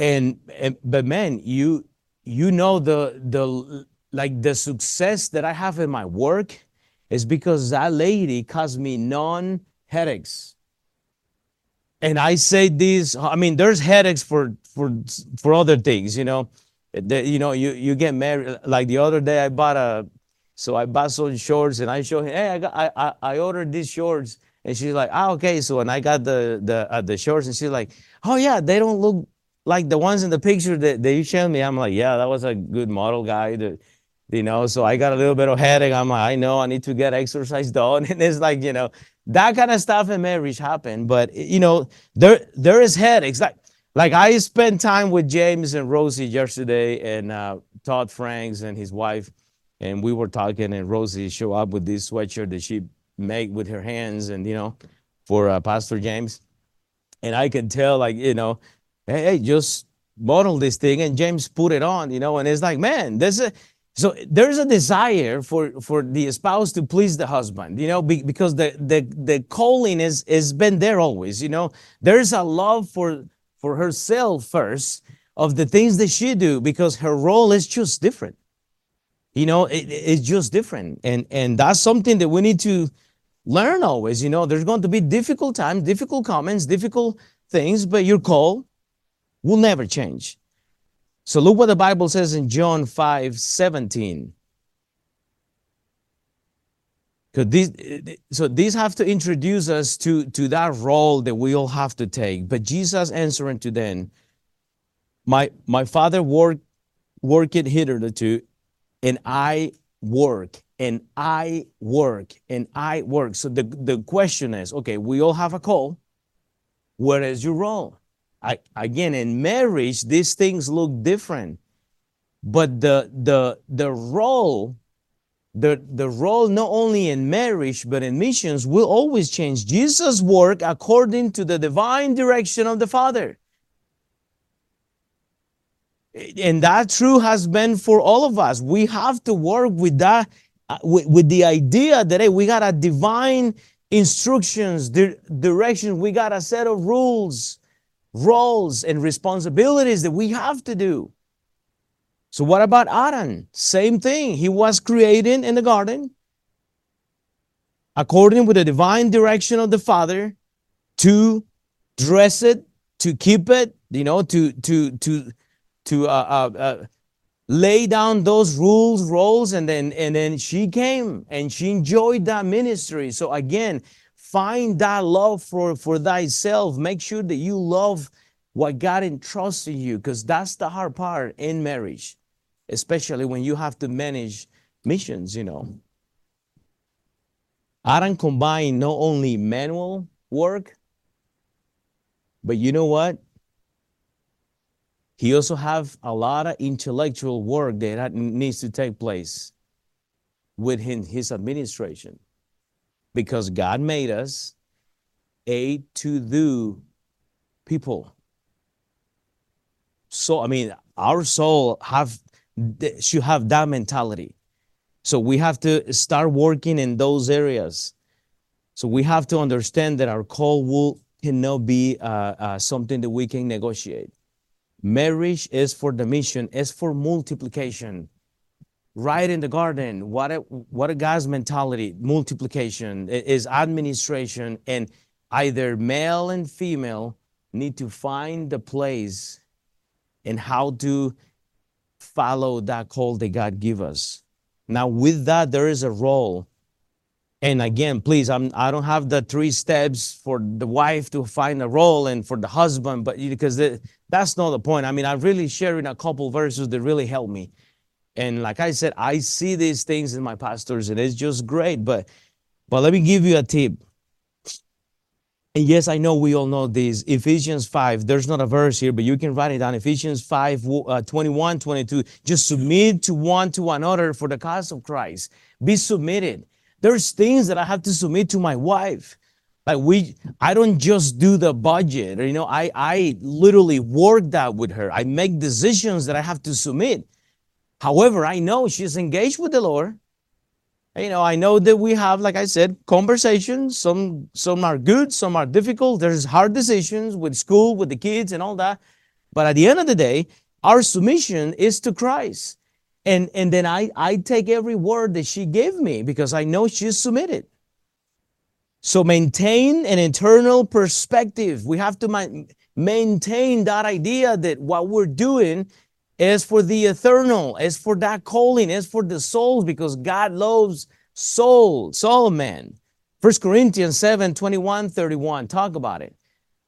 and, 0.00 0.40
and 0.58 0.76
but 0.82 1.04
man 1.04 1.40
you 1.44 1.86
you 2.24 2.50
know 2.50 2.78
the 2.78 3.20
the 3.22 3.86
like 4.12 4.40
the 4.40 4.54
success 4.54 5.28
that 5.28 5.44
i 5.44 5.52
have 5.52 5.78
in 5.78 5.90
my 5.90 6.04
work 6.04 6.58
is 7.10 7.24
because 7.24 7.70
that 7.70 7.92
lady 7.92 8.42
caused 8.42 8.80
me 8.80 8.96
non 8.96 9.60
headaches 9.86 10.56
and 12.00 12.18
i 12.18 12.34
say 12.34 12.68
this 12.68 13.14
i 13.14 13.36
mean 13.36 13.56
there's 13.56 13.80
headaches 13.80 14.22
for 14.22 14.54
for 14.64 14.90
for 15.38 15.52
other 15.52 15.76
things 15.76 16.16
you 16.16 16.24
know 16.24 16.48
the, 16.94 17.22
you 17.22 17.38
know 17.38 17.52
you 17.52 17.72
you 17.72 17.94
get 17.94 18.14
married 18.14 18.58
like 18.64 18.88
the 18.88 18.96
other 18.96 19.20
day 19.20 19.44
i 19.44 19.48
bought 19.50 19.76
a 19.76 20.06
so 20.60 20.68
i 20.76 20.84
bought 20.94 21.10
some 21.10 21.36
shorts 21.36 21.80
and 21.80 21.90
i 21.90 21.98
show 22.02 22.20
him 22.20 22.32
hey 22.38 22.48
i 22.54 22.58
got 22.64 22.72
i 22.74 22.86
i, 23.04 23.08
I 23.30 23.38
ordered 23.38 23.70
these 23.76 23.90
shorts 23.96 24.38
and 24.64 24.76
she's 24.76 24.94
like 25.00 25.10
ah 25.12 25.30
okay 25.32 25.60
so 25.60 25.72
when 25.78 25.88
i 25.88 25.98
got 26.00 26.24
the 26.30 26.60
the 26.70 26.78
uh, 26.90 27.00
the 27.10 27.16
shorts 27.16 27.46
and 27.48 27.56
she's 27.56 27.74
like 27.78 27.90
oh 28.24 28.36
yeah 28.36 28.60
they 28.60 28.78
don't 28.78 29.00
look 29.00 29.18
like 29.64 29.88
the 29.88 29.98
ones 29.98 30.22
in 30.22 30.30
the 30.30 30.38
picture 30.38 30.76
that, 30.76 31.02
that 31.02 31.12
you 31.12 31.24
showed 31.24 31.48
me, 31.48 31.60
I'm 31.60 31.76
like, 31.76 31.92
yeah, 31.92 32.16
that 32.16 32.28
was 32.28 32.44
a 32.44 32.54
good 32.54 32.88
model 32.88 33.22
guy. 33.24 33.56
That, 33.56 33.78
you 34.30 34.42
know, 34.42 34.66
so 34.66 34.84
I 34.84 34.96
got 34.96 35.12
a 35.12 35.16
little 35.16 35.34
bit 35.34 35.48
of 35.48 35.58
headache. 35.58 35.92
I'm 35.92 36.08
like, 36.08 36.32
I 36.32 36.36
know 36.36 36.60
I 36.60 36.66
need 36.66 36.82
to 36.84 36.94
get 36.94 37.14
exercise 37.14 37.70
done. 37.82 38.06
And 38.06 38.22
it's 38.22 38.38
like, 38.38 38.62
you 38.62 38.72
know, 38.72 38.90
that 39.26 39.54
kind 39.56 39.70
of 39.70 39.80
stuff 39.80 40.10
in 40.10 40.22
marriage 40.22 40.58
happen. 40.58 41.06
But 41.06 41.34
you 41.34 41.60
know, 41.60 41.88
there 42.14 42.48
there 42.56 42.80
is 42.80 42.96
headaches. 42.96 43.40
Like 43.40 43.56
like 43.94 44.12
I 44.12 44.38
spent 44.38 44.80
time 44.80 45.10
with 45.10 45.28
James 45.28 45.74
and 45.74 45.90
Rosie 45.90 46.26
yesterday 46.26 47.18
and 47.18 47.30
uh, 47.30 47.58
Todd 47.84 48.10
Franks 48.10 48.62
and 48.62 48.76
his 48.76 48.92
wife, 48.92 49.30
and 49.80 50.02
we 50.02 50.12
were 50.12 50.28
talking, 50.28 50.72
and 50.72 50.88
Rosie 50.88 51.28
showed 51.28 51.54
up 51.54 51.70
with 51.70 51.86
this 51.86 52.10
sweatshirt 52.10 52.50
that 52.50 52.62
she 52.62 52.82
made 53.16 53.52
with 53.52 53.68
her 53.68 53.82
hands, 53.82 54.28
and 54.28 54.46
you 54.46 54.54
know, 54.54 54.76
for 55.26 55.48
uh, 55.48 55.60
Pastor 55.60 55.98
James. 55.98 56.40
And 57.22 57.34
I 57.34 57.48
could 57.50 57.70
tell, 57.70 57.98
like, 57.98 58.16
you 58.16 58.32
know, 58.34 58.60
hey, 59.06 59.22
hey, 59.22 59.38
just 59.38 59.86
model 60.18 60.58
this 60.58 60.76
thing. 60.76 61.02
And 61.02 61.16
James 61.16 61.48
put 61.48 61.72
it 61.72 61.82
on, 61.82 62.10
you 62.10 62.20
know, 62.20 62.38
and 62.38 62.48
it's 62.48 62.62
like, 62.62 62.78
man, 62.78 63.18
there's 63.18 63.40
a 63.40 63.52
so 63.96 64.14
there's 64.28 64.58
a 64.58 64.64
desire 64.64 65.42
for 65.42 65.72
for 65.80 66.02
the 66.02 66.30
spouse 66.30 66.72
to 66.72 66.82
please 66.82 67.16
the 67.16 67.26
husband, 67.26 67.80
you 67.80 67.88
know, 67.88 68.00
be, 68.02 68.22
because 68.22 68.54
the 68.54 68.74
the 68.78 69.00
the 69.16 69.40
calling 69.48 70.00
is 70.00 70.22
is 70.24 70.52
been 70.52 70.78
there 70.78 71.00
always, 71.00 71.42
you 71.42 71.48
know. 71.48 71.70
There's 72.00 72.32
a 72.32 72.42
love 72.42 72.88
for 72.88 73.24
for 73.58 73.76
herself 73.76 74.44
first 74.44 75.04
of 75.36 75.56
the 75.56 75.66
things 75.66 75.96
that 75.98 76.08
she 76.08 76.34
do 76.34 76.60
because 76.60 76.96
her 76.96 77.16
role 77.16 77.52
is 77.52 77.66
just 77.66 78.00
different. 78.00 78.36
You 79.34 79.46
know, 79.46 79.66
it, 79.66 79.86
it's 79.88 80.22
just 80.22 80.52
different, 80.52 81.00
and 81.04 81.26
and 81.30 81.58
that's 81.58 81.80
something 81.80 82.18
that 82.18 82.28
we 82.28 82.40
need 82.40 82.60
to 82.60 82.88
learn 83.44 83.82
always. 83.82 84.22
You 84.22 84.30
know, 84.30 84.46
there's 84.46 84.64
going 84.64 84.82
to 84.82 84.88
be 84.88 85.00
difficult 85.00 85.56
times, 85.56 85.84
difficult 85.84 86.24
comments, 86.24 86.66
difficult 86.66 87.18
things, 87.48 87.86
but 87.86 88.04
your 88.04 88.18
call 88.18 88.66
will 89.42 89.56
never 89.56 89.86
change. 89.86 90.38
So 91.24 91.40
look 91.40 91.56
what 91.56 91.66
the 91.66 91.76
Bible 91.76 92.08
says 92.08 92.34
in 92.34 92.48
John 92.48 92.86
5 92.86 93.38
17. 93.38 94.32
Because 97.32 97.70
so 98.32 98.48
these 98.48 98.74
have 98.74 98.96
to 98.96 99.06
introduce 99.06 99.68
us 99.68 99.96
to, 99.98 100.24
to 100.30 100.48
that 100.48 100.74
role 100.74 101.22
that 101.22 101.36
we 101.36 101.54
all 101.54 101.68
have 101.68 101.94
to 101.96 102.08
take. 102.08 102.48
But 102.48 102.64
Jesus 102.64 103.12
answering 103.12 103.60
to 103.60 103.70
them, 103.70 104.10
my, 105.26 105.50
my 105.66 105.84
father 105.84 106.24
work, 106.24 106.58
work 107.22 107.54
it 107.54 107.66
hitherto, 107.66 108.42
and 109.02 109.18
I 109.24 109.72
work, 110.00 110.62
and 110.78 111.02
I 111.16 111.66
work, 111.80 112.32
and 112.48 112.68
I 112.74 113.02
work. 113.02 113.34
So 113.34 113.48
the, 113.48 113.62
the 113.62 114.02
question 114.02 114.54
is, 114.54 114.72
okay, 114.72 114.98
we 114.98 115.20
all 115.20 115.34
have 115.34 115.54
a 115.54 115.60
call. 115.60 115.98
Where 116.96 117.22
is 117.22 117.42
your 117.42 117.54
role? 117.54 117.98
I, 118.42 118.58
again, 118.76 119.14
in 119.14 119.42
marriage, 119.42 120.02
these 120.02 120.34
things 120.34 120.68
look 120.68 121.02
different. 121.02 121.58
But 122.42 122.80
the 122.80 123.10
the 123.12 123.58
the 123.68 123.92
role, 123.92 124.76
the, 125.54 125.82
the 125.92 126.08
role 126.08 126.48
not 126.48 126.70
only 126.70 127.10
in 127.10 127.28
marriage 127.28 127.86
but 127.88 128.02
in 128.02 128.18
missions 128.18 128.66
will 128.66 128.86
always 128.86 129.30
change. 129.30 129.66
Jesus 129.66 130.22
work 130.22 130.62
according 130.62 131.32
to 131.32 131.44
the 131.44 131.58
divine 131.58 132.14
direction 132.14 132.66
of 132.66 132.78
the 132.78 132.86
Father. 132.86 133.39
And 136.14 136.62
that 136.62 136.90
true 136.90 137.20
has 137.20 137.46
been 137.46 137.76
for 137.76 138.00
all 138.00 138.24
of 138.24 138.38
us. 138.38 138.60
We 138.60 138.86
have 138.86 139.22
to 139.24 139.34
work 139.34 139.72
with 139.72 139.98
that, 139.98 140.28
uh, 140.68 140.78
with, 140.82 141.06
with 141.06 141.28
the 141.28 141.44
idea 141.44 142.04
that 142.04 142.20
hey, 142.20 142.28
we 142.28 142.46
got 142.46 142.62
a 142.62 142.72
divine 142.72 143.54
instructions, 143.90 144.88
di- 144.88 145.14
direction, 145.38 145.98
we 145.98 146.10
got 146.12 146.32
a 146.32 146.40
set 146.40 146.66
of 146.66 146.84
rules 146.84 147.58
roles 148.12 148.82
and 148.82 149.02
responsibilities 149.02 150.02
that 150.02 150.10
we 150.10 150.30
have 150.30 150.64
to 150.64 150.74
do. 150.74 151.12
So, 152.30 152.44
what 152.44 152.62
about 152.62 152.88
Adam? 152.88 153.48
Same 153.52 154.00
thing. 154.00 154.36
He 154.36 154.48
was 154.48 154.80
created 154.80 155.44
in 155.44 155.54
the 155.54 155.62
garden 155.62 156.10
according 157.96 158.46
with 158.46 158.56
the 158.56 158.64
divine 158.64 159.10
direction 159.10 159.58
of 159.58 159.70
the 159.70 159.78
Father 159.78 160.36
to 160.98 161.44
dress 161.96 162.42
it, 162.42 162.64
to 163.00 163.14
keep 163.16 163.50
it, 163.50 163.76
you 163.90 164.04
know, 164.04 164.22
to 164.22 164.52
to 164.52 164.96
to 164.98 165.32
to 165.90 166.08
uh, 166.08 166.10
uh, 166.10 166.58
uh, 166.58 166.84
lay 167.48 167.86
down 167.86 168.24
those 168.24 168.56
rules, 168.56 169.08
roles, 169.08 169.52
and 169.52 169.68
then 169.68 169.92
and 169.92 170.14
then 170.14 170.38
she 170.38 170.66
came 170.66 171.26
and 171.28 171.52
she 171.52 171.70
enjoyed 171.70 172.24
that 172.24 172.44
ministry. 172.46 173.10
So 173.10 173.32
again, 173.32 173.82
Find 174.30 174.78
that 174.78 175.02
love 175.02 175.42
for, 175.42 175.74
for 175.74 175.98
thyself. 175.98 176.76
Make 176.76 177.00
sure 177.00 177.20
that 177.20 177.34
you 177.34 177.58
love 177.58 178.08
what 178.52 178.78
God 178.78 179.02
entrusted 179.02 179.74
you, 179.74 179.98
because 179.98 180.22
that's 180.22 180.54
the 180.54 180.68
hard 180.68 180.94
part 180.94 181.34
in 181.36 181.64
marriage, 181.64 182.16
especially 182.68 183.24
when 183.24 183.42
you 183.42 183.56
have 183.56 183.76
to 183.80 183.88
manage 183.88 184.46
missions, 184.84 185.34
you 185.34 185.42
know. 185.42 185.80
Adam 187.84 188.16
combined 188.16 188.78
not 188.78 188.94
only 188.94 189.36
manual 189.36 190.06
work, 190.30 190.76
but 192.44 192.56
you 192.56 192.70
know 192.70 192.86
what? 192.86 193.18
He 195.20 195.34
also 195.34 195.54
have 195.54 195.98
a 196.02 196.14
lot 196.14 196.46
of 196.46 196.56
intellectual 196.58 197.42
work 197.42 197.78
that 197.80 198.14
needs 198.14 198.60
to 198.60 198.70
take 198.70 198.98
place 198.98 199.52
within 200.56 201.02
his 201.02 201.30
administration 201.30 202.18
because 203.14 203.50
God 203.50 203.82
made 203.82 204.10
us 204.10 204.54
a 205.46 205.82
to 205.96 206.20
do 206.20 206.80
people. 207.66 208.16
So 210.08 210.40
I 210.40 210.46
mean, 210.46 210.74
our 210.96 211.22
soul 211.24 211.76
have 211.82 212.18
should 213.00 213.22
have 213.22 213.46
that 213.50 213.68
mentality. 213.68 214.34
So 215.04 215.18
we 215.18 215.36
have 215.36 215.60
to 215.60 215.92
start 215.92 216.32
working 216.32 216.78
in 216.78 216.96
those 216.96 217.28
areas. 217.28 217.92
So 218.72 218.88
we 218.88 219.02
have 219.02 219.26
to 219.26 219.38
understand 219.38 220.00
that 220.00 220.08
our 220.08 220.24
call 220.24 220.64
will 220.64 220.98
cannot 221.22 221.66
be 221.66 221.98
uh, 222.00 222.06
uh, 222.08 222.58
something 222.58 223.02
that 223.02 223.10
we 223.10 223.26
can 223.26 223.46
negotiate. 223.46 224.10
Marriage 224.82 225.48
is 225.52 225.74
for 225.74 225.92
the 225.92 226.06
mission, 226.06 226.48
is 226.52 226.70
for 226.70 226.94
multiplication. 226.94 228.08
Right 228.94 229.30
in 229.30 229.40
the 229.40 229.48
garden 229.48 230.10
what 230.10 230.32
a 230.32 230.36
what 230.38 230.90
a 230.90 230.94
guy's 230.96 231.28
mentality 231.28 231.94
multiplication 231.98 233.08
is 233.08 233.46
administration 233.46 234.58
and 234.66 234.90
either 235.30 235.76
male 235.76 236.30
and 236.30 236.50
female 236.50 237.16
need 237.52 237.76
to 237.78 237.88
find 237.88 238.50
the 238.50 238.58
place 238.58 239.40
and 240.24 240.40
how 240.40 240.72
to 240.72 241.14
follow 242.00 242.60
that 242.60 242.88
call 242.88 243.16
that 243.18 243.28
god 243.28 243.60
give 243.60 243.80
us. 243.80 244.24
Now 244.66 244.88
with 244.88 245.24
that 245.26 245.52
there 245.52 245.68
is 245.68 245.82
a 245.82 245.90
role. 245.90 246.48
And 247.42 247.62
again 247.62 248.00
please 248.00 248.28
I'm, 248.28 248.50
i 248.54 248.70
don't 248.70 248.82
have 248.82 249.08
the 249.08 249.22
three 249.22 249.52
steps 249.52 250.12
for 250.12 250.42
the 250.42 250.66
wife 250.66 251.10
to 251.10 251.24
find 251.24 251.62
a 251.62 251.68
role 251.68 252.08
and 252.08 252.26
for 252.26 252.36
the 252.36 252.48
husband 252.48 253.04
but 253.04 253.16
because 253.16 253.56
that's 254.10 254.36
not 254.36 254.50
the 254.50 254.60
point 254.60 254.84
i 254.84 254.92
mean 254.92 255.06
i'm 255.06 255.20
really 255.20 255.48
sharing 255.48 255.86
a 255.86 255.94
couple 255.94 256.30
verses 256.30 256.68
that 256.68 256.80
really 256.80 257.06
help 257.06 257.30
me 257.30 257.50
and 258.16 258.42
like 258.42 258.60
I 258.60 258.72
said, 258.72 258.92
I 258.96 259.18
see 259.20 259.54
these 259.54 259.84
things 259.84 260.14
in 260.14 260.22
my 260.22 260.34
pastors, 260.34 260.90
and 260.90 260.98
it's 260.98 261.14
just 261.14 261.46
great. 261.46 261.84
But 261.84 262.08
but 262.68 262.82
let 262.82 262.92
me 262.92 263.00
give 263.00 263.24
you 263.24 263.38
a 263.38 263.42
tip. 263.42 263.72
And 265.54 265.64
yes, 265.64 265.88
I 265.88 265.98
know 265.98 266.14
we 266.14 266.36
all 266.36 266.46
know 266.46 266.68
this. 266.68 267.02
Ephesians 267.08 267.66
5, 267.66 268.06
there's 268.06 268.28
not 268.28 268.40
a 268.40 268.46
verse 268.46 268.78
here, 268.78 268.92
but 268.92 269.02
you 269.02 269.18
can 269.18 269.34
write 269.34 269.50
it 269.50 269.58
down. 269.58 269.74
Ephesians 269.74 270.24
5, 270.24 270.64
uh, 270.86 271.02
21, 271.02 271.58
22. 271.58 272.04
Just 272.24 272.46
submit 272.46 273.02
to 273.04 273.14
one 273.14 273.50
to 273.52 273.70
another 273.70 274.14
for 274.14 274.28
the 274.28 274.38
cause 274.38 274.70
of 274.70 274.84
Christ. 274.84 275.32
Be 275.64 275.74
submitted. 275.74 276.46
There's 276.82 277.10
things 277.10 277.48
that 277.48 277.58
I 277.58 277.64
have 277.64 277.82
to 277.82 277.92
submit 277.92 278.28
to 278.30 278.38
my 278.38 278.54
wife. 278.54 279.18
Like 279.70 279.84
we, 279.84 280.16
I 280.40 280.52
don't 280.52 280.78
just 280.78 281.18
do 281.18 281.36
the 281.36 281.54
budget. 281.54 282.18
You 282.18 282.32
know, 282.32 282.44
I, 282.44 282.72
I 282.74 283.16
literally 283.20 283.78
work 283.78 284.24
that 284.30 284.56
with 284.56 284.72
her. 284.72 284.90
I 284.90 285.04
make 285.04 285.38
decisions 285.38 286.06
that 286.06 286.16
I 286.16 286.20
have 286.20 286.42
to 286.42 286.54
submit. 286.56 287.06
However, 287.80 288.26
I 288.26 288.40
know 288.40 288.66
she's 288.66 288.96
engaged 288.96 289.38
with 289.38 289.52
the 289.52 289.60
Lord. 289.60 289.96
You 290.96 291.08
know, 291.08 291.22
I 291.22 291.36
know 291.36 291.60
that 291.60 291.76
we 291.76 291.94
have, 291.94 292.20
like 292.20 292.34
I 292.34 292.46
said, 292.46 292.76
conversations. 292.86 293.78
Some 293.78 294.28
some 294.34 294.64
are 294.64 294.76
good, 294.76 295.12
some 295.12 295.36
are 295.36 295.46
difficult. 295.46 296.00
There's 296.00 296.24
hard 296.24 296.52
decisions 296.52 297.16
with 297.16 297.36
school, 297.36 297.76
with 297.76 297.90
the 297.90 297.96
kids, 297.96 298.32
and 298.32 298.42
all 298.42 298.56
that. 298.56 298.80
But 299.32 299.46
at 299.46 299.54
the 299.54 299.68
end 299.68 299.78
of 299.78 299.86
the 299.86 299.94
day, 299.94 300.26
our 300.64 300.82
submission 300.82 301.54
is 301.54 301.78
to 301.82 301.92
Christ. 301.92 302.58
And 303.04 303.30
and 303.34 303.52
then 303.52 303.66
I 303.66 303.90
I 303.94 304.16
take 304.16 304.48
every 304.48 304.74
word 304.74 305.14
that 305.14 305.26
she 305.26 305.46
gave 305.46 305.76
me 305.76 306.02
because 306.02 306.34
I 306.34 306.42
know 306.42 306.66
she's 306.66 306.98
submitted. 306.98 307.46
So 308.80 309.04
maintain 309.04 309.84
an 309.84 309.98
internal 309.98 310.64
perspective. 310.64 311.66
We 311.66 311.78
have 311.78 311.98
to 311.98 312.08
ma- 312.08 312.26
maintain 312.76 313.64
that 313.64 313.84
idea 313.84 314.36
that 314.36 314.58
what 314.60 314.88
we're 314.88 315.06
doing 315.06 315.70
is 316.18 316.44
for 316.44 316.62
the 316.62 316.86
eternal, 316.86 317.56
is 317.56 317.76
for 317.76 317.96
that 317.96 318.24
calling, 318.24 318.70
is 318.70 318.86
for 318.86 319.02
the 319.02 319.20
souls, 319.20 319.64
because 319.64 319.96
God 319.96 320.32
loves 320.32 320.86
soul, 321.14 321.92
soul 321.92 322.30
man. 322.30 322.74
1 323.20 323.34
Corinthians 323.40 323.98
7, 323.98 324.34
21, 324.34 324.88
31. 324.88 325.46
Talk 325.48 325.76
about 325.76 326.00
it. 326.00 326.14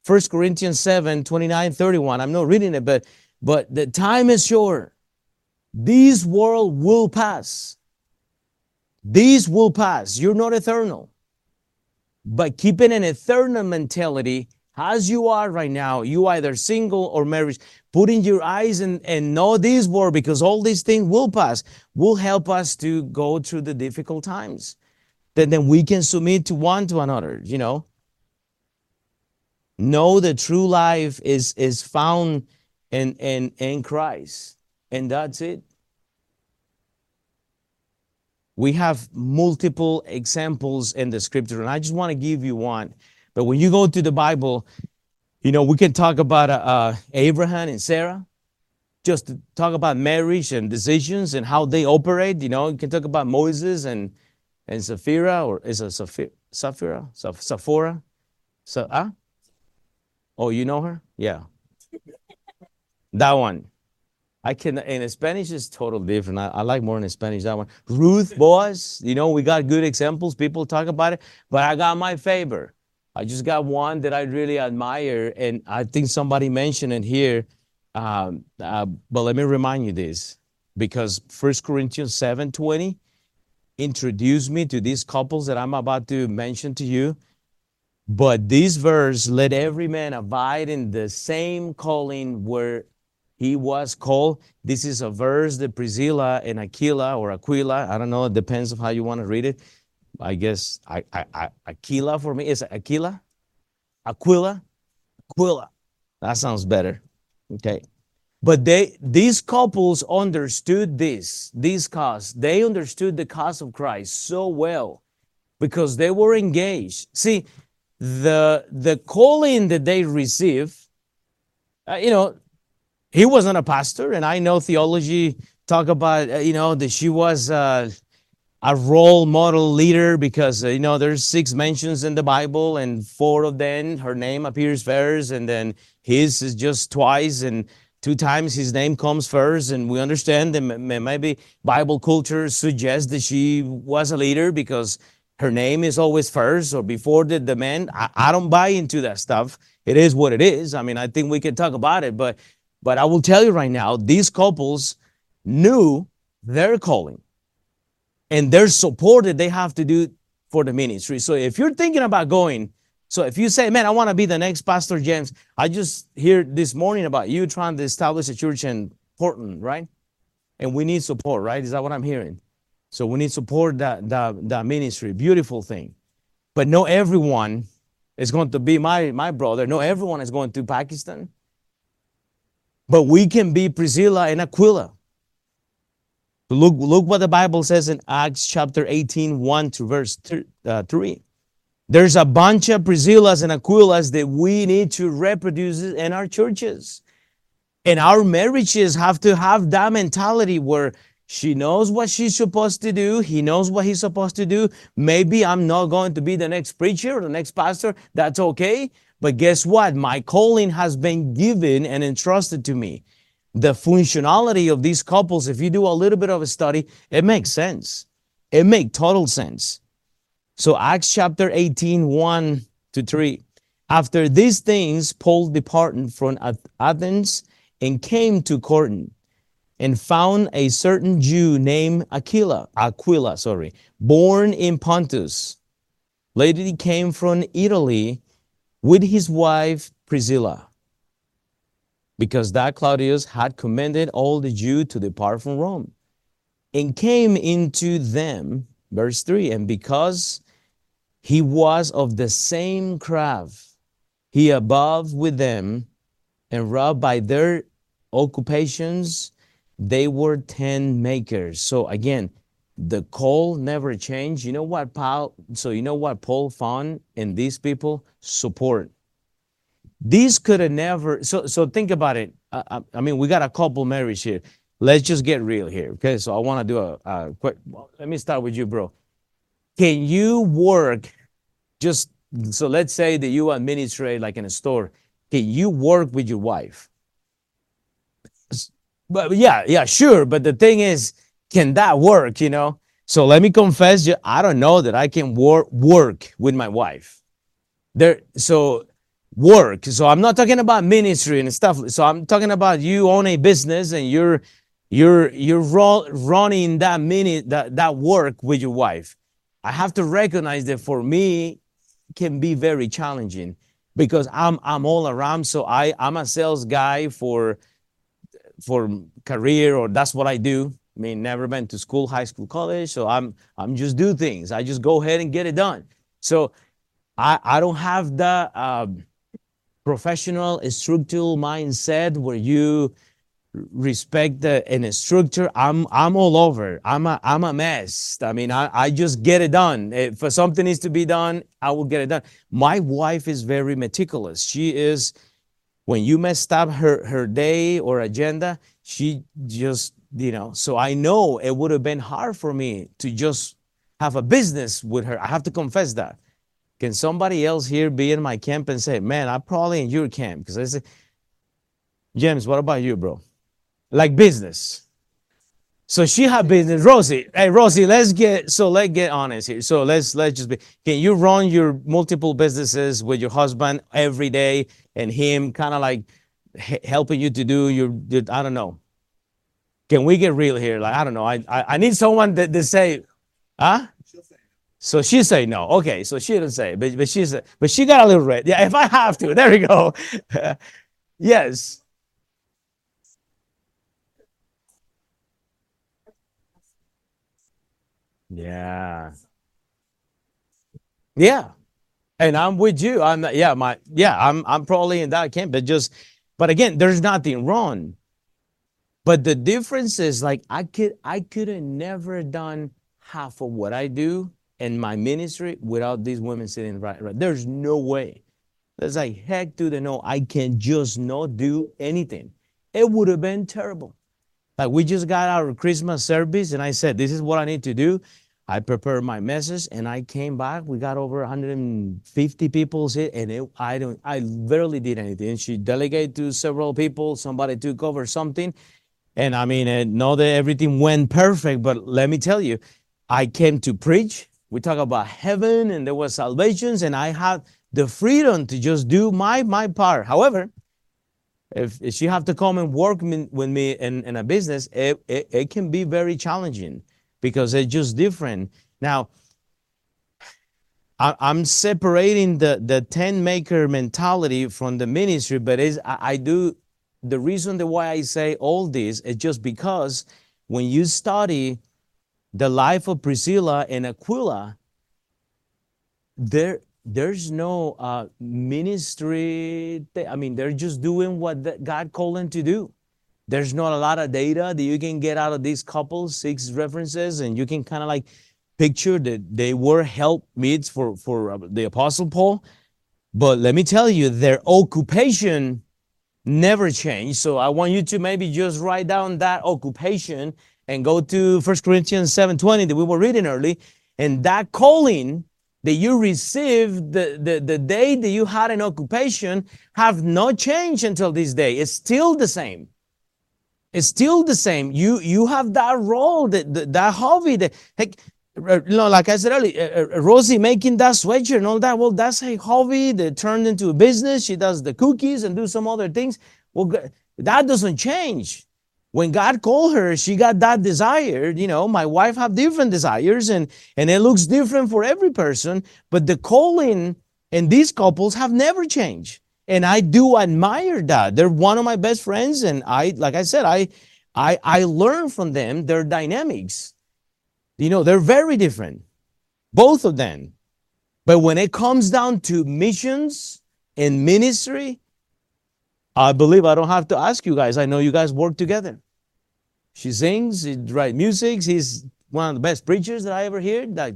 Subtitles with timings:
[0.06, 2.20] 1 Corinthians 7, 29, 31.
[2.20, 3.06] I'm not reading it, but
[3.40, 4.94] but the time is short.
[5.74, 7.76] This world will pass.
[9.02, 10.18] These will pass.
[10.18, 11.11] You're not eternal.
[12.24, 17.58] But keeping an eternal mentality as you are right now, you either single or married,
[17.92, 21.62] putting your eyes and, and know this world because all these things will pass,
[21.94, 24.76] will help us to go through the difficult times.
[25.34, 27.84] Then, then we can submit to one to another, you know.
[29.78, 32.46] Know the true life is, is found
[32.90, 34.56] in, in, in Christ.
[34.90, 35.62] And that's it.
[38.62, 42.94] We have multiple examples in the scripture, and I just want to give you one.
[43.34, 44.68] But when you go to the Bible,
[45.40, 48.24] you know, we can talk about uh, uh, Abraham and Sarah,
[49.02, 52.40] just to talk about marriage and decisions and how they operate.
[52.40, 54.12] You know, you can talk about Moses and
[54.68, 56.30] and Sapphira, or is it Sapphira?
[56.52, 57.08] Sapphira?
[57.14, 58.00] Sapphira?
[58.64, 59.10] So, ah?
[60.38, 61.02] Oh, you know her?
[61.16, 61.40] Yeah.
[63.12, 63.71] That one.
[64.44, 66.38] I can in Spanish is totally different.
[66.38, 67.68] I, I, like more in Spanish that one.
[67.88, 70.34] Ruth Boaz, you know, we got good examples.
[70.34, 72.74] People talk about it, but I got my favor.
[73.14, 77.46] I just got one that I really admire, and I think somebody mentioned it here.
[77.94, 80.38] Um, uh, but let me remind you this,
[80.76, 82.98] because First Corinthians seven twenty
[83.78, 87.16] introduced me to these couples that I'm about to mention to you.
[88.08, 92.84] But this verse, let every man abide in the same calling where
[93.42, 94.40] he was called.
[94.62, 98.72] This is a verse that Priscilla and Aquila or Aquila, I don't know, it depends
[98.72, 99.58] on how you want to read it.
[100.20, 103.20] I guess I, I, I, Aquila for me is Aquila,
[104.06, 104.62] Aquila,
[105.30, 105.70] Aquila.
[106.20, 107.02] That sounds better.
[107.54, 107.82] Okay.
[108.44, 112.32] But they these couples understood this, this cause.
[112.34, 115.02] They understood the cause of Christ so well
[115.58, 117.08] because they were engaged.
[117.12, 117.46] See,
[117.98, 120.76] the the calling that they receive,
[121.88, 122.36] uh, you know,
[123.12, 125.36] he wasn't a pastor, and I know theology
[125.66, 127.90] talk about uh, you know that she was uh,
[128.62, 133.06] a role model leader because uh, you know there's six mentions in the Bible, and
[133.06, 137.66] four of them her name appears first, and then his is just twice, and
[138.00, 143.22] two times his name comes first, and we understand that maybe Bible culture suggests that
[143.22, 144.98] she was a leader because
[145.38, 147.90] her name is always first or before the, the man.
[147.92, 149.58] I, I don't buy into that stuff.
[149.84, 150.72] It is what it is.
[150.72, 152.38] I mean, I think we can talk about it, but
[152.82, 154.96] but I will tell you right now, these couples
[155.44, 156.06] knew
[156.42, 157.20] their calling
[158.30, 160.08] and their support that they have to do
[160.50, 161.18] for the ministry.
[161.18, 162.72] So if you're thinking about going,
[163.08, 166.08] so if you say, man, I want to be the next Pastor James, I just
[166.16, 169.86] hear this morning about you trying to establish a church in Portland, right?
[170.58, 171.62] And we need support, right?
[171.62, 172.40] Is that what I'm hearing?
[172.90, 175.12] So we need support that, that, that ministry.
[175.12, 175.94] Beautiful thing.
[176.54, 177.64] But no everyone
[178.16, 179.66] is going to be my, my brother.
[179.66, 181.28] No everyone is going to Pakistan.
[182.88, 184.92] But we can be Priscilla and Aquila.
[186.50, 190.18] Look, look what the Bible says in Acts chapter 18, 1 to verse
[190.66, 191.22] uh, 3.
[191.88, 197.02] There's a bunch of Priscillas and Aquilas that we need to reproduce in our churches.
[197.84, 200.92] And our marriages have to have that mentality where
[201.26, 203.20] she knows what she's supposed to do.
[203.20, 204.68] He knows what he's supposed to do.
[204.96, 207.94] Maybe I'm not going to be the next preacher or the next pastor.
[208.14, 208.90] That's okay.
[209.22, 209.94] But guess what?
[209.94, 213.04] My calling has been given and entrusted to me.
[213.54, 217.22] The functionality of these couples, if you do a little bit of a study, it
[217.22, 218.06] makes sense.
[218.50, 219.80] It makes total sense.
[220.56, 223.40] So Acts chapter 18, 1 to 3.
[223.88, 226.36] After these things, Paul departed from
[226.80, 227.44] Athens
[227.80, 229.12] and came to Corinth
[229.78, 235.58] and found a certain Jew named Aquila, Aquila, sorry, born in Pontus.
[236.34, 238.20] Later he came from Italy
[238.82, 240.68] with his wife Priscilla,
[242.18, 245.92] because that Claudius had commanded all the Jews to depart from Rome,
[246.74, 250.40] and came into them, verse 3, and because
[251.22, 253.64] he was of the same craft,
[254.30, 255.86] he abode with them,
[256.50, 257.64] and robbed by their
[258.12, 259.32] occupations,
[259.78, 261.60] they were tent makers.
[261.60, 262.30] So again,
[262.78, 264.44] the call never changed.
[264.44, 268.04] You know what Paul, so you know what Paul found in these people?
[268.20, 268.90] Support.
[270.00, 272.34] These could have never, so, so think about it.
[272.50, 274.40] I, I mean, we got a couple marriage here.
[274.80, 275.92] Let's just get real here.
[275.92, 276.18] Okay.
[276.18, 278.90] So I want to do a, a quick, well, let me start with you, bro.
[279.78, 281.12] Can you work
[281.80, 282.10] just,
[282.50, 284.90] so let's say that you administrate like in a store.
[285.30, 286.88] Can you work with your wife?
[289.08, 290.24] But yeah, yeah, sure.
[290.24, 291.12] But the thing is,
[291.52, 292.40] can that work?
[292.40, 292.78] You know.
[293.04, 296.68] So let me confess, you, I don't know that I can work work with my
[296.68, 297.20] wife.
[297.94, 298.86] There, so
[299.34, 299.84] work.
[299.86, 301.76] So I'm not talking about ministry and stuff.
[301.90, 304.40] So I'm talking about you own a business and you're
[304.92, 309.16] you're you're ro- running that minute that that work with your wife
[309.64, 311.58] i have to recognize that for me
[312.14, 313.56] can be very challenging
[313.96, 317.58] because i'm i'm all around so i i'm a sales guy for
[318.60, 322.46] for career or that's what i do i mean never been to school high school
[322.46, 324.52] college so i'm i'm just do things.
[324.52, 325.84] I just go ahead and get it done.
[326.20, 326.52] So
[327.18, 329.04] i i don't have the um,
[329.84, 332.94] professional structural mindset where you
[333.72, 335.50] respect the in a structure.
[335.54, 336.80] I'm i'm all over.
[336.84, 338.18] I'm a i'm a mess.
[338.22, 339.92] I mean i, I just get it done.
[339.92, 342.22] If something needs to be done i will get it done.
[342.50, 344.42] My wife is very meticulous.
[344.42, 345.12] She is
[345.84, 350.94] when you messed up her her day or agenda she just you know so i
[350.94, 353.56] know it would have been hard for me to just
[354.00, 356.18] have a business with her i have to confess that
[356.80, 360.08] can somebody else here be in my camp and say man i'm probably in your
[360.08, 360.82] camp because i say
[362.16, 363.20] james what about you bro
[363.92, 364.88] like business.
[365.86, 366.82] So she had business.
[366.82, 369.60] Rosie, hey Rosie, let's get so let's get honest here.
[369.60, 370.58] So let's let's just be.
[370.86, 375.82] Can you run your multiple businesses with your husband every day and him kind of
[375.82, 376.04] like
[376.84, 378.78] helping you to do your, your, I don't know.
[379.92, 380.80] Can we get real here?
[380.80, 381.26] Like I don't know.
[381.26, 383.04] I I, I need someone that to say,
[383.60, 383.88] huh?
[384.78, 385.68] So she say no.
[385.80, 388.46] Okay, so she didn't say, but but she said, but she got a little red.
[388.48, 389.94] Yeah, if I have to, there we go.
[391.18, 391.82] yes.
[398.30, 399.12] Yeah.
[401.16, 401.50] Yeah.
[402.18, 403.02] And I'm with you.
[403.02, 405.92] I'm yeah, my yeah, I'm I'm probably in that camp, but just
[406.38, 407.96] but again, there's nothing wrong.
[409.04, 413.72] But the difference is like I could I could have never done half of what
[413.72, 414.30] I do
[414.60, 417.18] in my ministry without these women sitting right right.
[417.18, 418.22] There's no way.
[418.78, 420.00] There's like heck to the no.
[420.04, 422.30] I can just not do anything.
[422.72, 423.94] It would have been terrible.
[424.56, 427.64] Like we just got our Christmas service, and I said, This is what I need
[427.64, 428.00] to do.
[428.48, 430.64] I prepared my message and I came back.
[430.66, 435.36] We got over 150 people sit and it, I don't I barely did anything.
[435.36, 438.52] She delegated to several people, somebody took over something.
[439.16, 442.58] And I mean, uh, not that everything went perfect, but let me tell you,
[443.08, 444.28] I came to preach.
[444.50, 447.42] We talk about heaven and there was salvations, and I had
[447.72, 450.06] the freedom to just do my my part.
[450.06, 450.50] However,
[451.54, 454.68] if, if she have to come and work me, with me in, in a business,
[454.72, 456.82] it, it, it can be very challenging
[457.20, 458.50] because they're just different.
[458.80, 459.08] Now,
[460.98, 466.56] I'm separating the, the tent maker mentality from the ministry, but is I, I do
[467.02, 470.06] the reason the why I say all this is just because
[470.46, 471.58] when you study
[472.32, 474.56] the life of Priscilla and Aquila,
[476.16, 479.86] there there's no uh, ministry.
[480.08, 482.72] I mean, they're just doing what God called them to do.
[483.28, 486.50] There's not a lot of data that you can get out of these couples, six
[486.50, 488.04] references, and you can kind of like
[488.58, 492.44] picture that they were help meets for, for uh, the Apostle Paul.
[493.14, 495.62] But let me tell you, their occupation
[496.24, 497.16] never change.
[497.16, 500.34] So I want you to maybe just write down that occupation
[500.68, 503.58] and go to 1 Corinthians 7:20 that we were reading early.
[503.98, 505.24] And that calling
[505.64, 510.84] that you received the, the, the day that you had an occupation have not changed
[510.84, 511.58] until this day.
[511.58, 512.68] It's still the same.
[513.72, 514.70] It's still the same.
[514.72, 517.36] You you have that role, that that, that hobby.
[517.36, 517.96] That heck,
[518.36, 521.78] you know, like I said earlier, uh, uh, Rosie making that sweatshirt and all that.
[521.78, 524.24] Well, that's a hobby that turned into a business.
[524.24, 526.18] She does the cookies and do some other things.
[526.54, 526.72] Well,
[527.18, 528.46] that doesn't change.
[528.92, 531.30] When God called her, she got that desire.
[531.30, 535.64] You know, my wife have different desires, and and it looks different for every person.
[535.90, 536.96] But the calling
[537.30, 541.16] and these couples have never changed and I do admire that.
[541.16, 543.68] They're one of my best friends, and I, like I said, I,
[544.14, 546.71] I, I learn from them their dynamics.
[547.58, 548.82] You know, they're very different,
[549.52, 550.34] both of them.
[551.04, 553.42] But when it comes down to missions
[553.76, 554.80] and ministry,
[555.94, 557.58] I believe I don't have to ask you guys.
[557.58, 558.80] I know you guys work together.
[559.74, 561.42] She sings, she writes music.
[561.42, 563.76] He's one of the best preachers that I ever heard.
[563.76, 563.94] That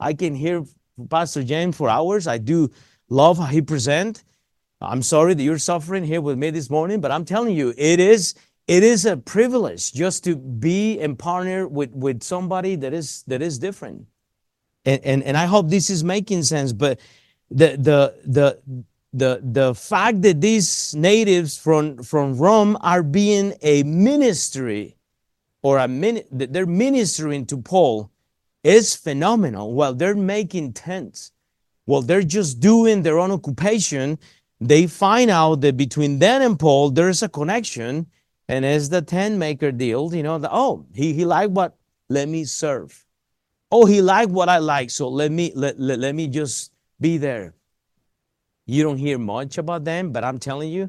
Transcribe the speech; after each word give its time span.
I 0.00 0.14
can 0.14 0.34
hear 0.34 0.64
Pastor 1.10 1.44
James 1.44 1.76
for 1.76 1.88
hours. 1.88 2.26
I 2.26 2.38
do 2.38 2.70
love 3.08 3.38
how 3.38 3.46
he 3.46 3.60
present. 3.60 4.24
I'm 4.80 5.02
sorry 5.02 5.34
that 5.34 5.42
you're 5.42 5.58
suffering 5.58 6.04
here 6.04 6.20
with 6.20 6.38
me 6.38 6.50
this 6.50 6.70
morning, 6.70 7.00
but 7.00 7.10
I'm 7.10 7.24
telling 7.24 7.56
you, 7.56 7.74
it 7.76 7.98
is 7.98 8.34
it 8.68 8.82
is 8.82 9.06
a 9.06 9.16
privilege 9.16 9.92
just 9.94 10.24
to 10.24 10.36
be 10.36 11.00
and 11.00 11.18
partner 11.18 11.66
with, 11.66 11.90
with 11.92 12.22
somebody 12.22 12.76
that 12.76 12.92
is 12.92 13.24
that 13.26 13.40
is 13.40 13.58
different. 13.58 14.06
And, 14.84 15.00
and 15.04 15.22
and 15.24 15.36
I 15.36 15.46
hope 15.46 15.68
this 15.68 15.90
is 15.90 16.04
making 16.04 16.42
sense. 16.42 16.72
But 16.72 17.00
the 17.50 17.76
the 17.78 18.14
the 18.24 18.84
the 19.14 19.40
the 19.42 19.74
fact 19.74 20.20
that 20.22 20.42
these 20.42 20.94
natives 20.94 21.56
from 21.56 22.02
from 22.02 22.36
Rome 22.36 22.76
are 22.82 23.02
being 23.02 23.54
a 23.62 23.82
ministry 23.84 24.96
or 25.62 25.78
a 25.78 25.88
min, 25.88 26.22
they're 26.30 26.66
ministering 26.66 27.46
to 27.46 27.56
Paul 27.56 28.10
is 28.62 28.94
phenomenal. 28.94 29.72
While 29.72 29.94
they're 29.94 30.14
making 30.14 30.74
tents, 30.74 31.32
while 31.86 32.02
they're 32.02 32.22
just 32.22 32.60
doing 32.60 33.02
their 33.02 33.18
own 33.18 33.30
occupation, 33.30 34.18
they 34.60 34.86
find 34.86 35.30
out 35.30 35.62
that 35.62 35.78
between 35.78 36.18
them 36.18 36.42
and 36.42 36.58
Paul, 36.58 36.90
there's 36.90 37.22
a 37.22 37.30
connection. 37.30 38.06
And 38.48 38.64
as 38.64 38.88
the 38.88 39.02
tent 39.02 39.36
maker 39.36 39.70
deal, 39.70 40.14
you 40.14 40.22
know, 40.22 40.38
the, 40.38 40.48
oh, 40.50 40.86
he, 40.94 41.12
he 41.12 41.24
liked 41.24 41.52
what? 41.52 41.76
Let 42.08 42.28
me 42.28 42.44
serve. 42.44 43.04
Oh, 43.70 43.84
he 43.84 44.00
liked 44.00 44.30
what 44.30 44.48
I 44.48 44.58
like, 44.58 44.90
so 44.90 45.08
let 45.08 45.30
me 45.30 45.52
let, 45.54 45.78
let, 45.78 45.98
let 45.98 46.14
me 46.14 46.26
just 46.26 46.72
be 46.98 47.18
there. 47.18 47.54
You 48.64 48.82
don't 48.82 48.96
hear 48.96 49.18
much 49.18 49.58
about 49.58 49.84
them, 49.84 50.10
but 50.10 50.24
I'm 50.24 50.38
telling 50.38 50.72
you, 50.72 50.88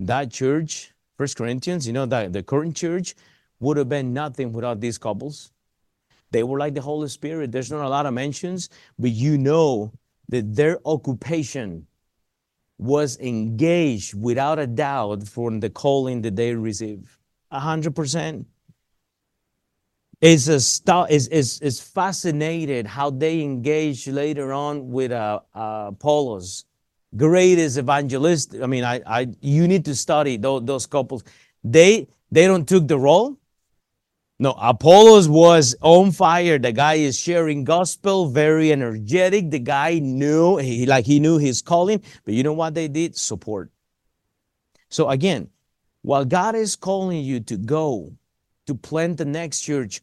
that 0.00 0.30
church, 0.30 0.92
First 1.16 1.36
Corinthians, 1.36 1.86
you 1.86 1.92
know, 1.92 2.06
that 2.06 2.32
the 2.32 2.42
current 2.42 2.76
church 2.76 3.14
would 3.60 3.78
have 3.78 3.88
been 3.88 4.12
nothing 4.12 4.52
without 4.52 4.80
these 4.80 4.98
couples. 4.98 5.52
They 6.30 6.42
were 6.42 6.58
like 6.58 6.74
the 6.74 6.82
Holy 6.82 7.08
Spirit. 7.08 7.50
There's 7.50 7.70
not 7.70 7.84
a 7.84 7.88
lot 7.88 8.06
of 8.06 8.12
mentions, 8.12 8.68
but 8.98 9.10
you 9.10 9.38
know 9.38 9.92
that 10.28 10.54
their 10.54 10.78
occupation 10.84 11.87
was 12.78 13.18
engaged 13.18 14.14
without 14.14 14.58
a 14.58 14.66
doubt 14.66 15.26
from 15.26 15.60
the 15.60 15.68
calling 15.70 16.22
that 16.22 16.36
they 16.36 16.54
received. 16.54 17.08
A 17.50 17.60
hundred 17.60 17.94
percent. 17.94 18.46
It's 20.20 20.48
a 20.48 20.60
st- 20.60 21.10
is 21.10 21.28
is 21.28 21.60
is 21.60 21.80
fascinated 21.80 22.86
how 22.86 23.10
they 23.10 23.40
engaged 23.40 24.08
later 24.08 24.52
on 24.52 24.90
with 24.90 25.12
uh, 25.12 25.40
uh, 25.54 25.86
Apollos, 25.90 26.64
greatest 27.16 27.78
evangelist. 27.78 28.56
I 28.60 28.66
mean, 28.66 28.84
I 28.84 29.00
I 29.06 29.28
you 29.40 29.68
need 29.68 29.84
to 29.84 29.94
study 29.94 30.36
those 30.36 30.64
those 30.64 30.86
couples. 30.86 31.22
They 31.62 32.08
they 32.32 32.46
don't 32.46 32.68
took 32.68 32.88
the 32.88 32.98
role. 32.98 33.38
No, 34.40 34.52
Apollos 34.52 35.28
was 35.28 35.74
on 35.80 36.12
fire. 36.12 36.58
The 36.58 36.70
guy 36.70 36.94
is 36.94 37.18
sharing 37.18 37.64
gospel, 37.64 38.28
very 38.28 38.70
energetic. 38.70 39.50
The 39.50 39.58
guy 39.58 39.98
knew 39.98 40.58
he 40.58 40.86
like 40.86 41.06
he 41.06 41.18
knew 41.18 41.38
his 41.38 41.60
calling, 41.60 42.02
but 42.24 42.34
you 42.34 42.44
know 42.44 42.52
what 42.52 42.74
they 42.74 42.86
did? 42.86 43.16
Support. 43.16 43.72
So 44.90 45.08
again, 45.08 45.50
while 46.02 46.24
God 46.24 46.54
is 46.54 46.76
calling 46.76 47.24
you 47.24 47.40
to 47.40 47.56
go 47.56 48.12
to 48.66 48.74
plant 48.76 49.18
the 49.18 49.24
next 49.24 49.60
church, 49.60 50.02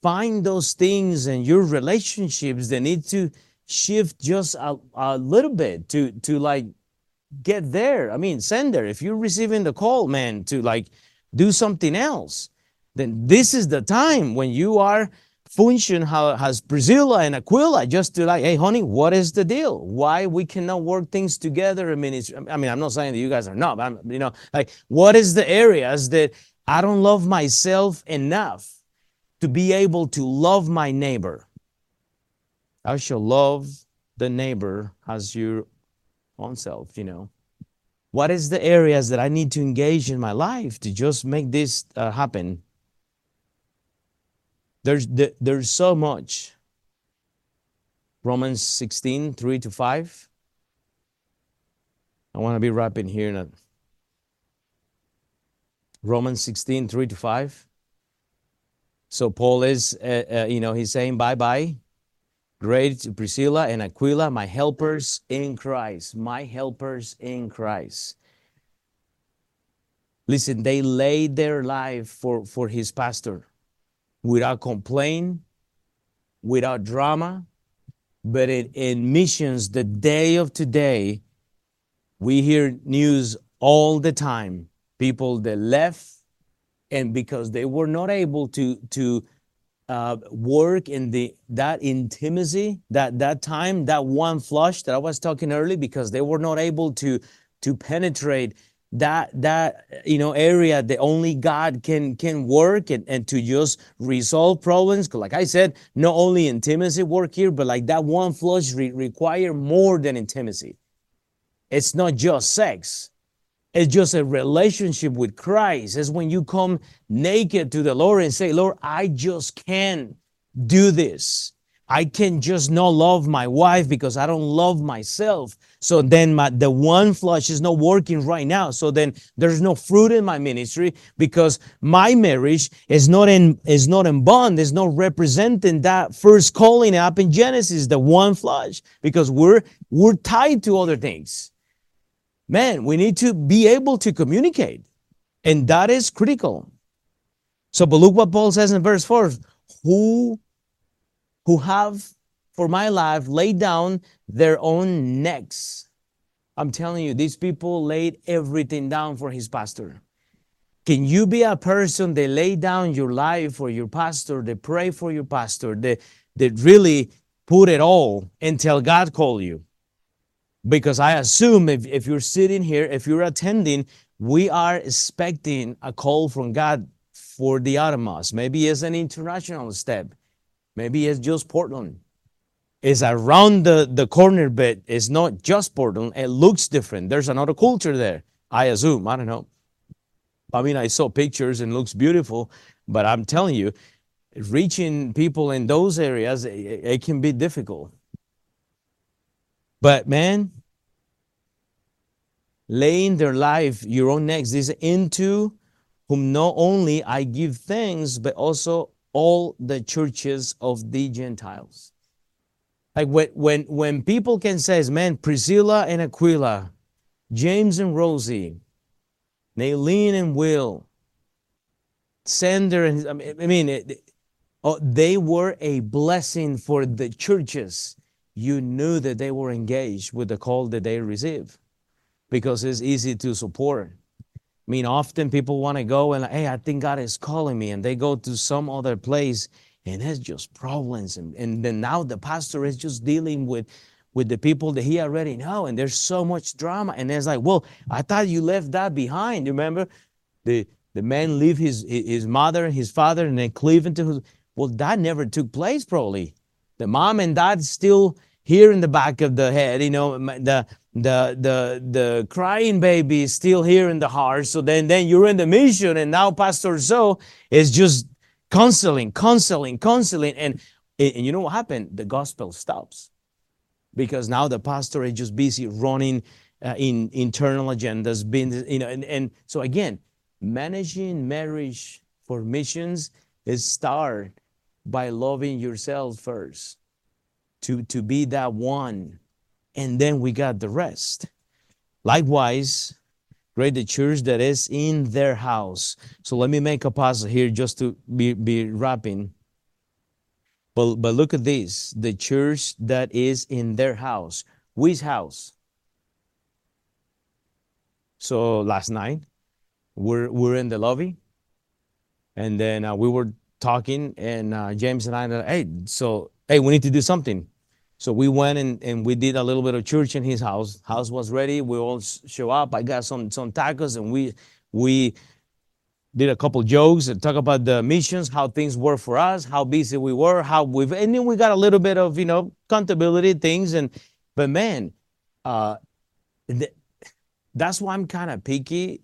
find 0.00 0.46
those 0.46 0.74
things 0.74 1.26
and 1.26 1.44
your 1.44 1.62
relationships 1.62 2.68
that 2.68 2.80
need 2.80 3.04
to 3.06 3.32
shift 3.66 4.20
just 4.20 4.54
a, 4.54 4.76
a 4.94 5.18
little 5.18 5.54
bit 5.54 5.88
to 5.88 6.12
to 6.22 6.38
like 6.38 6.66
get 7.42 7.72
there. 7.72 8.12
I 8.12 8.16
mean, 8.16 8.40
send 8.40 8.74
there. 8.74 8.86
If 8.86 9.02
you're 9.02 9.16
receiving 9.16 9.64
the 9.64 9.72
call, 9.72 10.06
man, 10.06 10.44
to 10.44 10.62
like 10.62 10.86
do 11.34 11.50
something 11.50 11.96
else 11.96 12.51
then 12.94 13.26
this 13.26 13.54
is 13.54 13.68
the 13.68 13.82
time 13.82 14.34
when 14.34 14.50
you 14.50 14.78
are 14.78 15.10
function 15.52 16.00
how 16.00 16.34
has 16.36 16.62
Priscilla 16.62 17.24
and 17.24 17.34
Aquila 17.34 17.86
just 17.86 18.14
to 18.14 18.24
like, 18.24 18.42
hey, 18.42 18.56
honey, 18.56 18.82
what 18.82 19.12
is 19.12 19.32
the 19.32 19.44
deal? 19.44 19.86
Why 19.86 20.26
we 20.26 20.46
cannot 20.46 20.82
work 20.82 21.10
things 21.10 21.36
together? 21.36 21.92
I 21.92 21.94
mean, 21.94 22.14
it's, 22.14 22.32
I 22.48 22.56
mean, 22.56 22.70
I'm 22.70 22.78
not 22.78 22.92
saying 22.92 23.12
that 23.12 23.18
you 23.18 23.28
guys 23.28 23.48
are 23.48 23.54
not, 23.54 23.76
but 23.76 23.82
I'm, 23.84 23.98
you 24.10 24.18
know, 24.18 24.32
like, 24.54 24.70
what 24.88 25.14
is 25.14 25.34
the 25.34 25.48
areas 25.48 26.08
that 26.08 26.32
I 26.66 26.80
don't 26.80 27.02
love 27.02 27.26
myself 27.26 28.02
enough 28.06 28.66
to 29.40 29.48
be 29.48 29.72
able 29.72 30.08
to 30.08 30.26
love 30.26 30.70
my 30.70 30.90
neighbor? 30.90 31.46
I 32.82 32.96
shall 32.96 33.20
love 33.20 33.68
the 34.16 34.30
neighbor 34.30 34.92
as 35.06 35.34
your 35.34 35.66
own 36.38 36.56
self, 36.56 36.96
you 36.96 37.04
know. 37.04 37.28
What 38.10 38.30
is 38.30 38.48
the 38.48 38.62
areas 38.62 39.10
that 39.10 39.18
I 39.18 39.28
need 39.28 39.52
to 39.52 39.60
engage 39.60 40.10
in 40.10 40.18
my 40.18 40.32
life 40.32 40.80
to 40.80 40.92
just 40.92 41.24
make 41.24 41.50
this 41.50 41.84
uh, 41.94 42.10
happen? 42.10 42.62
There's, 44.84 45.06
there's 45.06 45.70
so 45.70 45.94
much. 45.94 46.54
Romans 48.24 48.62
16, 48.62 49.34
3 49.34 49.58
to 49.60 49.70
5. 49.70 50.28
I 52.34 52.38
want 52.38 52.56
to 52.56 52.60
be 52.60 52.70
wrapping 52.70 53.08
here. 53.08 53.28
In 53.28 53.52
Romans 56.02 56.42
16, 56.42 56.88
3 56.88 57.06
to 57.08 57.16
5. 57.16 57.66
So 59.08 59.30
Paul 59.30 59.62
is, 59.62 59.96
uh, 60.02 60.22
uh, 60.32 60.46
you 60.48 60.60
know, 60.60 60.72
he's 60.72 60.90
saying 60.90 61.18
bye 61.18 61.34
bye. 61.34 61.76
Great 62.60 63.00
to 63.00 63.12
Priscilla 63.12 63.66
and 63.66 63.82
Aquila, 63.82 64.30
my 64.30 64.46
helpers 64.46 65.20
in 65.28 65.56
Christ. 65.56 66.16
My 66.16 66.44
helpers 66.44 67.16
in 67.20 67.50
Christ. 67.50 68.16
Listen, 70.28 70.62
they 70.62 70.80
laid 70.80 71.36
their 71.36 71.62
life 71.62 72.08
for, 72.08 72.46
for 72.46 72.68
his 72.68 72.92
pastor 72.92 73.46
without 74.22 74.60
complaint, 74.60 75.40
without 76.42 76.84
drama. 76.84 77.46
But 78.24 78.48
it, 78.48 78.70
in 78.74 79.12
missions, 79.12 79.70
the 79.70 79.84
day 79.84 80.36
of 80.36 80.52
today, 80.52 81.22
we 82.20 82.40
hear 82.42 82.78
news 82.84 83.36
all 83.58 83.98
the 83.98 84.12
time. 84.12 84.68
People 84.98 85.38
that 85.40 85.58
left, 85.58 86.06
and 86.92 87.12
because 87.12 87.50
they 87.50 87.64
were 87.64 87.88
not 87.88 88.10
able 88.10 88.46
to 88.48 88.76
to 88.90 89.24
uh, 89.88 90.16
work 90.30 90.88
in 90.88 91.10
the 91.10 91.34
that 91.48 91.82
intimacy, 91.82 92.78
that 92.90 93.18
that 93.18 93.42
time, 93.42 93.86
that 93.86 94.04
one 94.06 94.38
flesh 94.38 94.84
that 94.84 94.94
I 94.94 94.98
was 94.98 95.18
talking 95.18 95.52
earlier, 95.52 95.76
because 95.76 96.12
they 96.12 96.20
were 96.20 96.38
not 96.38 96.60
able 96.60 96.92
to 96.92 97.18
to 97.62 97.76
penetrate 97.76 98.54
that 98.92 99.30
that 99.40 99.86
you 100.04 100.18
know 100.18 100.32
area 100.32 100.82
that 100.82 100.98
only 100.98 101.34
god 101.34 101.82
can 101.82 102.14
can 102.14 102.46
work 102.46 102.90
and, 102.90 103.04
and 103.08 103.26
to 103.26 103.40
just 103.40 103.80
resolve 103.98 104.60
problems. 104.60 105.12
Like 105.14 105.32
i 105.32 105.44
said 105.44 105.76
not 105.94 106.14
only 106.14 106.48
intimacy 106.48 107.02
work 107.02 107.34
here 107.34 107.50
but 107.50 107.66
like 107.66 107.86
that 107.86 108.04
one 108.04 108.32
flesh 108.32 108.72
re- 108.74 108.92
require 108.92 109.54
more 109.54 109.98
than 109.98 110.16
intimacy. 110.16 110.76
It's 111.70 111.94
not 111.94 112.14
just 112.14 112.52
sex. 112.52 113.10
It's 113.72 113.92
just 113.92 114.12
a 114.12 114.22
relationship 114.22 115.14
with 115.14 115.36
christ. 115.36 115.96
It's 115.96 116.10
when 116.10 116.28
you 116.28 116.44
come 116.44 116.78
naked 117.08 117.72
to 117.72 117.82
the 117.82 117.94
lord 117.94 118.22
and 118.22 118.34
say 118.34 118.52
lord 118.52 118.76
i 118.82 119.08
just 119.08 119.64
can't 119.64 120.16
do 120.66 120.90
this 120.90 121.52
I 121.88 122.04
can 122.04 122.40
just 122.40 122.70
not 122.70 122.88
love 122.88 123.26
my 123.28 123.46
wife 123.46 123.88
because 123.88 124.16
I 124.16 124.26
don't 124.26 124.42
love 124.42 124.80
myself. 124.80 125.56
So 125.80 126.00
then 126.00 126.34
my, 126.34 126.48
the 126.48 126.70
one 126.70 127.12
flesh 127.12 127.50
is 127.50 127.60
not 127.60 127.78
working 127.78 128.24
right 128.24 128.46
now. 128.46 128.70
So 128.70 128.90
then 128.90 129.14
there's 129.36 129.60
no 129.60 129.74
fruit 129.74 130.12
in 130.12 130.24
my 130.24 130.38
ministry 130.38 130.94
because 131.18 131.58
my 131.80 132.14
marriage 132.14 132.70
is 132.88 133.08
not 133.08 133.28
in 133.28 133.60
is 133.66 133.88
not 133.88 134.06
in 134.06 134.24
bond, 134.24 134.58
is 134.58 134.72
not 134.72 134.96
representing 134.96 135.82
that 135.82 136.14
first 136.14 136.54
calling 136.54 136.94
up 136.94 137.18
in 137.18 137.30
Genesis, 137.30 137.88
the 137.88 137.98
one 137.98 138.34
flesh, 138.34 138.80
because 139.02 139.30
we're 139.30 139.62
we're 139.90 140.16
tied 140.16 140.62
to 140.62 140.78
other 140.78 140.96
things. 140.96 141.50
Man, 142.48 142.84
we 142.84 142.96
need 142.96 143.16
to 143.18 143.34
be 143.34 143.66
able 143.66 143.98
to 143.98 144.12
communicate. 144.12 144.82
And 145.44 145.66
that 145.68 145.90
is 145.90 146.10
critical. 146.10 146.70
So 147.72 147.86
but 147.86 147.96
look 147.96 148.14
what 148.14 148.30
Paul 148.30 148.52
says 148.52 148.72
in 148.72 148.82
verse 148.82 149.04
4. 149.04 149.32
Who 149.82 150.38
who 151.46 151.58
have 151.58 152.14
for 152.52 152.68
my 152.68 152.88
life 152.88 153.28
laid 153.28 153.58
down 153.58 154.00
their 154.28 154.58
own 154.60 155.22
necks. 155.22 155.88
I'm 156.56 156.70
telling 156.70 157.04
you, 157.04 157.14
these 157.14 157.36
people 157.36 157.84
laid 157.84 158.18
everything 158.26 158.88
down 158.88 159.16
for 159.16 159.30
his 159.30 159.48
pastor. 159.48 160.02
Can 160.84 161.04
you 161.04 161.26
be 161.26 161.42
a 161.44 161.56
person 161.56 162.14
that 162.14 162.28
lay 162.28 162.56
down 162.56 162.94
your 162.94 163.12
life 163.12 163.54
for 163.54 163.70
your 163.70 163.88
pastor, 163.88 164.42
that 164.42 164.62
pray 164.62 164.90
for 164.90 165.12
your 165.12 165.24
pastor, 165.24 165.74
that, 165.76 166.00
that 166.36 166.52
really 166.58 167.10
put 167.46 167.68
it 167.68 167.80
all 167.80 168.30
until 168.40 168.80
God 168.80 169.12
call 169.12 169.40
you? 169.40 169.64
Because 170.68 171.00
I 171.00 171.14
assume 171.14 171.68
if, 171.68 171.86
if 171.86 172.06
you're 172.06 172.20
sitting 172.20 172.62
here, 172.62 172.84
if 172.84 173.06
you're 173.06 173.22
attending, 173.22 173.86
we 174.18 174.50
are 174.50 174.76
expecting 174.76 175.76
a 175.82 175.92
call 175.92 176.28
from 176.28 176.52
God 176.52 176.88
for 177.12 177.60
the 177.60 177.78
uttermost. 177.78 178.34
Maybe 178.34 178.68
it's 178.68 178.82
an 178.82 178.94
international 178.94 179.72
step. 179.72 180.14
Maybe 180.76 181.06
it's 181.06 181.20
just 181.20 181.48
Portland. 181.48 182.00
It's 182.82 183.02
around 183.02 183.64
the, 183.64 183.88
the 183.90 184.06
corner, 184.06 184.48
but 184.48 184.78
it's 184.86 185.08
not 185.08 185.42
just 185.42 185.74
Portland. 185.74 186.14
It 186.16 186.28
looks 186.28 186.68
different. 186.68 187.10
There's 187.10 187.28
another 187.28 187.54
culture 187.54 187.96
there. 187.96 188.24
I 188.50 188.66
assume. 188.66 189.06
I 189.06 189.16
don't 189.16 189.26
know. 189.26 189.46
I 190.52 190.62
mean, 190.62 190.76
I 190.76 190.88
saw 190.88 191.08
pictures 191.08 191.60
and 191.60 191.72
looks 191.72 191.94
beautiful, 191.94 192.50
but 192.88 193.06
I'm 193.06 193.24
telling 193.24 193.54
you, 193.54 193.72
reaching 194.34 195.14
people 195.14 195.50
in 195.50 195.66
those 195.66 195.98
areas, 195.98 196.44
it, 196.44 196.50
it 196.52 197.02
can 197.02 197.20
be 197.20 197.32
difficult. 197.32 197.92
But 199.80 200.08
man, 200.08 200.50
laying 202.68 203.16
their 203.16 203.34
life, 203.34 203.82
your 203.84 204.10
own 204.10 204.26
necks, 204.26 204.52
is 204.52 204.70
into 204.80 205.54
whom 206.08 206.32
not 206.32 206.54
only 206.56 207.02
I 207.04 207.24
give 207.24 207.56
thanks, 207.56 208.18
but 208.18 208.34
also 208.34 208.90
all 209.12 209.56
the 209.58 209.80
churches 209.80 210.54
of 210.60 210.90
the 210.90 211.08
Gentiles. 211.08 211.92
Like 212.94 213.08
when 213.08 213.28
when 213.34 213.62
when 213.64 214.02
people 214.02 214.38
can 214.38 214.58
say, 214.58 214.82
man, 214.90 215.16
Priscilla 215.16 215.86
and 215.86 216.02
Aquila, 216.02 216.72
James 217.32 217.78
and 217.78 217.96
Rosie, 217.96 218.60
Nailene 219.56 220.14
and 220.14 220.34
Will, 220.34 220.86
Sander 222.26 222.84
and 222.84 223.06
I 223.08 223.46
mean, 223.46 223.68
it, 223.68 224.02
oh, 224.62 224.78
they 224.82 225.16
were 225.16 225.56
a 225.60 225.80
blessing 225.80 226.58
for 226.58 226.84
the 226.84 227.08
churches. 227.08 227.96
You 228.34 228.60
knew 228.60 229.00
that 229.00 229.18
they 229.18 229.30
were 229.30 229.50
engaged 229.50 230.12
with 230.12 230.28
the 230.28 230.38
call 230.38 230.68
that 230.68 230.84
they 230.84 231.00
received 231.00 231.58
because 232.30 232.64
it's 232.64 232.80
easy 232.80 233.14
to 233.16 233.34
support. 233.34 233.92
I 234.66 234.70
mean, 234.70 234.86
often 234.86 235.28
people 235.28 235.58
want 235.58 235.78
to 235.78 235.84
go 235.84 236.12
and, 236.12 236.24
hey, 236.24 236.46
I 236.46 236.56
think 236.56 236.82
God 236.82 236.98
is 236.98 237.18
calling 237.18 237.58
me, 237.58 237.70
and 237.70 237.84
they 237.84 237.96
go 237.96 238.14
to 238.14 238.36
some 238.36 238.70
other 238.70 238.96
place, 238.96 239.48
and 239.86 240.00
it's 240.00 240.20
just 240.20 240.54
problems. 240.54 241.16
And, 241.16 241.34
and 241.34 241.64
then 241.64 241.80
now 241.80 242.04
the 242.04 242.16
pastor 242.16 242.64
is 242.64 242.76
just 242.76 243.04
dealing 243.04 243.46
with 243.46 243.66
with 244.14 244.28
the 244.28 244.36
people 244.36 244.72
that 244.72 244.82
he 244.82 245.00
already 245.00 245.36
know, 245.36 245.66
and 245.66 245.78
there's 245.78 245.98
so 245.98 246.24
much 246.24 246.56
drama. 246.56 246.94
And 246.96 247.10
it's 247.10 247.26
like, 247.26 247.40
well, 247.40 247.64
I 247.90 248.02
thought 248.02 248.28
you 248.28 248.42
left 248.42 248.70
that 248.72 248.94
behind. 248.94 249.46
You 249.46 249.52
remember 249.52 249.88
the 250.44 250.66
the 250.94 251.02
man 251.02 251.38
leave 251.38 251.58
his 251.58 251.84
his 251.88 252.26
mother 252.26 252.66
and 252.66 252.74
his 252.74 252.90
father, 252.90 253.26
and 253.26 253.38
then 253.38 253.50
cleave 253.50 253.86
into 253.86 254.06
his. 254.06 254.20
Well, 254.54 254.68
that 254.68 254.98
never 254.98 255.24
took 255.26 255.50
place, 255.50 255.84
probably. 255.84 256.34
The 256.78 256.86
mom 256.86 257.20
and 257.20 257.34
dad 257.34 257.64
still 257.64 258.18
here 258.42 258.70
in 258.70 258.80
the 258.80 258.88
back 258.88 259.20
of 259.20 259.34
the 259.36 259.50
head, 259.50 259.82
you 259.82 259.90
know, 259.90 260.18
the 260.18 260.66
the 260.94 261.36
the 261.40 261.82
the 261.90 262.26
crying 262.28 262.80
baby 262.80 263.22
is 263.22 263.34
still 263.34 263.62
here 263.62 263.88
in 263.88 263.98
the 263.98 264.08
heart. 264.08 264.46
So 264.46 264.60
then 264.60 264.88
then 264.88 265.06
you're 265.06 265.26
in 265.26 265.36
the 265.36 265.46
mission, 265.46 265.96
and 265.96 266.10
now 266.10 266.30
Pastor 266.30 266.78
So 266.78 267.18
is 267.50 267.70
just 267.70 268.06
counseling, 268.50 269.12
counseling, 269.12 269.78
counseling, 269.78 270.34
and 270.34 270.60
and 270.98 271.24
you 271.24 271.32
know 271.32 271.40
what 271.40 271.52
happened? 271.52 271.90
The 271.94 272.04
gospel 272.04 272.52
stops 272.52 273.10
because 273.94 274.28
now 274.28 274.48
the 274.48 274.58
pastor 274.58 275.02
is 275.04 275.14
just 275.14 275.34
busy 275.34 275.66
running 275.66 276.22
uh, 276.62 276.74
in 276.76 277.10
internal 277.12 277.66
agendas, 277.68 278.28
being 278.28 278.52
you 278.68 278.78
know, 278.78 278.88
and 278.88 279.04
and 279.04 279.30
so 279.46 279.62
again, 279.62 279.98
managing 280.40 281.26
marriage 281.26 282.02
for 282.24 282.42
missions 282.42 283.10
is 283.46 283.64
start 283.64 284.32
by 284.84 285.08
loving 285.08 285.58
yourself 285.58 286.18
first 286.18 286.76
to 287.62 287.82
to 287.84 288.02
be 288.02 288.26
that 288.26 288.52
one 288.52 289.18
and 289.74 289.98
then 289.98 290.20
we 290.20 290.32
got 290.32 290.60
the 290.60 290.68
rest. 290.68 291.26
Likewise, 292.04 292.94
great 293.54 293.74
the 293.74 293.84
church 293.84 294.22
that 294.22 294.40
is 294.40 294.68
in 294.70 295.04
their 295.04 295.34
house. 295.34 295.96
So 296.22 296.36
let 296.36 296.50
me 296.50 296.60
make 296.60 296.84
a 296.84 296.90
pause 296.90 297.22
here 297.22 297.50
just 297.50 297.78
to 297.78 297.96
be, 298.16 298.34
be 298.34 298.70
wrapping. 298.70 299.32
But, 300.74 300.96
but 300.96 301.14
look 301.14 301.34
at 301.34 301.44
this 301.44 301.90
the 301.90 302.14
church 302.14 302.74
that 302.78 303.14
is 303.14 303.44
in 303.50 303.76
their 303.76 303.94
house. 303.94 304.44
Which 304.74 305.00
house? 305.00 305.52
So 308.18 308.60
last 308.60 308.88
night, 308.88 309.20
we're, 309.94 310.30
we're 310.30 310.56
in 310.56 310.68
the 310.68 310.78
lobby, 310.78 311.16
and 312.36 312.58
then 312.58 312.84
uh, 312.84 312.94
we 312.94 313.08
were 313.08 313.32
talking, 313.60 314.14
and 314.16 314.54
uh, 314.54 314.74
James 314.74 315.06
and 315.06 315.14
I, 315.14 315.42
hey, 315.42 315.66
so, 315.84 316.30
hey, 316.48 316.58
we 316.58 316.72
need 316.72 316.82
to 316.84 316.90
do 316.90 317.02
something. 317.02 317.46
So 318.02 318.12
we 318.12 318.26
went 318.26 318.58
and, 318.58 318.82
and 318.82 319.06
we 319.06 319.14
did 319.14 319.36
a 319.36 319.44
little 319.44 319.62
bit 319.62 319.76
of 319.76 319.84
church 319.84 320.16
in 320.16 320.24
his 320.24 320.40
house. 320.40 320.80
House 320.82 321.08
was 321.08 321.30
ready. 321.30 321.60
We 321.60 321.78
all 321.78 322.00
show 322.00 322.50
up. 322.50 322.74
I 322.74 322.82
got 322.82 323.04
some 323.04 323.30
some 323.30 323.52
tacos 323.52 323.96
and 323.96 324.10
we 324.10 324.34
we 324.72 325.14
did 326.16 326.28
a 326.28 326.34
couple 326.34 326.60
jokes 326.64 327.06
and 327.06 327.22
talk 327.22 327.36
about 327.36 327.64
the 327.64 327.80
missions, 327.80 328.28
how 328.28 328.48
things 328.48 328.76
were 328.76 328.98
for 328.98 329.18
us, 329.18 329.44
how 329.44 329.62
busy 329.62 329.98
we 329.98 330.12
were, 330.12 330.42
how 330.42 330.64
we've 330.64 330.90
and 330.90 331.14
then 331.14 331.24
we 331.24 331.36
got 331.36 331.52
a 331.52 331.54
little 331.54 331.78
bit 331.78 331.96
of 331.96 332.18
you 332.18 332.24
know 332.24 332.50
accountability 332.68 333.34
things 333.34 333.72
and 333.72 333.88
but 334.34 334.50
man, 334.50 334.92
uh, 335.44 335.76
th- 336.48 336.74
that's 337.54 337.80
why 337.80 337.94
I'm 337.94 338.08
kind 338.08 338.32
of 338.32 338.42
picky 338.42 339.02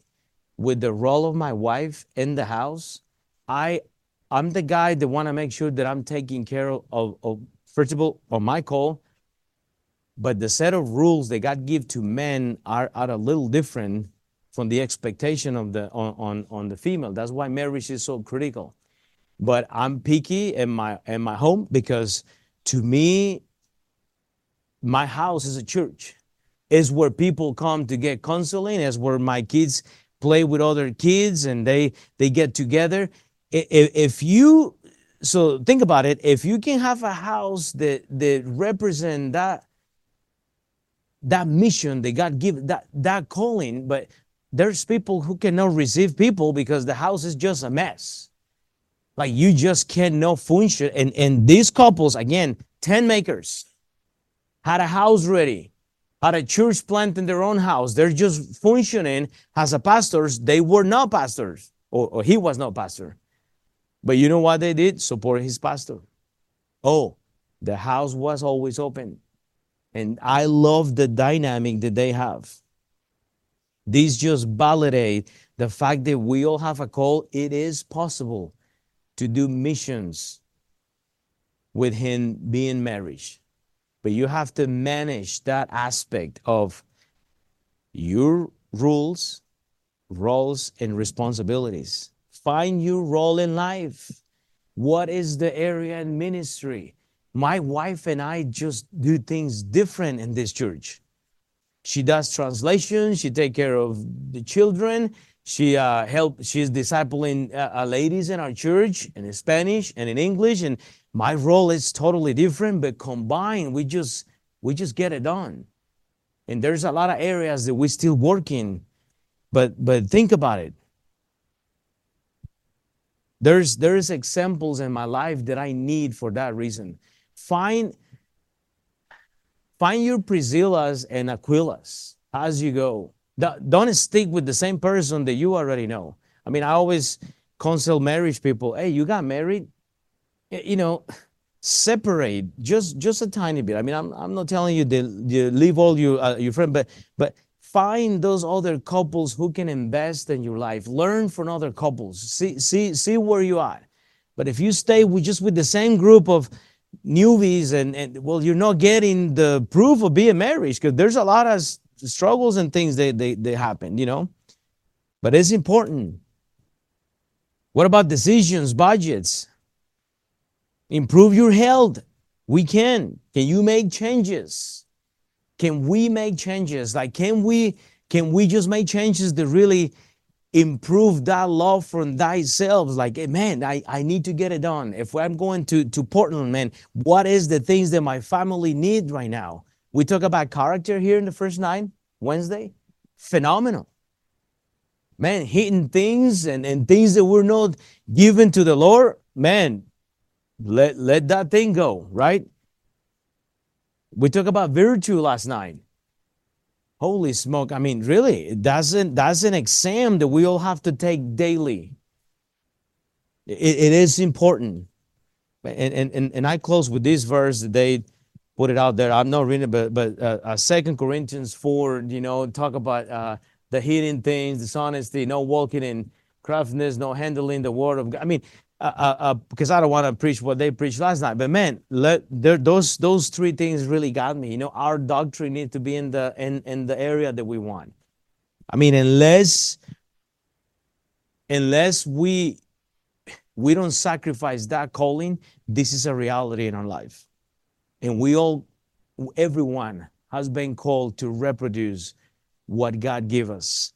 with 0.57 0.81
the 0.81 0.93
role 0.93 1.25
of 1.25 1.37
my 1.37 1.53
wife 1.53 2.05
in 2.17 2.35
the 2.35 2.47
house. 2.47 3.01
I 3.47 3.83
I'm 4.29 4.51
the 4.51 4.63
guy 4.63 4.95
that 4.95 5.07
want 5.07 5.29
to 5.29 5.33
make 5.33 5.53
sure 5.53 5.71
that 5.71 5.87
I'm 5.87 6.03
taking 6.03 6.45
care 6.45 6.71
of, 6.71 6.83
of 7.23 7.41
First 7.79 7.93
of 7.93 8.01
all, 8.01 8.21
on 8.29 8.43
my 8.43 8.61
call, 8.61 9.01
but 10.17 10.41
the 10.41 10.49
set 10.49 10.75
of 10.75 10.89
rules 10.89 11.29
that 11.29 11.39
God 11.39 11.65
give 11.65 11.87
to 11.95 12.03
men 12.03 12.59
are, 12.67 12.91
are 12.93 13.09
a 13.09 13.17
little 13.17 13.47
different 13.47 14.09
from 14.51 14.69
the 14.69 14.81
expectation 14.81 15.55
of 15.55 15.73
the 15.73 15.89
on, 15.93 16.17
on, 16.19 16.47
on 16.51 16.69
the 16.71 16.77
female. 16.77 17.13
That's 17.13 17.31
why 17.31 17.47
marriage 17.47 17.89
is 17.89 18.03
so 18.03 18.21
critical. 18.21 18.75
But 19.39 19.69
I'm 19.71 20.01
picky 20.01 20.57
in 20.57 20.71
my 20.71 20.99
in 21.07 21.23
my 21.23 21.37
home 21.37 21.69
because 21.71 22.25
to 22.65 22.83
me, 22.83 23.43
my 24.83 25.07
house 25.07 25.45
is 25.45 25.57
a 25.57 25.65
church. 25.65 26.17
Is 26.71 26.91
where 26.91 27.13
people 27.13 27.55
come 27.55 27.87
to 27.87 27.97
get 27.97 28.25
counseling, 28.25 28.81
is 28.81 28.99
where 28.99 29.21
my 29.21 29.43
kids 29.43 29.85
play 30.21 30.43
with 30.43 30.61
other 30.61 30.91
kids 30.91 31.45
and 31.45 31.65
they 31.65 31.93
they 32.19 32.29
get 32.29 32.55
together. 32.55 33.09
If, 33.53 33.93
if 33.95 34.23
you 34.25 34.75
so 35.23 35.59
think 35.59 35.83
about 35.83 36.07
it. 36.07 36.21
If 36.23 36.45
you 36.45 36.59
can 36.59 36.79
have 36.79 37.03
a 37.03 37.13
house 37.13 37.73
that 37.73 38.05
that 38.11 38.43
represent 38.47 39.33
that 39.33 39.65
that 41.23 41.49
mission 41.49 42.03
that 42.03 42.13
god 42.13 42.39
give 42.39 42.69
that 42.69 42.87
that 42.95 43.29
calling 43.29 43.89
but 43.89 44.07
there's 44.53 44.85
people 44.85 45.21
who 45.21 45.37
cannot 45.37 45.75
receive 45.75 46.17
people 46.17 46.53
because 46.53 46.87
the 46.87 46.95
house 46.95 47.25
is 47.25 47.35
just 47.35 47.65
a 47.65 47.71
mess. 47.71 48.31
Like 49.17 49.33
you 49.35 49.53
just 49.53 49.89
cannot 49.89 50.39
function. 50.39 50.91
And 50.95 51.13
and 51.15 51.49
these 51.49 51.71
couples 51.71 52.15
again 52.15 52.57
tent 52.81 53.07
makers 53.07 53.67
had 54.63 54.81
a 54.81 54.87
house 54.87 55.27
ready 55.27 55.73
had 56.23 56.35
a 56.35 56.43
church 56.43 56.87
plant 56.87 57.19
in 57.19 57.27
their 57.27 57.43
own 57.43 57.59
house. 57.59 57.95
They're 57.95 58.13
just 58.13 58.61
functioning. 58.61 59.29
As 59.57 59.73
a 59.73 59.81
pastors 59.81 60.39
they 60.39 60.61
were 60.61 60.85
not 60.85 61.11
pastors 61.11 61.73
or, 61.91 62.07
or 62.09 62.23
he 62.23 62.37
was 62.37 62.57
not 62.57 62.75
pastor 62.75 63.17
but 64.03 64.17
you 64.17 64.29
know 64.29 64.41
what 64.41 64.61
they 64.61 64.75
did? 64.75 65.01
Support 65.01 65.43
his 65.43 65.59
pastor. 65.59 65.99
Oh, 66.83 67.17
the 67.61 67.77
house 67.77 68.15
was 68.15 68.43
always 68.43 68.79
open. 68.79 69.19
And 69.93 70.19
I 70.23 70.45
love 70.45 70.95
the 70.95 71.09
dynamic 71.09 71.81
that 71.81 71.95
they 71.95 72.13
have. 72.13 72.53
These 73.87 74.19
just 74.19 74.47
validate 74.47 75.31
the 75.57 75.69
fact 75.69 76.05
that 76.05 76.19
we 76.19 76.45
all 76.45 76.59
have 76.59 76.81
a 76.81 76.87
call. 76.87 77.27
It 77.33 77.53
is 77.53 77.83
possible 77.83 78.55
to 79.17 79.27
do 79.27 79.49
missions 79.49 80.41
with 81.75 81.95
him 81.95 82.39
being 82.51 82.85
married. 82.85 83.23
But 84.03 84.13
you 84.13 84.27
have 84.27 84.55
to 84.55 84.67
manage 84.67 85.43
that 85.45 85.69
aspect 85.73 86.41
of 86.45 86.85
your 87.93 88.51
rules, 88.73 89.43
roles, 90.11 90.73
and 90.79 90.97
responsibilities. 90.97 92.13
Find 92.45 92.83
your 92.83 93.03
role 93.03 93.39
in 93.39 93.55
life. 93.55 94.11
What 94.75 95.09
is 95.09 95.39
the 95.39 95.57
area 95.57 96.01
in 96.01 96.19
ministry? 96.19 96.95
My 97.35 97.59
wife 97.59 98.07
and 98.07 98.23
I 98.23 98.45
just 98.45 98.87
do 99.01 99.19
things 99.19 99.63
different 99.63 100.21
in 100.21 100.35
this 100.35 100.53
church. 100.53 101.03
She 101.85 102.03
does 102.03 102.33
translation. 102.33 103.15
She 103.15 103.31
take 103.31 103.55
care 103.55 103.77
of 103.77 103.99
the 104.33 104.43
children. 104.43 105.15
She 105.45 105.77
uh, 105.77 106.05
help. 106.07 106.39
She's 106.43 106.71
discipling 106.71 107.55
uh, 107.55 107.71
uh, 107.75 107.85
ladies 107.87 108.29
in 108.29 108.41
our 108.41 108.53
church 108.53 109.09
in 109.17 109.33
Spanish 109.33 109.93
and 109.97 110.09
in 110.09 110.19
English. 110.19 110.63
And 110.63 110.77
my 111.15 111.35
role 111.35 111.71
is 111.71 111.93
totally 111.93 112.35
different, 112.35 112.83
but 112.83 112.99
combined, 112.99 113.73
we 113.73 113.85
just 113.85 114.27
we 114.61 114.75
just 114.75 114.95
get 114.95 115.13
it 115.13 115.23
done. 115.23 115.65
And 116.49 116.63
there's 116.63 116.85
a 116.85 116.93
lot 116.93 117.09
of 117.11 117.21
areas 117.21 117.67
that 117.67 117.75
we're 117.75 117.89
still 117.89 118.15
working. 118.15 118.85
But 119.51 119.83
but 119.83 120.09
think 120.09 120.33
about 120.33 120.59
it. 120.59 120.75
There's 123.41 123.77
there's 123.77 124.11
examples 124.11 124.81
in 124.81 124.93
my 124.93 125.05
life 125.05 125.45
that 125.47 125.59
I 125.59 125.73
need 125.73 126.17
for 126.17 126.31
that 126.33 126.55
reason. 126.55 126.99
Find 127.35 127.95
find 129.79 130.05
your 130.05 130.19
Priscillas 130.19 131.07
and 131.09 131.31
Aquilas 131.31 132.17
as 132.35 132.61
you 132.61 132.73
go. 132.73 133.13
Don't 133.39 133.95
stick 133.95 134.29
with 134.29 134.47
the 134.47 134.55
same 134.55 134.81
person 134.81 135.25
that 135.27 135.35
you 135.35 135.55
already 135.55 135.87
know. 135.87 136.17
I 136.45 136.51
mean, 136.51 136.65
I 136.65 136.73
always 136.73 137.19
counsel 137.61 138.01
marriage 138.01 138.43
people. 138.43 138.75
Hey, 138.75 138.89
you 138.89 139.05
got 139.05 139.23
married, 139.25 139.69
you 140.51 140.77
know, 140.77 141.05
separate 141.61 142.47
just 142.61 142.99
just 142.99 143.23
a 143.23 143.29
tiny 143.29 143.63
bit. 143.63 143.77
I 143.77 143.83
mean, 143.83 143.95
I'm 143.95 144.13
I'm 144.13 144.35
not 144.35 144.49
telling 144.49 144.77
you 144.77 144.85
to 144.85 145.25
you 145.27 145.51
leave 145.51 145.79
all 145.79 145.99
your 145.99 146.21
uh, 146.21 146.37
your 146.37 146.53
friend, 146.53 146.73
but 146.73 146.89
but 147.17 147.35
Find 147.73 148.23
those 148.23 148.45
other 148.45 148.79
couples 148.79 149.35
who 149.35 149.53
can 149.53 149.69
invest 149.69 150.31
in 150.31 150.43
your 150.43 150.57
life. 150.57 150.87
Learn 150.87 151.29
from 151.29 151.49
other 151.49 151.71
couples. 151.71 152.21
See, 152.21 152.59
see, 152.59 152.95
see 152.95 153.19
where 153.19 153.43
you 153.43 153.59
are. 153.59 153.87
But 154.37 154.49
if 154.49 154.59
you 154.59 154.73
stay 154.73 155.05
with 155.05 155.25
just 155.25 155.43
with 155.43 155.55
the 155.55 155.65
same 155.65 155.99
group 155.99 156.31
of 156.31 156.49
newbies 157.05 157.75
and, 157.75 157.95
and 157.95 158.25
well, 158.25 158.43
you're 158.43 158.55
not 158.55 158.79
getting 158.79 159.35
the 159.35 159.67
proof 159.71 160.03
of 160.03 160.15
being 160.15 160.39
married 160.39 160.77
because 160.77 160.95
there's 160.95 161.17
a 161.17 161.25
lot 161.25 161.47
of 161.47 161.61
struggles 161.97 162.57
and 162.57 162.73
things 162.73 162.97
that 162.97 163.19
they, 163.19 163.35
they 163.35 163.55
happen, 163.55 163.99
you 163.99 164.07
know. 164.07 164.31
But 165.21 165.35
it's 165.35 165.51
important. 165.51 166.21
What 167.73 167.85
about 167.85 168.09
decisions, 168.09 168.73
budgets? 168.73 169.47
Improve 170.89 171.35
your 171.35 171.53
health. 171.53 171.99
We 172.47 172.65
can. 172.65 173.21
Can 173.35 173.47
you 173.47 173.63
make 173.63 173.93
changes? 173.93 174.87
Can 175.59 175.87
we 175.87 176.09
make 176.09 176.39
changes? 176.39 176.95
Like, 176.95 177.15
can 177.15 177.43
we 177.43 177.77
can 178.11 178.33
we 178.33 178.47
just 178.47 178.69
make 178.69 178.89
changes 178.89 179.35
that 179.35 179.47
really 179.47 179.93
improve 180.53 181.25
that 181.27 181.51
love 181.51 181.85
from 181.87 182.17
thyself? 182.17 182.89
Like, 182.91 183.17
hey, 183.17 183.27
man, 183.27 183.63
I, 183.63 183.83
I 183.87 184.03
need 184.03 184.25
to 184.27 184.33
get 184.33 184.53
it 184.53 184.63
done. 184.63 184.95
If 184.95 185.15
I'm 185.15 185.37
going 185.37 185.67
to, 185.67 185.85
to 185.85 186.05
Portland, 186.05 186.53
man, 186.53 186.73
what 186.95 187.27
is 187.27 187.49
the 187.49 187.61
things 187.61 187.91
that 187.91 188.01
my 188.01 188.21
family 188.21 188.75
need 188.75 189.11
right 189.11 189.31
now? 189.31 189.65
We 189.93 190.05
talk 190.05 190.23
about 190.23 190.51
character 190.51 190.99
here 191.01 191.19
in 191.19 191.27
the 191.27 191.33
first 191.33 191.59
nine 191.59 191.93
Wednesday. 192.21 192.73
Phenomenal. 193.17 193.89
man, 195.19 195.45
hitting 195.45 195.89
things 195.89 196.47
and, 196.47 196.65
and 196.65 196.87
things 196.87 197.15
that 197.15 197.25
we're 197.25 197.43
not 197.43 197.77
given 198.13 198.51
to 198.53 198.65
the 198.65 198.77
Lord, 198.77 199.17
man, 199.35 199.85
let, 200.63 200.97
let 200.97 201.29
that 201.29 201.51
thing 201.51 201.73
go, 201.73 202.07
right? 202.11 202.47
We 204.15 204.29
talked 204.31 204.49
about 204.49 204.71
virtue 204.71 205.21
last 205.21 205.47
night. 205.47 205.77
Holy 206.99 207.33
smoke. 207.33 207.71
I 207.71 207.79
mean, 207.79 208.01
really, 208.01 208.55
that's 208.55 208.93
an, 208.93 209.15
that's 209.15 209.45
an 209.45 209.55
exam 209.55 210.19
that 210.19 210.29
we 210.29 210.47
all 210.47 210.59
have 210.59 210.83
to 210.83 210.93
take 210.93 211.37
daily. 211.37 211.93
It, 213.47 213.55
it 213.55 213.93
is 213.93 214.19
important. 214.19 214.89
And, 215.65 216.13
and, 216.13 216.33
and 216.35 216.47
I 216.47 216.59
close 216.59 216.89
with 216.89 217.05
this 217.05 217.25
verse 217.25 217.61
that 217.61 217.73
they 217.73 218.05
put 218.57 218.71
it 218.71 218.79
out 218.79 218.97
there. 218.97 219.13
I'm 219.13 219.31
not 219.31 219.47
reading 219.47 219.65
it, 219.65 219.71
but, 219.71 219.95
but 219.95 220.21
uh, 220.21 220.39
uh, 220.43 220.57
2 220.57 220.97
Corinthians 220.97 221.55
4, 221.55 222.05
you 222.09 222.21
know, 222.21 222.47
talk 222.47 222.75
about 222.75 223.09
uh, 223.09 223.37
the 223.71 223.81
hidden 223.81 224.23
things, 224.23 224.59
dishonesty, 224.59 225.27
no 225.27 225.43
walking 225.43 225.83
in 225.83 226.11
craftiness, 226.43 226.97
no 226.97 227.13
handling 227.13 227.63
the 227.63 227.71
word 227.71 227.99
of 227.99 228.11
God. 228.11 228.23
I 228.23 228.25
mean, 228.25 228.43
uh, 228.81 228.93
uh, 228.97 229.17
uh, 229.19 229.35
because 229.35 229.71
I 229.71 229.81
don't 229.81 229.91
want 229.91 230.07
to 230.07 230.13
preach 230.13 230.41
what 230.41 230.59
they 230.59 230.71
preached 230.71 231.01
last 231.01 231.21
night. 231.21 231.37
But 231.37 231.51
man, 231.51 231.81
let 231.91 232.23
those 232.31 232.97
those 232.97 233.29
three 233.29 233.53
things 233.53 233.85
really 233.85 234.13
got 234.13 234.37
me. 234.37 234.53
You 234.53 234.59
know, 234.59 234.69
our 234.69 234.99
doctrine 234.99 235.55
needs 235.55 235.73
to 235.73 235.81
be 235.81 235.97
in 235.97 236.13
the 236.13 236.33
in 236.39 236.63
in 236.65 236.87
the 236.87 236.99
area 236.99 237.33
that 237.33 237.45
we 237.45 237.59
want. 237.59 237.93
I 238.71 238.77
mean, 238.77 238.95
unless 238.95 239.79
unless 241.51 242.07
we 242.07 242.59
we 243.57 243.75
don't 243.75 243.91
sacrifice 243.91 244.67
that 244.67 244.93
calling, 244.93 245.41
this 245.67 245.93
is 245.93 246.07
a 246.07 246.15
reality 246.15 246.69
in 246.69 246.77
our 246.77 246.87
life, 246.87 247.27
and 248.01 248.21
we 248.21 248.37
all, 248.37 248.65
everyone 249.37 250.09
has 250.31 250.49
been 250.49 250.77
called 250.77 251.19
to 251.19 251.31
reproduce 251.31 252.15
what 252.67 253.01
God 253.01 253.27
gave 253.27 253.51
us. 253.51 253.93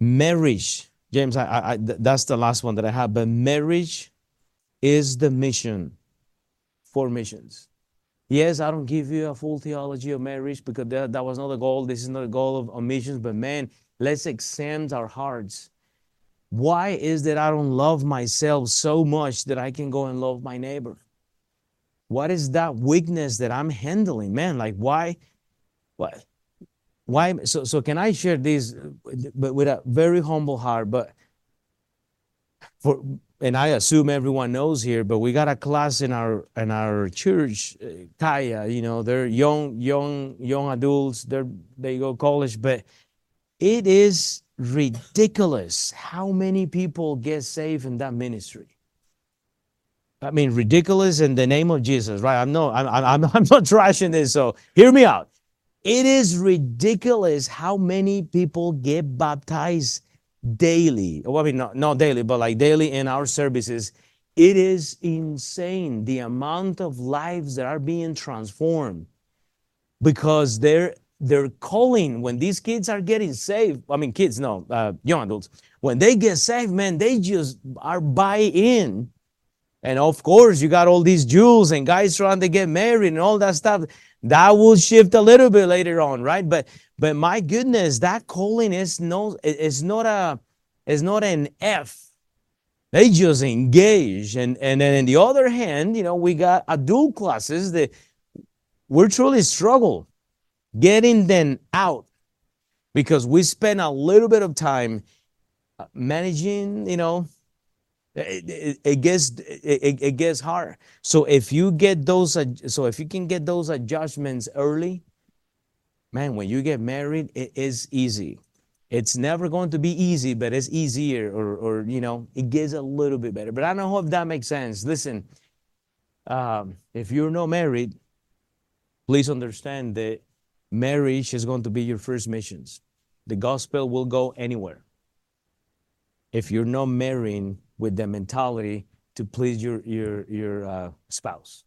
Marriage 0.00 0.90
James, 1.12 1.36
I, 1.36 1.72
I, 1.72 1.78
that's 1.78 2.24
the 2.24 2.36
last 2.36 2.64
one 2.64 2.74
that 2.76 2.84
I 2.84 2.90
have. 2.90 3.12
But 3.12 3.28
marriage 3.28 4.12
is 4.80 5.18
the 5.18 5.30
mission 5.30 5.96
for 6.84 7.10
missions. 7.10 7.68
Yes, 8.28 8.60
I 8.60 8.70
don't 8.70 8.86
give 8.86 9.10
you 9.10 9.28
a 9.28 9.34
full 9.34 9.58
theology 9.58 10.10
of 10.12 10.22
marriage 10.22 10.64
because 10.64 10.86
that, 10.88 11.12
that 11.12 11.24
was 11.24 11.38
not 11.38 11.48
the 11.48 11.56
goal. 11.56 11.84
This 11.84 12.02
is 12.02 12.08
not 12.08 12.22
the 12.22 12.28
goal 12.28 12.56
of, 12.56 12.70
of 12.70 12.82
missions. 12.82 13.18
But 13.18 13.34
man, 13.34 13.70
let's 14.00 14.24
examine 14.24 14.90
our 14.94 15.06
hearts. 15.06 15.68
Why 16.48 16.90
is 16.90 17.22
that 17.24 17.36
I 17.36 17.50
don't 17.50 17.70
love 17.70 18.04
myself 18.04 18.68
so 18.68 19.04
much 19.04 19.44
that 19.44 19.58
I 19.58 19.70
can 19.70 19.90
go 19.90 20.06
and 20.06 20.20
love 20.20 20.42
my 20.42 20.56
neighbor? 20.56 20.96
What 22.08 22.30
is 22.30 22.50
that 22.52 22.76
weakness 22.76 23.38
that 23.38 23.50
I'm 23.50 23.70
handling? 23.70 24.34
Man, 24.34 24.56
like 24.56 24.76
why? 24.76 25.16
What? 25.96 26.24
Why 27.06 27.34
so 27.44 27.64
so 27.64 27.82
can 27.82 27.98
i 27.98 28.12
share 28.12 28.36
this 28.36 28.74
but 29.34 29.54
with 29.54 29.68
a 29.68 29.82
very 29.84 30.20
humble 30.20 30.58
heart 30.58 30.90
but 30.90 31.12
for 32.78 33.02
and 33.40 33.56
i 33.56 33.68
assume 33.68 34.08
everyone 34.08 34.52
knows 34.52 34.82
here 34.82 35.02
but 35.04 35.18
we 35.18 35.32
got 35.32 35.48
a 35.48 35.56
class 35.56 36.00
in 36.00 36.12
our 36.12 36.46
in 36.56 36.70
our 36.70 37.08
church 37.08 37.76
uh, 37.82 37.88
kaya 38.18 38.66
you 38.66 38.82
know 38.82 39.02
they're 39.02 39.26
young 39.26 39.80
young 39.80 40.36
young 40.38 40.70
adults 40.70 41.24
they're 41.24 41.48
they 41.76 41.98
go 41.98 42.14
college 42.14 42.60
but 42.60 42.84
it 43.58 43.86
is 43.86 44.42
ridiculous 44.58 45.90
how 45.90 46.30
many 46.30 46.66
people 46.66 47.16
get 47.16 47.42
saved 47.42 47.84
in 47.84 47.98
that 47.98 48.14
ministry 48.14 48.72
I 50.22 50.30
mean, 50.30 50.54
ridiculous 50.54 51.18
in 51.18 51.34
the 51.34 51.46
name 51.48 51.70
of 51.72 51.82
Jesus, 51.82 52.20
right? 52.20 52.40
I'm 52.40 52.52
no, 52.52 52.70
I'm, 52.70 52.86
I'm, 52.86 53.24
I'm 53.24 53.44
not 53.50 53.64
trashing 53.64 54.12
this. 54.12 54.32
So 54.32 54.54
hear 54.74 54.92
me 54.92 55.04
out. 55.04 55.28
It 55.84 56.06
is 56.06 56.38
ridiculous 56.38 57.48
how 57.48 57.76
many 57.76 58.22
people 58.22 58.72
get 58.72 59.18
baptized 59.18 60.04
daily. 60.56 61.22
Well, 61.24 61.38
I 61.38 61.42
mean, 61.44 61.56
not, 61.56 61.74
not 61.74 61.98
daily, 61.98 62.22
but 62.22 62.38
like 62.38 62.58
daily 62.58 62.92
in 62.92 63.08
our 63.08 63.26
services. 63.26 63.92
It 64.36 64.56
is 64.56 64.96
insane 65.02 66.04
the 66.04 66.20
amount 66.20 66.80
of 66.80 66.98
lives 66.98 67.56
that 67.56 67.66
are 67.66 67.78
being 67.78 68.14
transformed 68.14 69.06
because 70.00 70.58
they're 70.58 70.94
they're 71.20 71.48
calling 71.48 72.20
when 72.20 72.38
these 72.38 72.58
kids 72.58 72.88
are 72.88 73.00
getting 73.00 73.32
saved. 73.32 73.84
I 73.88 73.96
mean, 73.96 74.12
kids, 74.12 74.40
no, 74.40 74.66
uh, 74.68 74.92
young 75.04 75.22
adults. 75.22 75.48
When 75.80 75.98
they 75.98 76.16
get 76.16 76.36
saved, 76.36 76.72
man, 76.72 76.98
they 76.98 77.20
just 77.20 77.58
are 77.76 78.00
buy 78.00 78.38
in. 78.38 79.08
And 79.84 79.98
of 80.00 80.22
course, 80.22 80.60
you 80.60 80.68
got 80.68 80.88
all 80.88 81.02
these 81.02 81.24
jewels 81.24 81.70
and 81.70 81.86
guys 81.86 82.16
trying 82.16 82.40
to 82.40 82.48
get 82.48 82.68
married 82.68 83.08
and 83.08 83.20
all 83.20 83.38
that 83.38 83.54
stuff. 83.54 83.84
That 84.22 84.50
will 84.56 84.76
shift 84.76 85.14
a 85.14 85.20
little 85.20 85.50
bit 85.50 85.66
later 85.66 86.00
on, 86.00 86.22
right? 86.22 86.48
But 86.48 86.68
but 86.98 87.16
my 87.16 87.40
goodness, 87.40 87.98
that 88.00 88.26
calling 88.26 88.72
is 88.72 89.00
no 89.00 89.36
is 89.42 89.82
not 89.82 90.06
a 90.06 90.38
is 90.86 91.02
not 91.02 91.24
an 91.24 91.48
F. 91.60 91.98
They 92.92 93.08
just 93.10 93.42
engage. 93.42 94.36
And 94.36 94.56
and 94.58 94.80
then 94.80 94.98
on 94.98 95.04
the 95.06 95.16
other 95.16 95.48
hand, 95.48 95.96
you 95.96 96.02
know, 96.02 96.14
we 96.14 96.34
got 96.34 96.64
adult 96.68 97.16
classes 97.16 97.72
that 97.72 97.92
we're 98.88 99.08
truly 99.08 99.42
struggle 99.42 100.06
getting 100.78 101.26
them 101.26 101.58
out 101.72 102.06
because 102.94 103.26
we 103.26 103.42
spend 103.42 103.80
a 103.80 103.90
little 103.90 104.28
bit 104.28 104.42
of 104.42 104.54
time 104.54 105.02
uh, 105.78 105.86
managing, 105.94 106.88
you 106.88 106.96
know, 106.96 107.26
it, 108.14 108.48
it, 108.48 108.78
it 108.84 109.00
gets 109.00 109.30
it, 109.40 110.02
it 110.02 110.16
gets 110.16 110.40
hard. 110.40 110.76
So 111.02 111.24
if 111.24 111.52
you 111.52 111.72
get 111.72 112.04
those 112.04 112.36
so 112.66 112.86
if 112.86 112.98
you 112.98 113.06
can 113.06 113.26
get 113.26 113.46
those 113.46 113.70
adjustments 113.70 114.48
early 114.54 115.02
man 116.12 116.36
when 116.36 116.48
you 116.48 116.62
get 116.62 116.80
married 116.80 117.30
it 117.34 117.52
is 117.54 117.88
easy. 117.90 118.38
It's 118.90 119.16
never 119.16 119.48
going 119.48 119.70
to 119.70 119.78
be 119.78 119.90
easy 119.90 120.34
but 120.34 120.52
it's 120.52 120.68
easier 120.70 121.32
or 121.32 121.56
or 121.56 121.82
you 121.82 122.00
know 122.00 122.28
it 122.34 122.50
gets 122.50 122.74
a 122.74 122.82
little 122.82 123.18
bit 123.18 123.32
better. 123.34 123.52
But 123.52 123.64
i 123.64 123.68
don't 123.68 123.90
know 123.90 123.98
if 123.98 124.06
that 124.10 124.26
makes 124.26 124.46
sense. 124.46 124.84
Listen 124.84 125.24
um, 126.26 126.76
if 126.92 127.10
you're 127.10 127.30
not 127.30 127.46
married 127.48 127.94
please 129.06 129.30
understand 129.30 129.94
that 129.94 130.20
marriage 130.70 131.34
is 131.34 131.44
going 131.44 131.62
to 131.62 131.70
be 131.70 131.82
your 131.82 131.98
first 131.98 132.28
missions. 132.28 132.80
The 133.26 133.36
gospel 133.36 133.88
will 133.88 134.04
go 134.04 134.34
anywhere. 134.36 134.84
If 136.32 136.50
you're 136.50 136.64
not 136.64 136.86
marrying 136.86 137.58
with 137.82 137.96
the 137.96 138.06
mentality 138.06 138.86
to 139.16 139.22
please 139.36 139.62
your 139.66 139.78
your 139.96 140.12
your 140.30 140.56
uh, 140.74 140.90
spouse. 141.08 141.64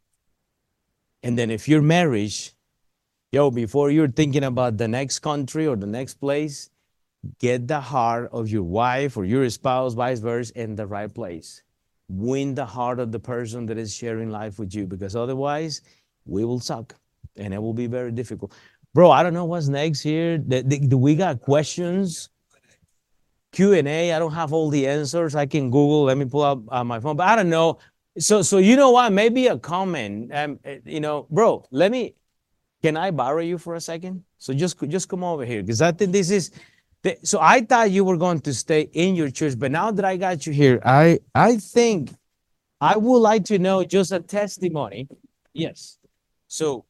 And 1.21 1.37
then 1.37 1.51
if 1.51 1.67
you're 1.67 1.87
married, 1.97 2.33
yo, 3.31 3.51
before 3.51 3.91
you're 3.91 4.15
thinking 4.21 4.45
about 4.45 4.77
the 4.77 4.87
next 4.87 5.19
country 5.19 5.67
or 5.67 5.75
the 5.75 5.91
next 5.99 6.15
place, 6.25 6.69
get 7.39 7.67
the 7.67 7.81
heart 7.81 8.29
of 8.31 8.47
your 8.55 8.63
wife 8.63 9.17
or 9.17 9.25
your 9.25 9.49
spouse, 9.49 9.93
vice 9.93 10.21
versa, 10.21 10.53
in 10.55 10.75
the 10.75 10.87
right 10.87 11.13
place. 11.13 11.61
Win 12.07 12.55
the 12.55 12.65
heart 12.65 12.99
of 12.99 13.11
the 13.11 13.19
person 13.19 13.65
that 13.65 13.77
is 13.77 13.93
sharing 14.01 14.29
life 14.29 14.59
with 14.59 14.71
you, 14.77 14.85
because 14.85 15.15
otherwise, 15.15 15.81
we 16.25 16.45
will 16.45 16.61
suck, 16.61 16.95
and 17.35 17.53
it 17.53 17.61
will 17.61 17.73
be 17.73 17.87
very 17.87 18.11
difficult. 18.11 18.53
Bro, 18.93 19.09
I 19.11 19.23
don't 19.23 19.33
know 19.33 19.45
what's 19.45 19.67
next 19.67 20.01
here. 20.01 20.37
Do 20.37 20.97
we 20.97 21.15
got 21.15 21.41
questions? 21.41 22.29
Q&A. 23.55 24.13
I 24.13 24.19
don't 24.19 24.33
have 24.33 24.51
all 24.51 24.69
the 24.69 24.85
answers. 24.85 25.33
I 25.33 25.45
can 25.45 25.71
Google. 25.71 26.03
Let 26.03 26.17
me 26.17 26.25
pull 26.25 26.41
up 26.41 26.59
uh, 26.69 26.83
my 26.83 26.99
phone. 26.99 27.15
But 27.15 27.29
I 27.29 27.37
don't 27.37 27.49
know. 27.49 27.79
So, 28.19 28.41
so 28.41 28.57
you 28.57 28.75
know 28.75 28.91
what? 28.91 29.13
Maybe 29.13 29.47
a 29.47 29.57
comment. 29.57 30.29
Um, 30.33 30.59
eh, 30.65 30.79
you 30.85 30.99
know, 30.99 31.25
bro, 31.29 31.65
let 31.71 31.89
me, 31.89 32.15
can 32.83 32.97
I 32.97 33.11
borrow 33.11 33.41
you 33.41 33.57
for 33.57 33.75
a 33.75 33.81
second? 33.81 34.25
So 34.39 34.53
just, 34.53 34.77
just 34.89 35.07
come 35.07 35.23
over 35.23 35.45
here. 35.45 35.63
Because 35.63 35.81
I 35.81 35.93
think 35.93 36.11
this 36.11 36.31
is, 36.31 36.51
the, 37.01 37.17
so 37.23 37.39
I 37.41 37.61
thought 37.61 37.91
you 37.91 38.03
were 38.03 38.17
going 38.17 38.41
to 38.41 38.53
stay 38.53 38.89
in 38.91 39.15
your 39.15 39.31
church. 39.31 39.57
But 39.57 39.71
now 39.71 39.89
that 39.89 40.03
I 40.03 40.17
got 40.17 40.45
you 40.45 40.51
here, 40.51 40.81
I, 40.85 41.19
I 41.33 41.55
think 41.55 42.11
I 42.81 42.97
would 42.97 43.19
like 43.19 43.45
to 43.45 43.57
know 43.57 43.85
just 43.85 44.11
a 44.11 44.19
testimony. 44.19 45.07
Yes. 45.53 45.97
So 46.49 46.83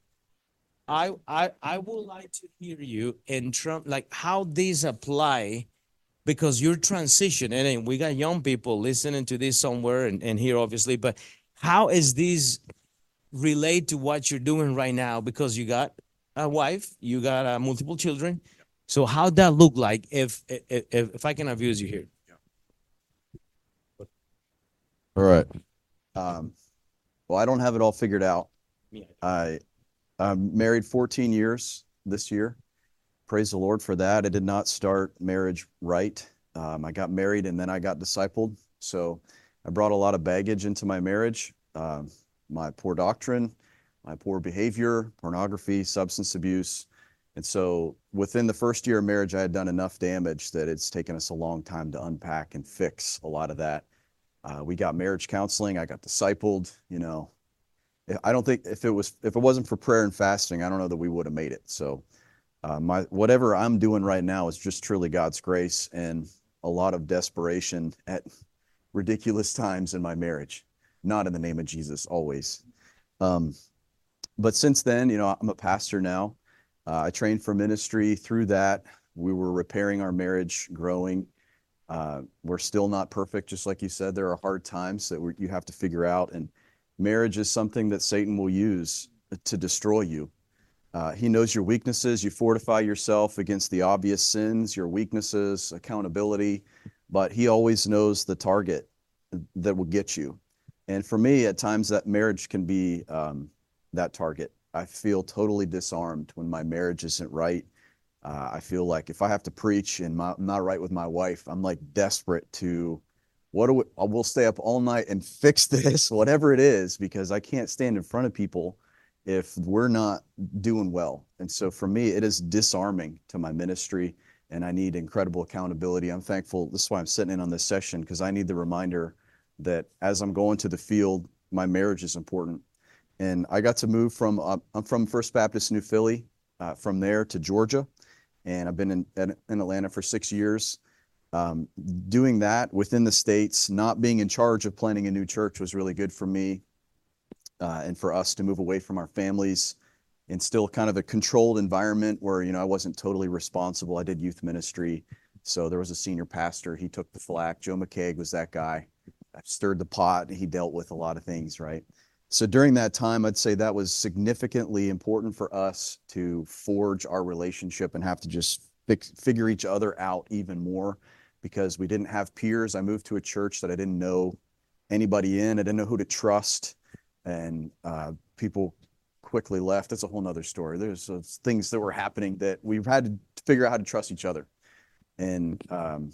I, 0.87 1.11
I, 1.27 1.51
I 1.61 1.77
would 1.77 2.05
like 2.05 2.31
to 2.31 2.47
hear 2.57 2.81
you 2.81 3.17
in 3.27 3.51
terms, 3.51 3.85
like 3.85 4.11
how 4.11 4.45
these 4.45 4.83
apply 4.83 5.67
because 6.26 6.61
you're 6.61 6.76
transitioning. 6.76 7.76
And 7.76 7.88
we 7.88 7.97
got 7.97 8.15
young 8.15 8.41
people 8.41 8.80
listening 8.80 9.26
to 9.26 9.38
this 9.38 9.60
somewhere 9.60 10.07
and, 10.07 10.22
and 10.23 10.39
here 10.39 10.57
obviously 10.57 10.97
but 10.97 11.18
how 11.53 11.89
is 11.89 12.14
this 12.14 12.60
relate 13.31 13.88
to 13.89 13.97
what 13.97 14.30
you're 14.30 14.39
doing 14.39 14.76
right 14.76 14.93
now? 14.93 15.22
Because 15.22 15.57
you 15.57 15.65
got 15.65 15.93
a 16.35 16.49
wife 16.49 16.95
you 16.99 17.22
got 17.22 17.45
uh, 17.45 17.60
multiple 17.60 17.95
children. 17.95 18.41
So 18.88 19.06
how 19.06 19.30
that 19.31 19.53
look 19.53 19.77
like 19.77 20.07
if 20.11 20.43
if 20.47 20.85
if 20.91 21.26
i 21.26 21.34
can 21.34 21.47
abuse 21.47 21.81
you 21.81 21.88
here? 21.88 22.07
All 25.15 25.23
right. 25.23 25.47
Um, 26.15 26.53
well 27.27 27.39
i 27.39 27.45
don't 27.45 27.60
have 27.60 27.76
it 27.76 27.81
all 27.81 27.91
figured 27.91 28.23
out. 28.23 28.49
I 29.22 29.60
i'm 30.19 30.56
married 30.56 30.85
14 30.85 31.34
years 31.34 31.84
this 32.06 32.31
year 32.31 32.56
praise 33.27 33.52
the 33.52 33.57
Lord 33.57 33.81
for 33.81 33.95
that. 33.95 34.26
I 34.26 34.30
did 34.30 34.43
not 34.43 34.68
start 34.68 35.14
marriage 35.19 35.68
right. 35.81 36.27
Um, 36.56 36.85
I 36.85 36.91
got 36.91 37.10
married 37.10 37.45
and 37.45 37.60
then 37.60 37.69
I 37.69 37.80
got 37.80 37.99
discipled. 37.99 38.56
So 38.80 39.19
I 39.65 39.72
brought 39.72 39.91
a 39.91 39.95
lot 39.95 40.14
of 40.14 40.23
baggage 40.23 40.65
into 40.65 40.85
my 40.85 40.99
marriage 40.99 41.53
uh, 41.76 42.03
my 42.49 42.72
poor 42.72 42.95
doctrine, 42.95 43.53
my 44.06 44.15
poor 44.15 44.39
behavior, 44.39 45.11
pornography, 45.18 45.84
substance 45.84 46.35
abuse. 46.35 46.88
And 47.35 47.45
so 47.45 47.97
within 48.14 48.47
the 48.47 48.53
first 48.53 48.88
year 48.88 48.99
of 48.99 49.03
marriage, 49.03 49.35
I 49.35 49.41
had 49.41 49.52
done 49.52 49.68
enough 49.68 49.99
damage 49.99 50.52
that 50.52 50.69
it's 50.69 50.89
taken 50.89 51.15
us 51.15 51.30
a 51.30 51.34
long 51.34 51.64
time 51.64 51.91
to 51.91 52.03
unpack 52.03 52.56
and 52.56 52.65
fix 52.65 53.19
a 53.23 53.27
lot 53.27 53.52
of 53.52 53.57
that. 53.57 53.84
Uh, 54.43 54.64
we 54.64 54.76
got 54.76 54.95
marriage 54.95 55.27
counseling. 55.27 55.77
I 55.77 55.85
got 55.85 56.02
discipled. 56.02 56.77
You 56.89 56.99
know, 56.99 57.31
I 58.23 58.31
don't 58.31 58.45
think 58.45 58.61
if 58.65 58.85
it 58.85 58.91
was 58.91 59.18
if 59.23 59.35
it 59.35 59.39
wasn't 59.39 59.68
for 59.68 59.76
prayer 59.76 60.03
and 60.03 60.15
fasting, 60.15 60.64
I 60.64 60.69
don't 60.69 60.77
know 60.77 60.88
that 60.88 60.95
we 60.95 61.10
would 61.10 61.26
have 61.26 61.34
made 61.34 61.52
it. 61.52 61.64
So, 61.65 62.03
uh, 62.65 62.79
my 62.79 63.01
whatever 63.11 63.55
I'm 63.55 63.77
doing 63.77 64.03
right 64.03 64.23
now 64.23 64.47
is 64.47 64.57
just 64.57 64.83
truly 64.83 65.07
God's 65.07 65.39
grace 65.39 65.87
and 65.93 66.27
a 66.63 66.69
lot 66.69 66.95
of 66.95 67.05
desperation 67.05 67.93
at 68.07 68.23
ridiculous 68.91 69.53
times 69.53 69.93
in 69.93 70.01
my 70.01 70.15
marriage, 70.15 70.65
not 71.03 71.27
in 71.27 71.33
the 71.33 71.37
name 71.37 71.59
of 71.59 71.65
Jesus 71.65 72.07
always. 72.07 72.63
Um, 73.21 73.53
but 74.39 74.55
since 74.55 74.81
then, 74.81 75.11
you 75.11 75.17
know, 75.19 75.37
I'm 75.39 75.49
a 75.49 75.55
pastor 75.55 76.01
now. 76.01 76.35
Uh, 76.87 77.03
I 77.03 77.11
trained 77.11 77.43
for 77.43 77.53
ministry 77.53 78.15
through 78.15 78.47
that. 78.47 78.85
We 79.13 79.31
were 79.31 79.51
repairing 79.51 80.01
our 80.01 80.11
marriage, 80.11 80.67
growing. 80.73 81.27
Uh, 81.87 82.21
we're 82.43 82.57
still 82.57 82.87
not 82.87 83.11
perfect, 83.11 83.47
just 83.47 83.67
like 83.67 83.83
you 83.83 83.89
said. 83.89 84.15
There 84.15 84.31
are 84.31 84.37
hard 84.37 84.65
times 84.65 85.07
that 85.09 85.35
you 85.37 85.47
have 85.49 85.65
to 85.65 85.73
figure 85.73 86.03
out, 86.03 86.31
and 86.31 86.49
marriage 86.97 87.37
is 87.37 87.49
something 87.49 87.89
that 87.89 88.01
Satan 88.01 88.37
will 88.37 88.49
use 88.49 89.09
to 89.43 89.55
destroy 89.55 90.01
you. 90.01 90.31
Uh, 90.95 91.11
he 91.11 91.27
knows 91.27 91.53
your 91.53 91.65
weaknesses. 91.65 92.23
You 92.23 92.30
fortify 92.30 92.80
yourself 92.80 93.38
against 93.38 93.69
the 93.69 93.81
obvious 93.81 94.23
sins, 94.23 94.77
your 94.77 94.88
weaknesses, 94.88 95.73
accountability, 95.73 96.63
but 97.09 97.34
he 97.34 97.49
always 97.49 97.85
knows 97.85 98.23
the 98.23 98.34
target 98.34 98.88
that 99.57 99.76
will 99.76 99.84
get 99.84 100.15
you. 100.15 100.39
And 100.88 101.05
for 101.05 101.17
me, 101.17 101.47
at 101.47 101.57
times, 101.57 101.89
that 101.89 102.07
marriage 102.07 102.47
can 102.47 102.63
be 102.63 103.03
um, 103.09 103.49
that 103.91 104.13
target. 104.13 104.53
I 104.73 104.85
feel 104.85 105.22
totally 105.22 105.65
disarmed 105.65 106.31
when 106.35 106.49
my 106.49 106.63
marriage 106.63 107.03
isn't 107.03 107.30
right. 107.30 107.65
Uh, 108.23 108.51
I 108.53 108.61
feel 108.61 108.85
like 108.85 109.09
if 109.09 109.22
I 109.22 109.27
have 109.27 109.43
to 109.43 109.51
preach 109.51 109.99
and 109.99 110.15
my, 110.15 110.34
I'm 110.38 110.45
not 110.45 110.63
right 110.63 110.80
with 110.80 110.91
my 110.91 111.05
wife, 111.07 111.43
I'm 111.45 111.61
like 111.61 111.80
desperate 111.91 112.49
to 112.53 113.01
what 113.51 113.67
do 113.67 113.73
we, 113.73 113.84
uh, 114.01 114.05
we'll 114.05 114.23
stay 114.23 114.45
up 114.45 114.59
all 114.59 114.80
night 114.80 115.07
and 115.09 115.26
fix 115.26 115.67
this, 115.67 116.09
whatever 116.09 116.53
it 116.53 116.61
is, 116.61 116.95
because 116.95 117.34
I 117.34 117.41
can't 117.41 117.69
stand 117.69 117.97
in 117.97 118.03
front 118.03 118.27
of 118.27 118.34
people 118.34 118.77
if 119.26 119.57
we're 119.57 119.88
not 119.88 120.23
doing 120.61 120.91
well. 120.91 121.26
And 121.39 121.52
so 121.52 121.72
for 121.72 121.88
me, 121.88 122.10
it 122.10 122.23
is 122.23 122.39
disarming 122.39 123.19
to 123.27 123.38
my 123.38 123.52
ministry 123.52 124.15
and 124.52 124.64
I 124.64 124.72
need 124.72 124.95
incredible 124.95 125.41
accountability. 125.41 126.10
I'm 126.10 126.22
thankful. 126.22 126.69
This 126.69 126.84
is 126.84 126.91
why 126.91 126.99
I'm 126.99 127.07
sitting 127.07 127.34
in 127.34 127.39
on 127.39 127.49
this 127.49 127.64
session 127.64 128.02
because 128.02 128.22
I 128.22 128.30
need 128.30 128.47
the 128.47 128.56
reminder 128.56 129.15
that 129.60 129.85
as 130.02 130.22
I'm 130.22 130.34
going 130.34 130.57
to 130.57 130.69
the 130.69 130.77
field, 130.77 131.27
my 131.52 131.65
marriage 131.65 132.03
is 132.03 132.15
important. 132.15 132.61
And 133.19 133.45
I 133.49 133.61
got 133.61 133.77
to 133.77 133.88
move 133.88 134.14
from, 134.14 134.39
uh, 134.39 134.57
I'm 134.73 134.84
from 134.84 135.07
First 135.07 135.34
Baptist 135.34 135.72
New 135.72 135.81
Philly, 135.81 136.26
uh, 136.60 136.76
from 136.76 136.99
there 136.99 137.26
to 137.26 137.39
Georgia. 137.39 137.88
And 138.45 138.69
I've 138.69 138.77
been 138.77 138.91
in, 138.91 139.06
in 139.18 139.60
Atlanta 139.61 139.89
for 139.89 140.02
six 140.02 140.31
years. 140.31 140.80
Um, 141.34 141.68
doing 142.10 142.39
that 142.39 142.73
within 142.73 143.03
the 143.03 143.11
States, 143.11 143.69
not 143.69 143.99
being 143.99 144.19
in 144.19 144.30
charge 144.30 144.65
of 144.65 144.76
planning 144.76 145.07
a 145.07 145.11
new 145.11 145.26
church 145.26 145.60
was 145.60 145.73
really 145.73 145.93
good 145.93 146.14
for 146.14 146.27
me 146.27 146.61
Uh, 147.61 147.82
and 147.86 147.98
for 147.98 148.14
us 148.14 148.36
to 148.36 148.44
move 148.44 148.60
away 148.60 148.80
from 148.80 148.98
our 148.98 149.07
families 149.07 149.76
and 150.27 150.41
still 150.41 150.68
kind 150.68 150.90
of 150.90 150.98
a 150.98 151.03
controlled 151.03 151.57
environment 151.57 152.18
where, 152.22 152.41
you 152.41 152.52
know, 152.52 152.61
I 152.61 152.65
wasn't 152.65 152.98
totally 152.98 153.27
responsible. 153.27 153.98
I 153.98 154.03
did 154.03 154.19
youth 154.19 154.44
ministry. 154.44 155.03
So 155.44 155.69
there 155.69 155.80
was 155.80 155.91
a 155.91 155.95
senior 155.95 156.26
pastor. 156.26 156.76
He 156.76 156.90
took 156.90 157.11
the 157.14 157.19
flack. 157.19 157.61
Joe 157.61 157.77
McCaig 157.77 158.18
was 158.18 158.32
that 158.32 158.52
guy. 158.52 158.88
I 159.36 159.40
stirred 159.44 159.80
the 159.80 159.86
pot. 159.86 160.30
He 160.32 160.45
dealt 160.45 160.73
with 160.73 160.91
a 160.91 160.95
lot 160.95 161.18
of 161.18 161.23
things, 161.23 161.60
right? 161.60 161.84
So 162.30 162.48
during 162.48 162.73
that 162.73 162.94
time, 162.94 163.26
I'd 163.26 163.38
say 163.38 163.53
that 163.56 163.73
was 163.73 163.94
significantly 163.94 164.90
important 164.90 165.36
for 165.36 165.53
us 165.53 165.99
to 166.10 166.44
forge 166.45 167.06
our 167.06 167.23
relationship 167.23 167.95
and 167.95 168.03
have 168.03 168.19
to 168.22 168.27
just 168.27 168.64
fix, 168.88 169.11
figure 169.11 169.49
each 169.49 169.65
other 169.65 169.99
out 170.02 170.27
even 170.32 170.60
more 170.60 170.98
because 171.44 171.77
we 171.77 171.86
didn't 171.86 172.07
have 172.07 172.34
peers. 172.34 172.73
I 172.73 172.82
moved 172.82 173.06
to 173.07 173.18
a 173.18 173.22
church 173.22 173.61
that 173.61 173.69
I 173.69 173.76
didn't 173.76 173.99
know 173.99 174.34
anybody 174.90 175.40
in. 175.40 175.60
I 175.60 175.64
didn't 175.64 175.77
know 175.77 175.86
who 175.86 175.98
to 175.98 176.06
trust. 176.06 176.76
And 177.26 177.72
uh, 177.84 178.11
people 178.38 178.76
quickly 179.22 179.60
left. 179.60 179.89
That's 179.89 180.03
a 180.03 180.07
whole 180.07 180.22
nother 180.22 180.43
story. 180.43 180.77
There's 180.77 181.10
things 181.43 181.69
that 181.72 181.80
were 181.80 181.91
happening 181.91 182.38
that 182.38 182.60
we've 182.61 182.85
had 182.85 183.06
to 183.06 183.43
figure 183.45 183.65
out 183.65 183.72
how 183.72 183.77
to 183.77 183.84
trust 183.84 184.11
each 184.11 184.26
other. 184.26 184.47
And 185.18 185.61
um, 185.72 186.11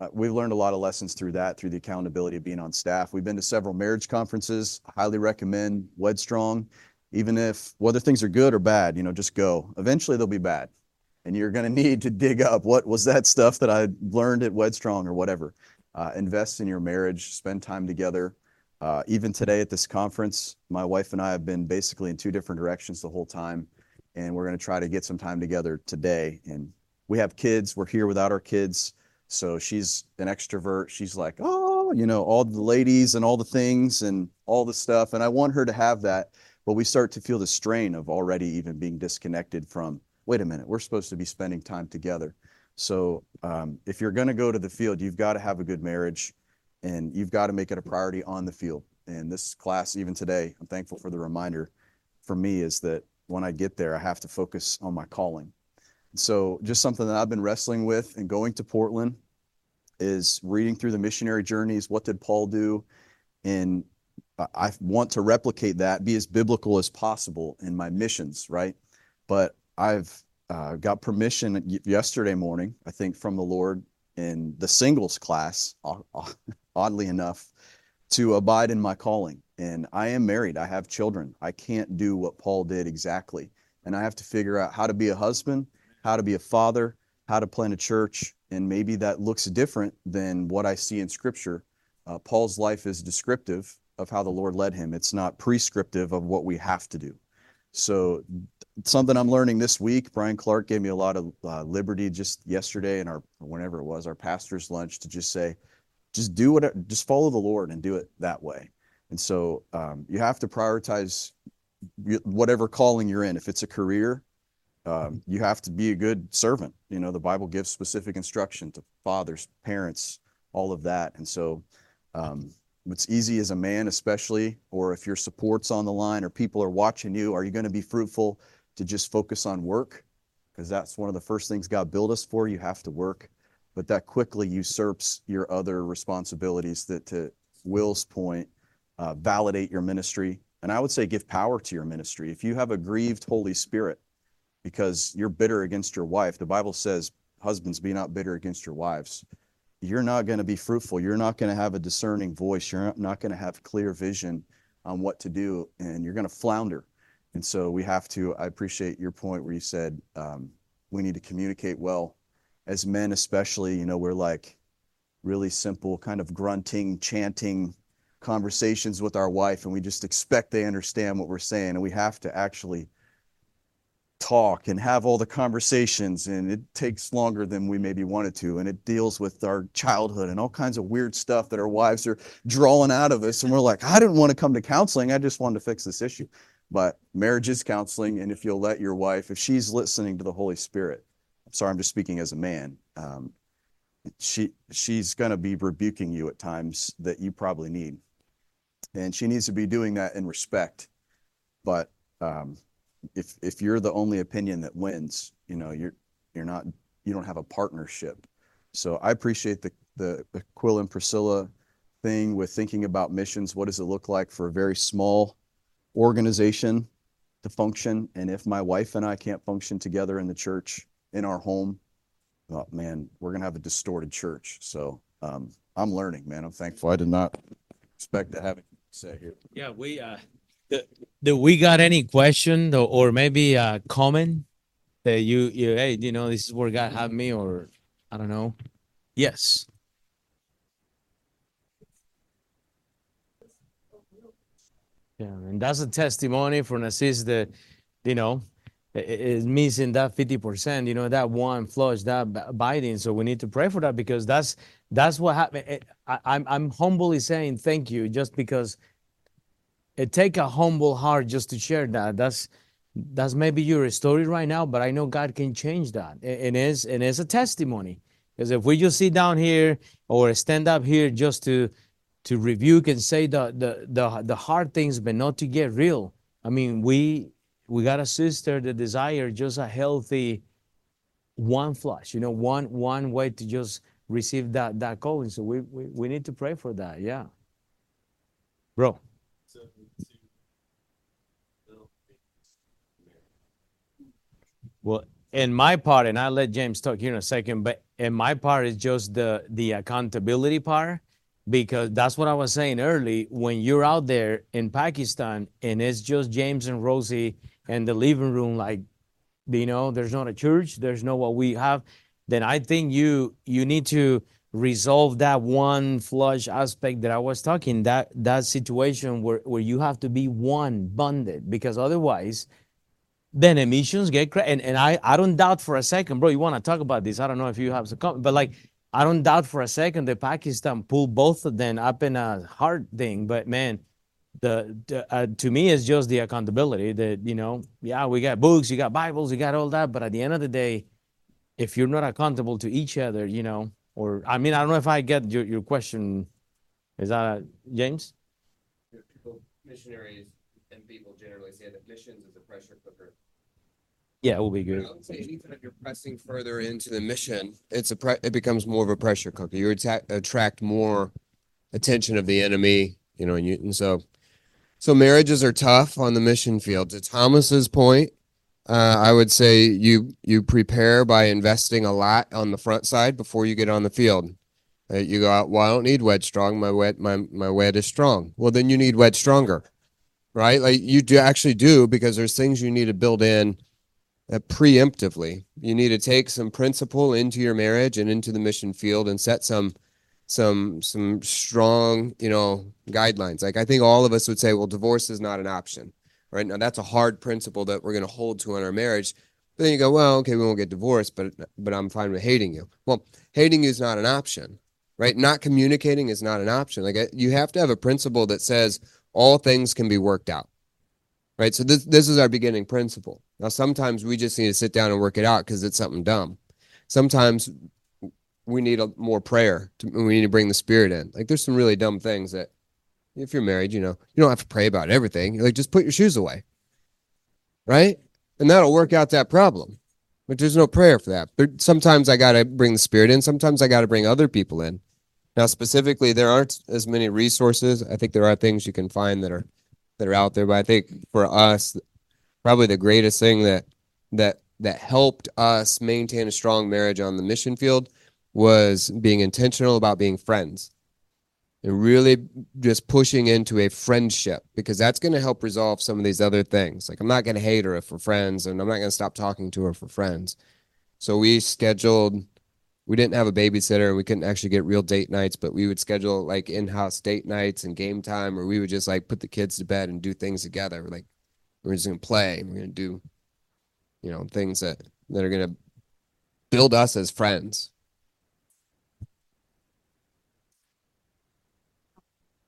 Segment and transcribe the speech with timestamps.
[0.00, 2.72] uh, we've learned a lot of lessons through that, through the accountability of being on
[2.72, 3.12] staff.
[3.12, 4.80] We've been to several marriage conferences.
[4.86, 6.68] I highly recommend Wed Strong.
[7.12, 9.72] Even if whether things are good or bad, you know, just go.
[9.78, 10.68] Eventually they'll be bad.
[11.24, 14.42] And you're going to need to dig up what was that stuff that I learned
[14.42, 15.54] at Wed Strong or whatever.
[15.94, 18.34] Uh, invest in your marriage, spend time together.
[18.80, 22.30] Uh, even today at this conference, my wife and I have been basically in two
[22.30, 23.66] different directions the whole time.
[24.14, 26.40] And we're going to try to get some time together today.
[26.46, 26.72] And
[27.08, 27.76] we have kids.
[27.76, 28.94] We're here without our kids.
[29.26, 30.88] So she's an extrovert.
[30.88, 34.74] She's like, oh, you know, all the ladies and all the things and all the
[34.74, 35.12] stuff.
[35.12, 36.30] And I want her to have that.
[36.64, 40.44] But we start to feel the strain of already even being disconnected from, wait a
[40.44, 42.34] minute, we're supposed to be spending time together.
[42.76, 45.64] So um, if you're going to go to the field, you've got to have a
[45.64, 46.34] good marriage
[46.82, 48.84] and you've got to make it a priority on the field.
[49.06, 51.70] And this class, even today, I'm thankful for the reminder
[52.22, 55.52] for me is that when I get there, I have to focus on my calling.
[56.14, 59.16] So, just something that I've been wrestling with and going to Portland
[60.00, 61.90] is reading through the missionary journeys.
[61.90, 62.84] What did Paul do?
[63.44, 63.84] And
[64.54, 68.74] I want to replicate that, be as biblical as possible in my missions, right?
[69.26, 73.82] But I've uh, got permission yesterday morning, I think, from the Lord
[74.16, 75.74] in the singles class
[76.78, 77.52] oddly enough,
[78.10, 79.42] to abide in my calling.
[79.58, 80.56] And I am married.
[80.56, 81.34] I have children.
[81.42, 83.50] I can't do what Paul did exactly.
[83.84, 85.66] And I have to figure out how to be a husband,
[86.04, 86.96] how to be a father,
[87.26, 88.34] how to plant a church.
[88.50, 91.64] And maybe that looks different than what I see in scripture.
[92.06, 96.22] Uh, Paul's life is descriptive of how the Lord led him, it's not prescriptive of
[96.22, 97.14] what we have to do.
[97.72, 98.24] So,
[98.84, 102.40] something I'm learning this week, Brian Clark gave me a lot of uh, liberty just
[102.46, 105.56] yesterday in our, whenever it was, our pastor's lunch to just say,
[106.14, 108.70] just do what just follow the lord and do it that way.
[109.10, 111.32] And so um, you have to prioritize
[112.24, 113.36] whatever calling you're in.
[113.36, 114.22] If it's a career
[114.88, 116.74] um, you have to be a good servant.
[116.88, 120.20] You know the bible gives specific instruction to fathers parents
[120.52, 121.12] all of that.
[121.16, 121.62] And so
[122.14, 122.50] um,
[122.86, 126.62] it's easy as a man especially or if your support's on the line or people
[126.62, 128.40] are watching you are you going to be fruitful
[128.76, 130.04] to just focus on work?
[130.52, 132.48] Because that's one of the first things god built us for.
[132.48, 133.28] You have to work
[133.78, 137.30] but that quickly usurps your other responsibilities that to
[137.62, 138.48] will's point
[138.98, 142.28] uh, validate your ministry and i would say give power to your ministry.
[142.32, 144.00] If you have a grieved holy spirit
[144.64, 148.74] because you're bitter against your wife the bible says husbands be not bitter against your
[148.74, 149.24] wives.
[149.80, 150.98] You're not going to be fruitful.
[150.98, 152.72] You're not going to have a discerning voice.
[152.72, 154.42] You're not going to have clear vision
[154.84, 156.84] on what to do and you're going to flounder.
[157.34, 160.50] And so we have to i appreciate your point where you said um,
[160.90, 162.16] we need to communicate well.
[162.68, 164.56] As men, especially, you know, we're like
[165.24, 167.74] really simple, kind of grunting, chanting
[168.20, 171.70] conversations with our wife, and we just expect they understand what we're saying.
[171.70, 172.88] And we have to actually
[174.18, 178.58] talk and have all the conversations and it takes longer than we maybe wanted to
[178.58, 182.06] and it deals with our childhood and all kinds of weird stuff that our wives
[182.06, 185.12] are drawing out of us and we're like i didn't want to come to counseling
[185.12, 186.26] i just wanted to fix this issue
[186.70, 190.32] but marriage is counseling and if you'll let your wife if she's listening to the
[190.32, 191.04] holy spirit
[191.50, 193.32] sorry i'm just speaking as a man um,
[194.18, 197.96] she she's going to be rebuking you at times that you probably need
[198.94, 200.88] and she needs to be doing that in respect
[201.64, 202.56] but um,
[203.14, 205.94] if if you're the only opinion that wins, you know, you're
[206.34, 206.64] you're not
[207.04, 208.26] you don't have a partnership.
[208.72, 211.48] So I appreciate the the Aquila and Priscilla
[212.02, 213.56] thing with thinking about missions.
[213.56, 215.36] What does it look like for a very small
[215.96, 216.86] organization
[217.42, 218.08] to function?
[218.14, 221.78] And if my wife and I can't function together in the church in our home,
[222.50, 224.58] oh man, we're gonna have a distorted church.
[224.60, 226.44] So um, I'm learning, man.
[226.44, 226.90] I'm thankful.
[226.90, 227.38] I did not
[227.96, 229.34] expect to have it say here.
[229.52, 230.16] Yeah, we uh
[231.22, 234.44] do, we got any question or, or maybe a comment
[235.04, 237.68] that you you hey you know this is where God had me or
[238.10, 238.54] I don't know.
[239.16, 239.66] Yes.
[245.18, 247.48] Yeah, and that's a testimony for a sis that
[248.04, 248.42] you know
[249.06, 252.98] is missing that 50%, you know, that one flesh, that biting.
[252.98, 254.56] So we need to pray for that because that's
[254.90, 255.64] that's what happened.
[255.66, 258.76] Eh, eh, I, I'm I'm humbly saying thank you just because
[259.96, 262.16] it take a humble heart just to share that.
[262.16, 262.48] That's
[262.94, 266.18] that's maybe your story right now, but I know God can change that.
[266.22, 268.00] A- And it's and it's a testimony.
[268.36, 271.68] Because if we just sit down here or stand up here just to
[272.24, 276.14] to rebuke and say the the the, the hard things, but not to get real.
[276.44, 277.32] I mean, we
[277.68, 280.42] we got a sister that desire just a healthy
[281.36, 285.30] one flesh, you know, one one way to just receive that that calling.
[285.30, 287.00] So we we, we need to pray for that.
[287.00, 287.26] Yeah.
[288.74, 288.98] Bro.
[294.82, 298.14] Well, in my part, and I'll let James talk here in a second, but in
[298.14, 301.00] my part is just the the accountability part
[301.50, 303.26] because that's what I was saying early.
[303.30, 307.36] When you're out there in Pakistan and it's just James and Rosie
[307.68, 308.80] in the living room, like
[309.46, 311.82] you know, there's not a church, there's no what we have,
[312.26, 314.22] then I think you you need to
[314.52, 319.78] resolve that one flesh aspect that I was talking, that that situation where, where you
[319.80, 322.46] have to be one bonded because otherwise
[323.32, 326.30] then emissions get cra- and, and I, I don't doubt for a second, bro.
[326.30, 327.20] You want to talk about this?
[327.20, 328.52] I don't know if you have some comment, but like
[328.92, 332.46] I don't doubt for a second that Pakistan pulled both of them up in a
[332.46, 333.26] hard thing.
[333.26, 333.80] But man,
[334.40, 338.40] the, the uh, to me it's just the accountability that you know, yeah, we got
[338.40, 340.84] books, you got Bibles, you got all that, but at the end of the day,
[341.56, 344.76] if you're not accountable to each other, you know, or I mean, I don't know
[344.76, 346.26] if I get your, your question.
[346.98, 347.40] Is that uh,
[347.74, 348.14] James?
[349.12, 350.26] people, missionaries
[350.70, 353.14] and people generally say that missions is a pressure cooker.
[354.22, 354.84] Yeah, it will be good.
[354.84, 358.66] I would say anytime you're pressing further into the mission, it's a pre- it becomes
[358.66, 359.56] more of a pressure cooker.
[359.56, 361.12] You attract more
[361.72, 364.02] attention of the enemy, you know, and you and so
[364.78, 366.90] so marriages are tough on the mission field.
[366.90, 368.12] To Thomas's point,
[368.68, 373.16] uh, I would say you you prepare by investing a lot on the front side
[373.16, 374.30] before you get on the field.
[374.90, 375.50] Uh, you go out.
[375.50, 376.60] Well, I don't need wed strong.
[376.60, 378.34] My wed my my wed is strong.
[378.36, 379.64] Well, then you need wed stronger,
[380.34, 380.60] right?
[380.60, 383.56] Like you do actually do because there's things you need to build in
[384.32, 385.44] uh, preemptively.
[385.60, 389.20] You need to take some principle into your marriage and into the mission field and
[389.20, 389.74] set some
[390.28, 393.42] some some strong, you know, guidelines.
[393.42, 395.92] Like I think all of us would say, well, divorce is not an option.
[396.30, 399.14] Right now, that's a hard principle that we're going to hold to in our marriage.
[399.56, 402.22] But then you go, well, okay, we won't get divorced, but but I'm fine with
[402.22, 402.68] hating you.
[402.84, 404.58] Well, hating you is not an option,
[404.98, 405.16] right?
[405.16, 406.84] Not communicating is not an option.
[406.84, 408.80] Like you have to have a principle that says
[409.14, 410.50] all things can be worked out,
[411.38, 411.54] right?
[411.54, 413.22] So this this is our beginning principle.
[413.40, 416.04] Now, sometimes we just need to sit down and work it out because it's something
[416.04, 416.36] dumb.
[416.88, 417.48] Sometimes
[418.48, 419.70] we need a more prayer.
[419.78, 421.12] To, we need to bring the spirit in.
[421.14, 422.50] Like there's some really dumb things that
[423.14, 425.34] if you're married, you know, you don't have to pray about everything.
[425.34, 426.44] You're like just put your shoes away.
[427.66, 427.98] Right?
[428.38, 429.78] And that'll work out that problem.
[430.26, 431.30] But there's no prayer for that.
[431.36, 433.20] But sometimes I got to bring the spirit in.
[433.20, 434.80] Sometimes I got to bring other people in.
[435.36, 437.82] Now, specifically, there aren't as many resources.
[437.82, 439.46] I think there are things you can find that are
[439.98, 440.46] that are out there.
[440.46, 441.76] But I think for us,
[442.42, 443.66] probably the greatest thing that
[444.12, 447.88] that that helped us maintain a strong marriage on the mission field
[448.32, 450.70] was being intentional about being friends
[451.64, 452.18] and really
[452.60, 456.42] just pushing into a friendship because that's going to help resolve some of these other
[456.44, 456.88] things.
[456.88, 458.92] Like I'm not going to hate her if we're friends, and I'm not going to
[458.92, 460.36] stop talking to her for friends.
[460.98, 462.24] So we scheduled.
[462.86, 465.66] We didn't have a babysitter, and we couldn't actually get real date nights, but we
[465.66, 469.20] would schedule like in-house date nights and game time, where we would just like put
[469.20, 470.84] the kids to bed and do things together.
[470.88, 471.04] Like
[471.64, 472.42] we're just gonna play.
[472.44, 473.02] We're gonna do,
[474.02, 474.80] you know, things that
[475.10, 475.54] that are gonna
[476.50, 477.70] build us as friends.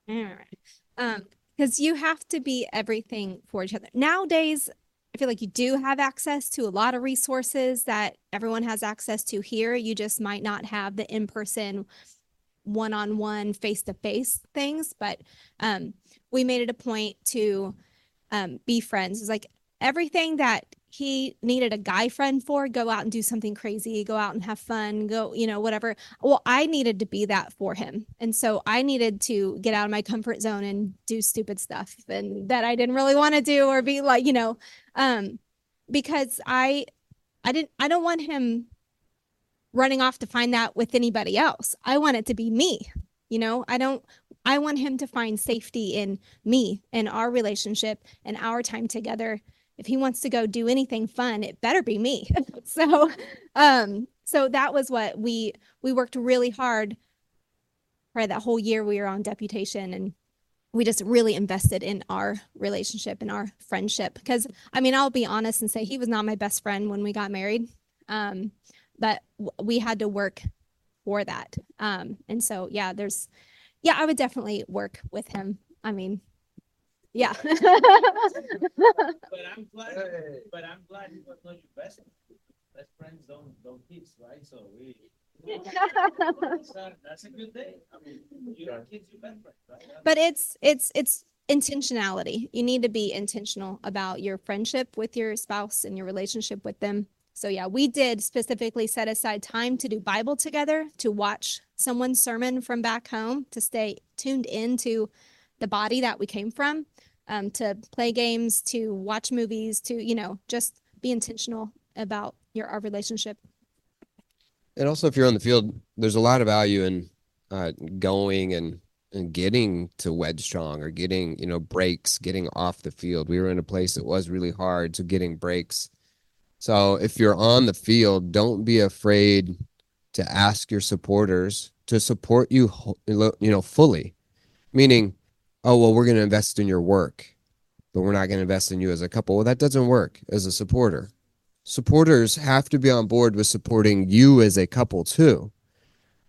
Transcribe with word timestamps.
Um, 0.97 1.23
because 1.57 1.79
you 1.79 1.95
have 1.95 2.27
to 2.29 2.39
be 2.39 2.67
everything 2.73 3.41
for 3.47 3.63
each 3.63 3.75
other. 3.75 3.87
Nowadays, 3.93 4.69
I 5.13 5.17
feel 5.17 5.27
like 5.27 5.41
you 5.41 5.47
do 5.47 5.77
have 5.77 5.99
access 5.99 6.49
to 6.51 6.63
a 6.63 6.69
lot 6.69 6.95
of 6.95 7.03
resources 7.03 7.83
that 7.83 8.17
everyone 8.31 8.63
has 8.63 8.81
access 8.81 9.23
to 9.25 9.41
here. 9.41 9.75
You 9.75 9.93
just 9.93 10.21
might 10.21 10.43
not 10.43 10.65
have 10.65 10.95
the 10.95 11.05
in-person 11.05 11.85
one-on-one 12.63 13.53
face-to-face 13.53 14.41
things, 14.53 14.93
but 14.99 15.21
um 15.59 15.93
we 16.31 16.43
made 16.43 16.61
it 16.61 16.69
a 16.69 16.73
point 16.75 17.17
to 17.25 17.75
um 18.31 18.59
be 18.65 18.79
friends. 18.79 19.19
It's 19.19 19.29
like 19.29 19.47
everything 19.81 20.37
that 20.37 20.65
he 20.91 21.37
needed 21.41 21.71
a 21.71 21.77
guy 21.77 22.09
friend 22.09 22.43
for, 22.43 22.67
go 22.67 22.89
out 22.89 23.03
and 23.03 23.11
do 23.11 23.21
something 23.21 23.55
crazy, 23.55 24.03
go 24.03 24.17
out 24.17 24.33
and 24.33 24.43
have 24.43 24.59
fun, 24.59 25.07
go, 25.07 25.33
you 25.33 25.47
know, 25.47 25.61
whatever. 25.61 25.95
Well, 26.21 26.41
I 26.45 26.65
needed 26.65 26.99
to 26.99 27.05
be 27.05 27.25
that 27.25 27.53
for 27.53 27.73
him. 27.73 28.05
And 28.19 28.35
so 28.35 28.61
I 28.65 28.81
needed 28.81 29.21
to 29.21 29.57
get 29.61 29.73
out 29.73 29.85
of 29.85 29.91
my 29.91 30.01
comfort 30.01 30.41
zone 30.41 30.65
and 30.65 30.93
do 31.05 31.21
stupid 31.21 31.61
stuff 31.61 31.95
and 32.09 32.49
that 32.49 32.65
I 32.65 32.75
didn't 32.75 32.95
really 32.95 33.15
want 33.15 33.35
to 33.35 33.41
do 33.41 33.67
or 33.67 33.81
be 33.81 34.01
like, 34.01 34.25
you 34.25 34.33
know, 34.33 34.57
um, 34.95 35.39
because 35.89 36.41
I, 36.45 36.85
I 37.45 37.53
didn't, 37.53 37.71
I 37.79 37.87
don't 37.87 38.03
want 38.03 38.21
him 38.21 38.65
running 39.71 40.01
off 40.01 40.19
to 40.19 40.27
find 40.27 40.53
that 40.53 40.75
with 40.75 40.93
anybody 40.93 41.37
else. 41.37 41.73
I 41.85 41.99
want 41.99 42.17
it 42.17 42.25
to 42.25 42.33
be 42.33 42.49
me. 42.49 42.91
You 43.29 43.39
know, 43.39 43.63
I 43.69 43.77
don't, 43.77 44.03
I 44.43 44.57
want 44.57 44.79
him 44.79 44.97
to 44.97 45.07
find 45.07 45.39
safety 45.39 45.91
in 45.91 46.19
me 46.43 46.83
and 46.91 47.07
our 47.07 47.31
relationship 47.31 48.03
and 48.25 48.35
our 48.35 48.61
time 48.61 48.89
together 48.89 49.41
if 49.81 49.87
he 49.87 49.97
wants 49.97 50.19
to 50.19 50.29
go 50.29 50.45
do 50.45 50.67
anything 50.67 51.07
fun, 51.07 51.41
it 51.41 51.59
better 51.59 51.81
be 51.81 51.97
me. 51.97 52.29
so, 52.63 53.09
um, 53.55 54.07
so 54.25 54.47
that 54.47 54.75
was 54.75 54.91
what 54.91 55.17
we 55.17 55.53
we 55.81 55.91
worked 55.91 56.15
really 56.15 56.51
hard. 56.51 56.95
Right, 58.13 58.29
that 58.29 58.43
whole 58.43 58.59
year 58.59 58.83
we 58.83 58.99
were 58.99 59.07
on 59.07 59.23
deputation, 59.23 59.91
and 59.95 60.13
we 60.71 60.85
just 60.85 61.01
really 61.01 61.33
invested 61.33 61.81
in 61.81 62.03
our 62.09 62.35
relationship 62.53 63.23
and 63.23 63.31
our 63.31 63.47
friendship. 63.67 64.13
Because 64.13 64.45
I 64.71 64.81
mean, 64.81 64.93
I'll 64.93 65.09
be 65.09 65.25
honest 65.25 65.61
and 65.61 65.71
say 65.71 65.83
he 65.83 65.97
was 65.97 66.07
not 66.07 66.25
my 66.25 66.35
best 66.35 66.61
friend 66.61 66.87
when 66.87 67.01
we 67.01 67.11
got 67.11 67.31
married, 67.31 67.67
um, 68.07 68.51
but 68.99 69.23
we 69.59 69.79
had 69.79 69.97
to 69.99 70.07
work 70.07 70.43
for 71.05 71.23
that. 71.23 71.55
Um, 71.79 72.17
and 72.29 72.43
so, 72.43 72.67
yeah, 72.69 72.93
there's, 72.93 73.27
yeah, 73.81 73.95
I 73.97 74.05
would 74.05 74.17
definitely 74.17 74.63
work 74.67 74.99
with 75.11 75.27
him. 75.29 75.57
I 75.83 75.91
mean, 75.91 76.21
yeah. 77.13 77.33
But 77.43 77.63
I'm 79.57 79.67
glad, 79.73 79.95
but 80.51 80.63
I'm 80.63 80.79
glad 80.87 81.11
you 81.11 81.21
was 81.25 81.37
not 81.43 81.55
your 81.55 81.63
best. 81.75 81.99
Best 82.75 82.89
friends 82.97 83.21
don't, 83.27 83.51
don't 83.63 83.81
kiss, 83.89 84.15
right? 84.19 84.45
So 84.45 84.67
we. 84.79 84.95
That's 87.03 87.23
a- 87.23 87.29
good 87.29 87.53
thing. 87.53 87.73
I 87.91 87.97
mean, 88.05 88.19
you 88.55 88.65
don't 88.67 88.89
kiss 88.89 89.01
your 89.11 89.21
best 89.21 89.39
friend, 89.67 89.81
right? 89.87 90.03
But 90.03 90.17
it's 90.17 90.55
it's 90.61 90.91
it's 90.95 91.25
intentionality 91.49 92.47
you 92.53 92.63
need 92.63 92.81
to 92.81 92.89
be 92.89 93.11
intentional 93.11 93.79
about 93.83 94.21
your 94.21 94.37
friendship 94.37 94.95
with 94.95 95.17
your 95.17 95.35
spouse 95.35 95.83
and 95.83 95.97
your 95.97 96.05
relationship 96.05 96.63
with 96.63 96.79
them 96.79 97.07
so 97.33 97.49
yeah 97.49 97.67
we 97.67 97.89
did 97.89 98.23
specifically 98.23 98.87
set 98.87 99.09
aside 99.09 99.43
time 99.43 99.77
to 99.77 99.89
do 99.89 99.99
bible 99.99 100.35
together 100.35 100.87
to 100.97 101.11
watch 101.11 101.59
someone's 101.75 102.21
sermon 102.21 102.61
from 102.61 102.81
back 102.81 103.09
home 103.09 103.45
to 103.51 103.59
stay 103.59 103.97
tuned 104.15 104.45
into 104.45 105.09
the 105.59 105.67
body 105.67 105.99
that 105.99 106.19
we 106.19 106.25
came 106.25 106.51
from 106.51 106.85
um, 107.31 107.49
to 107.51 107.75
play 107.91 108.11
games 108.11 108.61
to 108.61 108.93
watch 108.93 109.31
movies 109.31 109.81
to 109.81 109.95
you 109.95 110.13
know 110.13 110.37
just 110.47 110.81
be 111.01 111.11
intentional 111.11 111.71
about 111.95 112.35
your 112.53 112.67
our 112.67 112.79
relationship 112.81 113.37
And 114.77 114.87
also, 114.87 115.07
if 115.07 115.17
you're 115.17 115.27
on 115.27 115.33
the 115.33 115.39
field, 115.39 115.73
there's 115.97 116.15
a 116.15 116.19
lot 116.19 116.41
of 116.41 116.47
value 116.47 116.83
in 116.83 117.09
uh, 117.49 117.71
going 117.99 118.53
and 118.53 118.79
and 119.13 119.33
getting 119.33 119.89
to 119.97 120.13
wed 120.13 120.39
strong 120.39 120.81
or 120.81 120.89
getting 120.89 121.37
you 121.39 121.47
know 121.47 121.59
breaks, 121.59 122.17
getting 122.17 122.47
off 122.53 122.81
the 122.83 122.91
field. 122.91 123.29
We 123.29 123.39
were 123.39 123.49
in 123.49 123.59
a 123.59 123.63
place 123.63 123.95
that 123.95 124.05
was 124.05 124.29
really 124.29 124.51
hard, 124.51 124.95
so 124.95 125.03
getting 125.03 125.37
breaks. 125.37 125.89
So 126.59 126.95
if 126.95 127.19
you're 127.19 127.35
on 127.35 127.65
the 127.65 127.73
field, 127.73 128.31
don't 128.31 128.63
be 128.63 128.79
afraid 128.79 129.57
to 130.13 130.31
ask 130.31 130.69
your 130.69 130.81
supporters 130.81 131.71
to 131.87 131.99
support 131.99 132.51
you, 132.51 132.71
you 133.07 133.51
know, 133.51 133.61
fully. 133.61 134.13
Meaning, 134.73 135.15
oh 135.63 135.77
well, 135.77 135.93
we're 135.93 136.05
going 136.05 136.17
to 136.17 136.23
invest 136.23 136.59
in 136.59 136.67
your 136.67 136.81
work, 136.81 137.35
but 137.93 138.01
we're 138.01 138.13
not 138.13 138.27
going 138.27 138.37
to 138.37 138.43
invest 138.43 138.71
in 138.71 138.81
you 138.81 138.91
as 138.91 139.01
a 139.01 139.09
couple. 139.09 139.35
Well, 139.35 139.45
that 139.45 139.59
doesn't 139.59 139.87
work 139.87 140.19
as 140.31 140.45
a 140.45 140.51
supporter. 140.51 141.09
Supporters 141.63 142.35
have 142.35 142.69
to 142.69 142.79
be 142.79 142.89
on 142.89 143.07
board 143.07 143.35
with 143.35 143.47
supporting 143.47 144.09
you 144.09 144.41
as 144.41 144.57
a 144.57 144.67
couple 144.67 145.03
too 145.03 145.51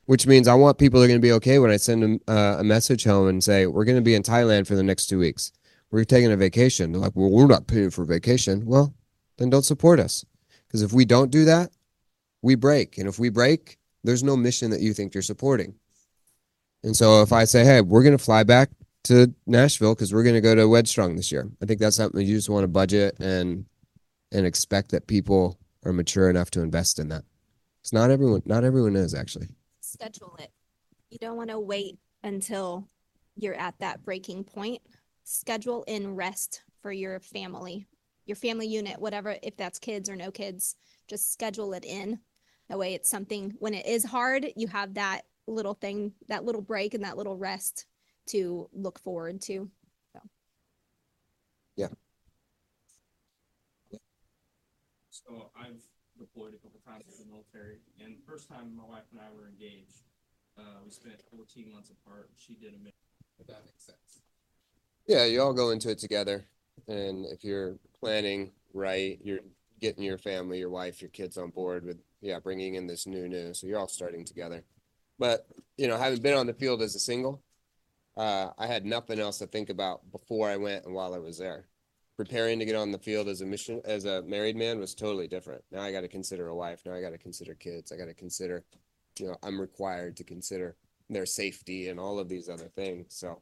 which 0.06 0.26
means 0.26 0.48
i 0.48 0.54
want 0.54 0.78
people 0.78 1.00
that 1.00 1.06
are 1.06 1.08
going 1.08 1.20
to 1.20 1.26
be 1.26 1.32
okay 1.32 1.58
when 1.58 1.70
i 1.70 1.76
send 1.76 2.02
them 2.02 2.20
uh, 2.28 2.56
a 2.58 2.64
message 2.64 3.04
home 3.04 3.28
and 3.28 3.42
say 3.42 3.66
we're 3.66 3.84
going 3.84 3.96
to 3.96 4.02
be 4.02 4.14
in 4.14 4.22
thailand 4.22 4.66
for 4.66 4.74
the 4.74 4.82
next 4.82 5.06
two 5.06 5.18
weeks. 5.18 5.52
We're 5.90 6.04
taking 6.04 6.32
a 6.32 6.36
vacation. 6.36 6.92
They're 6.92 7.00
like 7.00 7.14
well 7.14 7.30
we're 7.30 7.46
not 7.46 7.66
paying 7.66 7.90
for 7.90 8.04
vacation. 8.04 8.64
Well 8.66 8.94
then 9.38 9.50
don't 9.50 9.64
support 9.64 10.00
us 10.00 10.24
because 10.66 10.82
if 10.82 10.92
we 10.92 11.04
don't 11.04 11.30
do 11.30 11.44
that 11.44 11.70
we 12.40 12.54
break 12.54 12.98
and 12.98 13.08
if 13.08 13.18
we 13.18 13.28
break 13.28 13.78
there's 14.04 14.22
no 14.22 14.36
mission 14.36 14.70
that 14.70 14.80
you 14.80 14.92
think 14.92 15.14
you're 15.14 15.22
supporting. 15.22 15.74
And 16.82 16.96
so 16.96 17.22
if 17.22 17.32
i 17.32 17.44
say 17.44 17.64
hey 17.64 17.80
we're 17.80 18.02
going 18.02 18.16
to 18.16 18.24
fly 18.24 18.42
back 18.42 18.70
to 19.04 19.32
nashville 19.46 19.94
because 19.94 20.12
we're 20.12 20.22
going 20.22 20.34
to 20.34 20.40
go 20.40 20.54
to 20.54 20.68
wedstrong 20.68 21.16
this 21.16 21.32
year 21.32 21.48
i 21.62 21.66
think 21.66 21.80
that's 21.80 21.96
something 21.96 22.26
you 22.26 22.36
just 22.36 22.50
want 22.50 22.64
to 22.64 22.68
budget 22.68 23.18
and 23.18 23.64
and 24.32 24.46
expect 24.46 24.90
that 24.90 25.06
people 25.06 25.58
are 25.84 25.92
mature 25.92 26.30
enough 26.30 26.50
to 26.52 26.62
invest 26.62 26.98
in 26.98 27.08
that. 27.08 27.24
It's 27.80 27.92
not 27.92 28.10
everyone. 28.10 28.42
Not 28.44 28.64
everyone 28.64 28.96
is 28.96 29.14
actually. 29.14 29.48
schedule 29.80 30.36
it. 30.40 30.50
You 31.10 31.18
don't 31.18 31.36
want 31.36 31.50
to 31.50 31.60
wait 31.60 31.98
until 32.22 32.88
you're 33.36 33.54
at 33.54 33.74
that 33.80 34.04
breaking 34.04 34.44
point. 34.44 34.80
Schedule 35.24 35.84
in 35.86 36.16
rest 36.16 36.62
for 36.80 36.92
your 36.92 37.20
family, 37.20 37.86
your 38.24 38.36
family 38.36 38.66
unit, 38.66 39.00
whatever, 39.00 39.36
if 39.42 39.56
that's 39.56 39.78
kids 39.78 40.08
or 40.08 40.16
no 40.16 40.30
kids, 40.30 40.76
just 41.08 41.32
schedule 41.32 41.74
it 41.74 41.84
in. 41.84 42.18
That 42.68 42.78
way 42.78 42.94
it's 42.94 43.10
something 43.10 43.54
when 43.58 43.74
it 43.74 43.86
is 43.86 44.04
hard, 44.04 44.46
you 44.56 44.66
have 44.68 44.94
that 44.94 45.22
little 45.46 45.74
thing, 45.74 46.12
that 46.28 46.44
little 46.44 46.62
break 46.62 46.94
and 46.94 47.04
that 47.04 47.16
little 47.16 47.36
rest 47.36 47.86
to 48.26 48.68
look 48.72 48.98
forward 48.98 49.40
to. 49.42 49.70
Yeah. 51.76 51.88
So 55.10 55.50
I've 55.56 55.80
deployed 56.18 56.54
a 56.54 56.58
couple 56.58 56.80
times 56.86 57.04
in 57.06 57.26
the 57.26 57.32
military, 57.32 57.78
and 58.00 58.16
the 58.16 58.22
first 58.26 58.48
time 58.48 58.76
my 58.76 58.84
wife 58.84 59.04
and 59.12 59.20
I 59.20 59.30
were 59.34 59.48
engaged, 59.48 60.02
uh, 60.58 60.80
we 60.84 60.90
spent 60.90 61.22
fourteen 61.30 61.72
months 61.72 61.90
apart. 61.90 62.30
She 62.36 62.54
did 62.54 62.74
a 62.74 62.78
mission. 62.78 62.92
If 63.38 63.46
that 63.46 63.64
makes 63.64 63.84
sense. 63.84 64.20
Yeah, 65.06 65.24
you 65.24 65.40
all 65.40 65.52
go 65.52 65.70
into 65.70 65.90
it 65.90 65.98
together, 65.98 66.44
and 66.88 67.24
if 67.26 67.44
you're 67.44 67.76
planning 67.98 68.52
right, 68.74 69.18
you're 69.22 69.40
getting 69.80 70.04
your 70.04 70.18
family, 70.18 70.58
your 70.58 70.70
wife, 70.70 71.00
your 71.00 71.10
kids 71.10 71.36
on 71.38 71.50
board 71.50 71.84
with 71.84 71.98
yeah, 72.20 72.38
bringing 72.38 72.74
in 72.74 72.86
this 72.86 73.06
new 73.06 73.28
new. 73.28 73.54
So 73.54 73.66
you're 73.66 73.78
all 73.78 73.88
starting 73.88 74.24
together. 74.24 74.62
But 75.18 75.46
you 75.76 75.88
know, 75.88 75.96
having 75.96 76.20
been 76.20 76.34
on 76.34 76.46
the 76.46 76.54
field 76.54 76.82
as 76.82 76.94
a 76.94 77.00
single, 77.00 77.42
uh, 78.16 78.50
I 78.58 78.66
had 78.66 78.84
nothing 78.84 79.18
else 79.18 79.38
to 79.38 79.46
think 79.46 79.70
about 79.70 80.10
before 80.10 80.48
I 80.48 80.56
went 80.56 80.84
and 80.84 80.94
while 80.94 81.14
I 81.14 81.18
was 81.18 81.38
there. 81.38 81.66
Preparing 82.16 82.58
to 82.58 82.64
get 82.64 82.76
on 82.76 82.92
the 82.92 82.98
field 82.98 83.26
as 83.26 83.40
a 83.40 83.46
mission 83.46 83.80
as 83.84 84.04
a 84.04 84.22
married 84.22 84.56
man 84.56 84.78
was 84.78 84.94
totally 84.94 85.26
different. 85.26 85.62
Now 85.70 85.80
I 85.80 85.92
got 85.92 86.02
to 86.02 86.08
consider 86.08 86.48
a 86.48 86.54
wife. 86.54 86.82
Now 86.84 86.94
I 86.94 87.00
got 87.00 87.10
to 87.10 87.18
consider 87.18 87.54
kids. 87.54 87.90
I 87.90 87.96
got 87.96 88.04
to 88.04 88.14
consider, 88.14 88.64
you 89.18 89.28
know, 89.28 89.36
I'm 89.42 89.60
required 89.60 90.16
to 90.18 90.24
consider 90.24 90.76
their 91.08 91.26
safety 91.26 91.88
and 91.88 91.98
all 91.98 92.18
of 92.18 92.28
these 92.28 92.48
other 92.48 92.68
things. 92.68 93.06
So, 93.08 93.40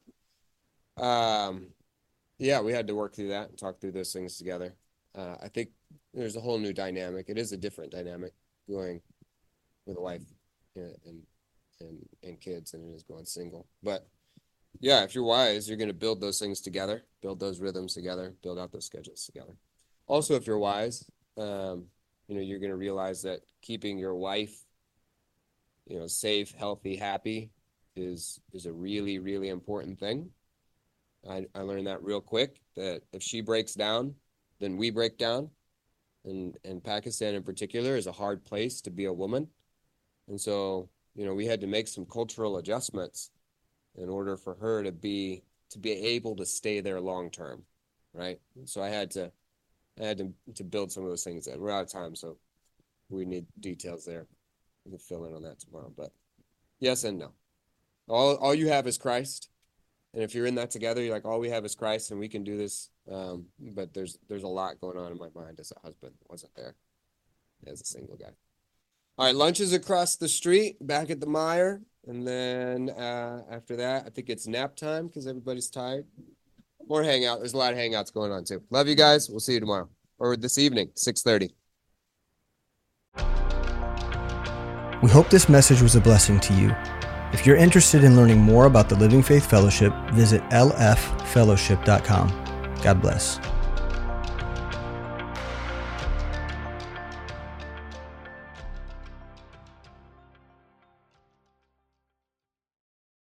um, 1.03 1.69
yeah, 2.39 2.61
we 2.61 2.73
had 2.73 2.87
to 2.87 2.95
work 2.95 3.15
through 3.15 3.29
that 3.29 3.51
and 3.51 3.59
talk 3.59 3.81
through 3.81 3.93
those 3.93 4.13
things 4.13 4.39
together. 4.39 4.77
Uh, 5.17 5.35
I 5.43 5.49
think 5.49 5.71
there's 6.15 6.37
a 6.37 6.41
whole 6.41 6.59
new 6.59 6.73
dynamic. 6.73 7.29
It 7.29 7.39
is 7.39 7.53
a 7.53 7.57
different 7.57 7.91
dynamic 7.91 8.33
going 8.69 9.03
with 9.85 9.99
a 9.99 10.01
wife 10.01 10.23
and 10.77 10.95
and 11.05 11.23
and, 11.81 12.09
and 12.23 12.41
kids 12.41 12.71
than 12.71 12.89
it 12.89 12.95
is 12.95 13.03
going 13.03 13.25
single. 13.25 13.67
But 13.83 14.07
yeah, 14.79 15.03
if 15.03 15.15
you're 15.15 15.25
wise, 15.25 15.69
you're 15.69 15.77
going 15.79 15.89
to 15.89 15.95
build 15.95 16.21
those 16.21 16.39
things 16.39 16.61
together, 16.61 17.05
build 17.21 17.41
those 17.41 17.61
rhythms 17.61 17.95
together, 17.95 18.35
build 18.43 18.59
out 18.59 18.73
those 18.73 18.87
schedules 18.87 19.25
together. 19.25 19.57
Also, 20.07 20.35
if 20.35 20.47
you're 20.47 20.59
wise, 20.59 21.11
um, 21.37 21.87
you 22.29 22.35
know, 22.35 22.41
you're 22.41 22.59
going 22.61 22.71
to 22.71 22.77
realize 22.77 23.23
that 23.23 23.41
keeping 23.63 23.99
your 23.99 24.15
wife, 24.15 24.65
you 25.87 25.99
know, 25.99 26.07
safe, 26.07 26.53
healthy, 26.53 26.97
happy 26.97 27.51
is 27.97 28.41
is 28.53 28.67
a 28.67 28.73
really, 28.73 29.19
really 29.19 29.49
important 29.49 29.99
thing. 29.99 30.31
I, 31.29 31.47
I 31.55 31.61
learned 31.63 31.87
that 31.87 32.03
real 32.03 32.21
quick 32.21 32.61
that 32.77 33.03
if 33.13 33.23
she 33.23 33.41
breaks 33.41 33.75
down, 33.75 34.15
then 34.61 34.77
we 34.77 34.91
break 34.91 35.19
down. 35.19 35.51
and 36.25 36.57
and 36.65 36.83
Pakistan 36.85 37.35
in 37.35 37.43
particular 37.43 37.97
is 37.97 38.07
a 38.07 38.13
hard 38.13 38.45
place 38.45 38.81
to 38.83 38.91
be 38.91 39.07
a 39.07 39.13
woman, 39.13 39.49
and 40.29 40.41
so 40.41 40.89
you 41.15 41.25
know 41.27 41.35
we 41.35 41.47
had 41.47 41.61
to 41.61 41.67
make 41.67 41.89
some 41.89 42.07
cultural 42.07 42.59
adjustments 42.59 43.31
in 43.97 44.09
order 44.09 44.37
for 44.37 44.55
her 44.57 44.83
to 44.83 44.93
be 44.93 45.43
to 45.71 45.79
be 45.79 45.93
able 45.93 46.37
to 46.37 46.47
stay 46.47 46.81
there 46.81 47.01
long 47.01 47.31
term, 47.31 47.63
right? 48.13 48.41
So 48.65 48.83
I 48.83 48.89
had 48.89 49.11
to 49.13 49.33
I 50.01 50.05
had 50.05 50.19
to 50.19 50.33
to 50.55 50.65
build 50.65 50.93
some 50.93 51.05
of 51.05 51.09
those 51.09 51.25
things. 51.25 51.49
We're 51.57 51.71
out 51.71 51.83
of 51.83 51.93
time, 51.93 52.15
so 52.15 52.37
we 53.09 53.25
need 53.25 53.47
details 53.61 54.05
there. 54.05 54.27
We 54.85 54.93
can 54.93 54.99
fill 54.99 55.25
in 55.27 55.35
on 55.35 55.43
that 55.43 55.61
tomorrow, 55.61 55.93
but 55.97 56.13
yes 56.79 57.05
and 57.05 57.19
no. 57.19 57.33
All 58.09 58.37
all 58.37 58.55
you 58.55 58.69
have 58.69 58.87
is 58.87 58.99
Christ, 58.99 59.51
and 60.15 60.23
if 60.23 60.35
you're 60.35 60.47
in 60.47 60.57
that 60.57 60.71
together, 60.71 61.03
you're 61.03 61.15
like 61.15 61.25
all 61.25 61.41
we 61.41 61.51
have 61.51 61.65
is 61.65 61.75
Christ, 61.75 62.11
and 62.11 62.19
we 62.19 62.29
can 62.29 62.45
do 62.45 62.57
this. 62.57 62.91
Um, 63.11 63.47
but 63.59 63.95
there's 63.95 64.19
there's 64.29 64.43
a 64.43 64.49
lot 64.49 64.81
going 64.81 64.99
on 64.99 65.13
in 65.13 65.19
my 65.19 65.29
mind 65.35 65.61
as 65.61 65.73
a 65.77 65.87
husband. 65.87 66.15
wasn't 66.29 66.55
there 66.57 66.75
as 67.67 67.81
a 67.81 67.85
single 67.85 68.17
guy. 68.17 68.33
All 69.19 69.27
right, 69.27 69.35
lunch 69.35 69.61
is 69.61 69.73
across 69.73 70.17
the 70.17 70.29
street, 70.29 70.77
back 70.81 71.11
at 71.11 71.21
the 71.21 71.27
Meyer, 71.27 71.83
and 72.07 72.27
then 72.27 72.91
uh, 72.91 73.43
after 73.51 73.77
that, 73.77 74.07
I 74.07 74.11
think 74.11 74.31
it's 74.31 74.47
nap 74.47 74.77
time 74.77 75.09
because 75.09 75.27
everybody's 75.27 75.69
tired. 75.69 76.07
More 76.89 77.03
hangout. 77.03 77.39
There's 77.39 77.53
a 77.53 77.59
lot 77.59 77.73
of 77.73 77.79
hangouts 77.79 78.13
going 78.13 78.33
on 78.33 78.45
too. 78.45 78.63
Love 78.71 78.89
you 78.89 78.95
guys. 78.95 79.29
We'll 79.29 79.41
see 79.41 79.55
you 79.55 79.61
tomorrow 79.61 79.89
or 80.19 80.37
this 80.37 80.59
evening, 80.59 80.91
six 80.95 81.23
thirty. 81.23 81.55
We 85.03 85.09
hope 85.09 85.31
this 85.31 85.49
message 85.49 85.81
was 85.81 85.97
a 85.97 86.01
blessing 86.01 86.39
to 86.41 86.53
you. 86.55 86.75
If 87.33 87.47
you're 87.47 87.57
interested 87.57 88.05
in 88.05 88.17
learning 88.17 88.41
more 88.41 88.67
about 88.67 88.89
the 88.89 88.97
Living 88.97 89.23
Faith 89.23 89.49
Fellowship, 89.49 89.95
visit 90.13 90.43
lffellowship.com. 90.51 92.29
God 92.83 93.01
bless. 93.01 93.39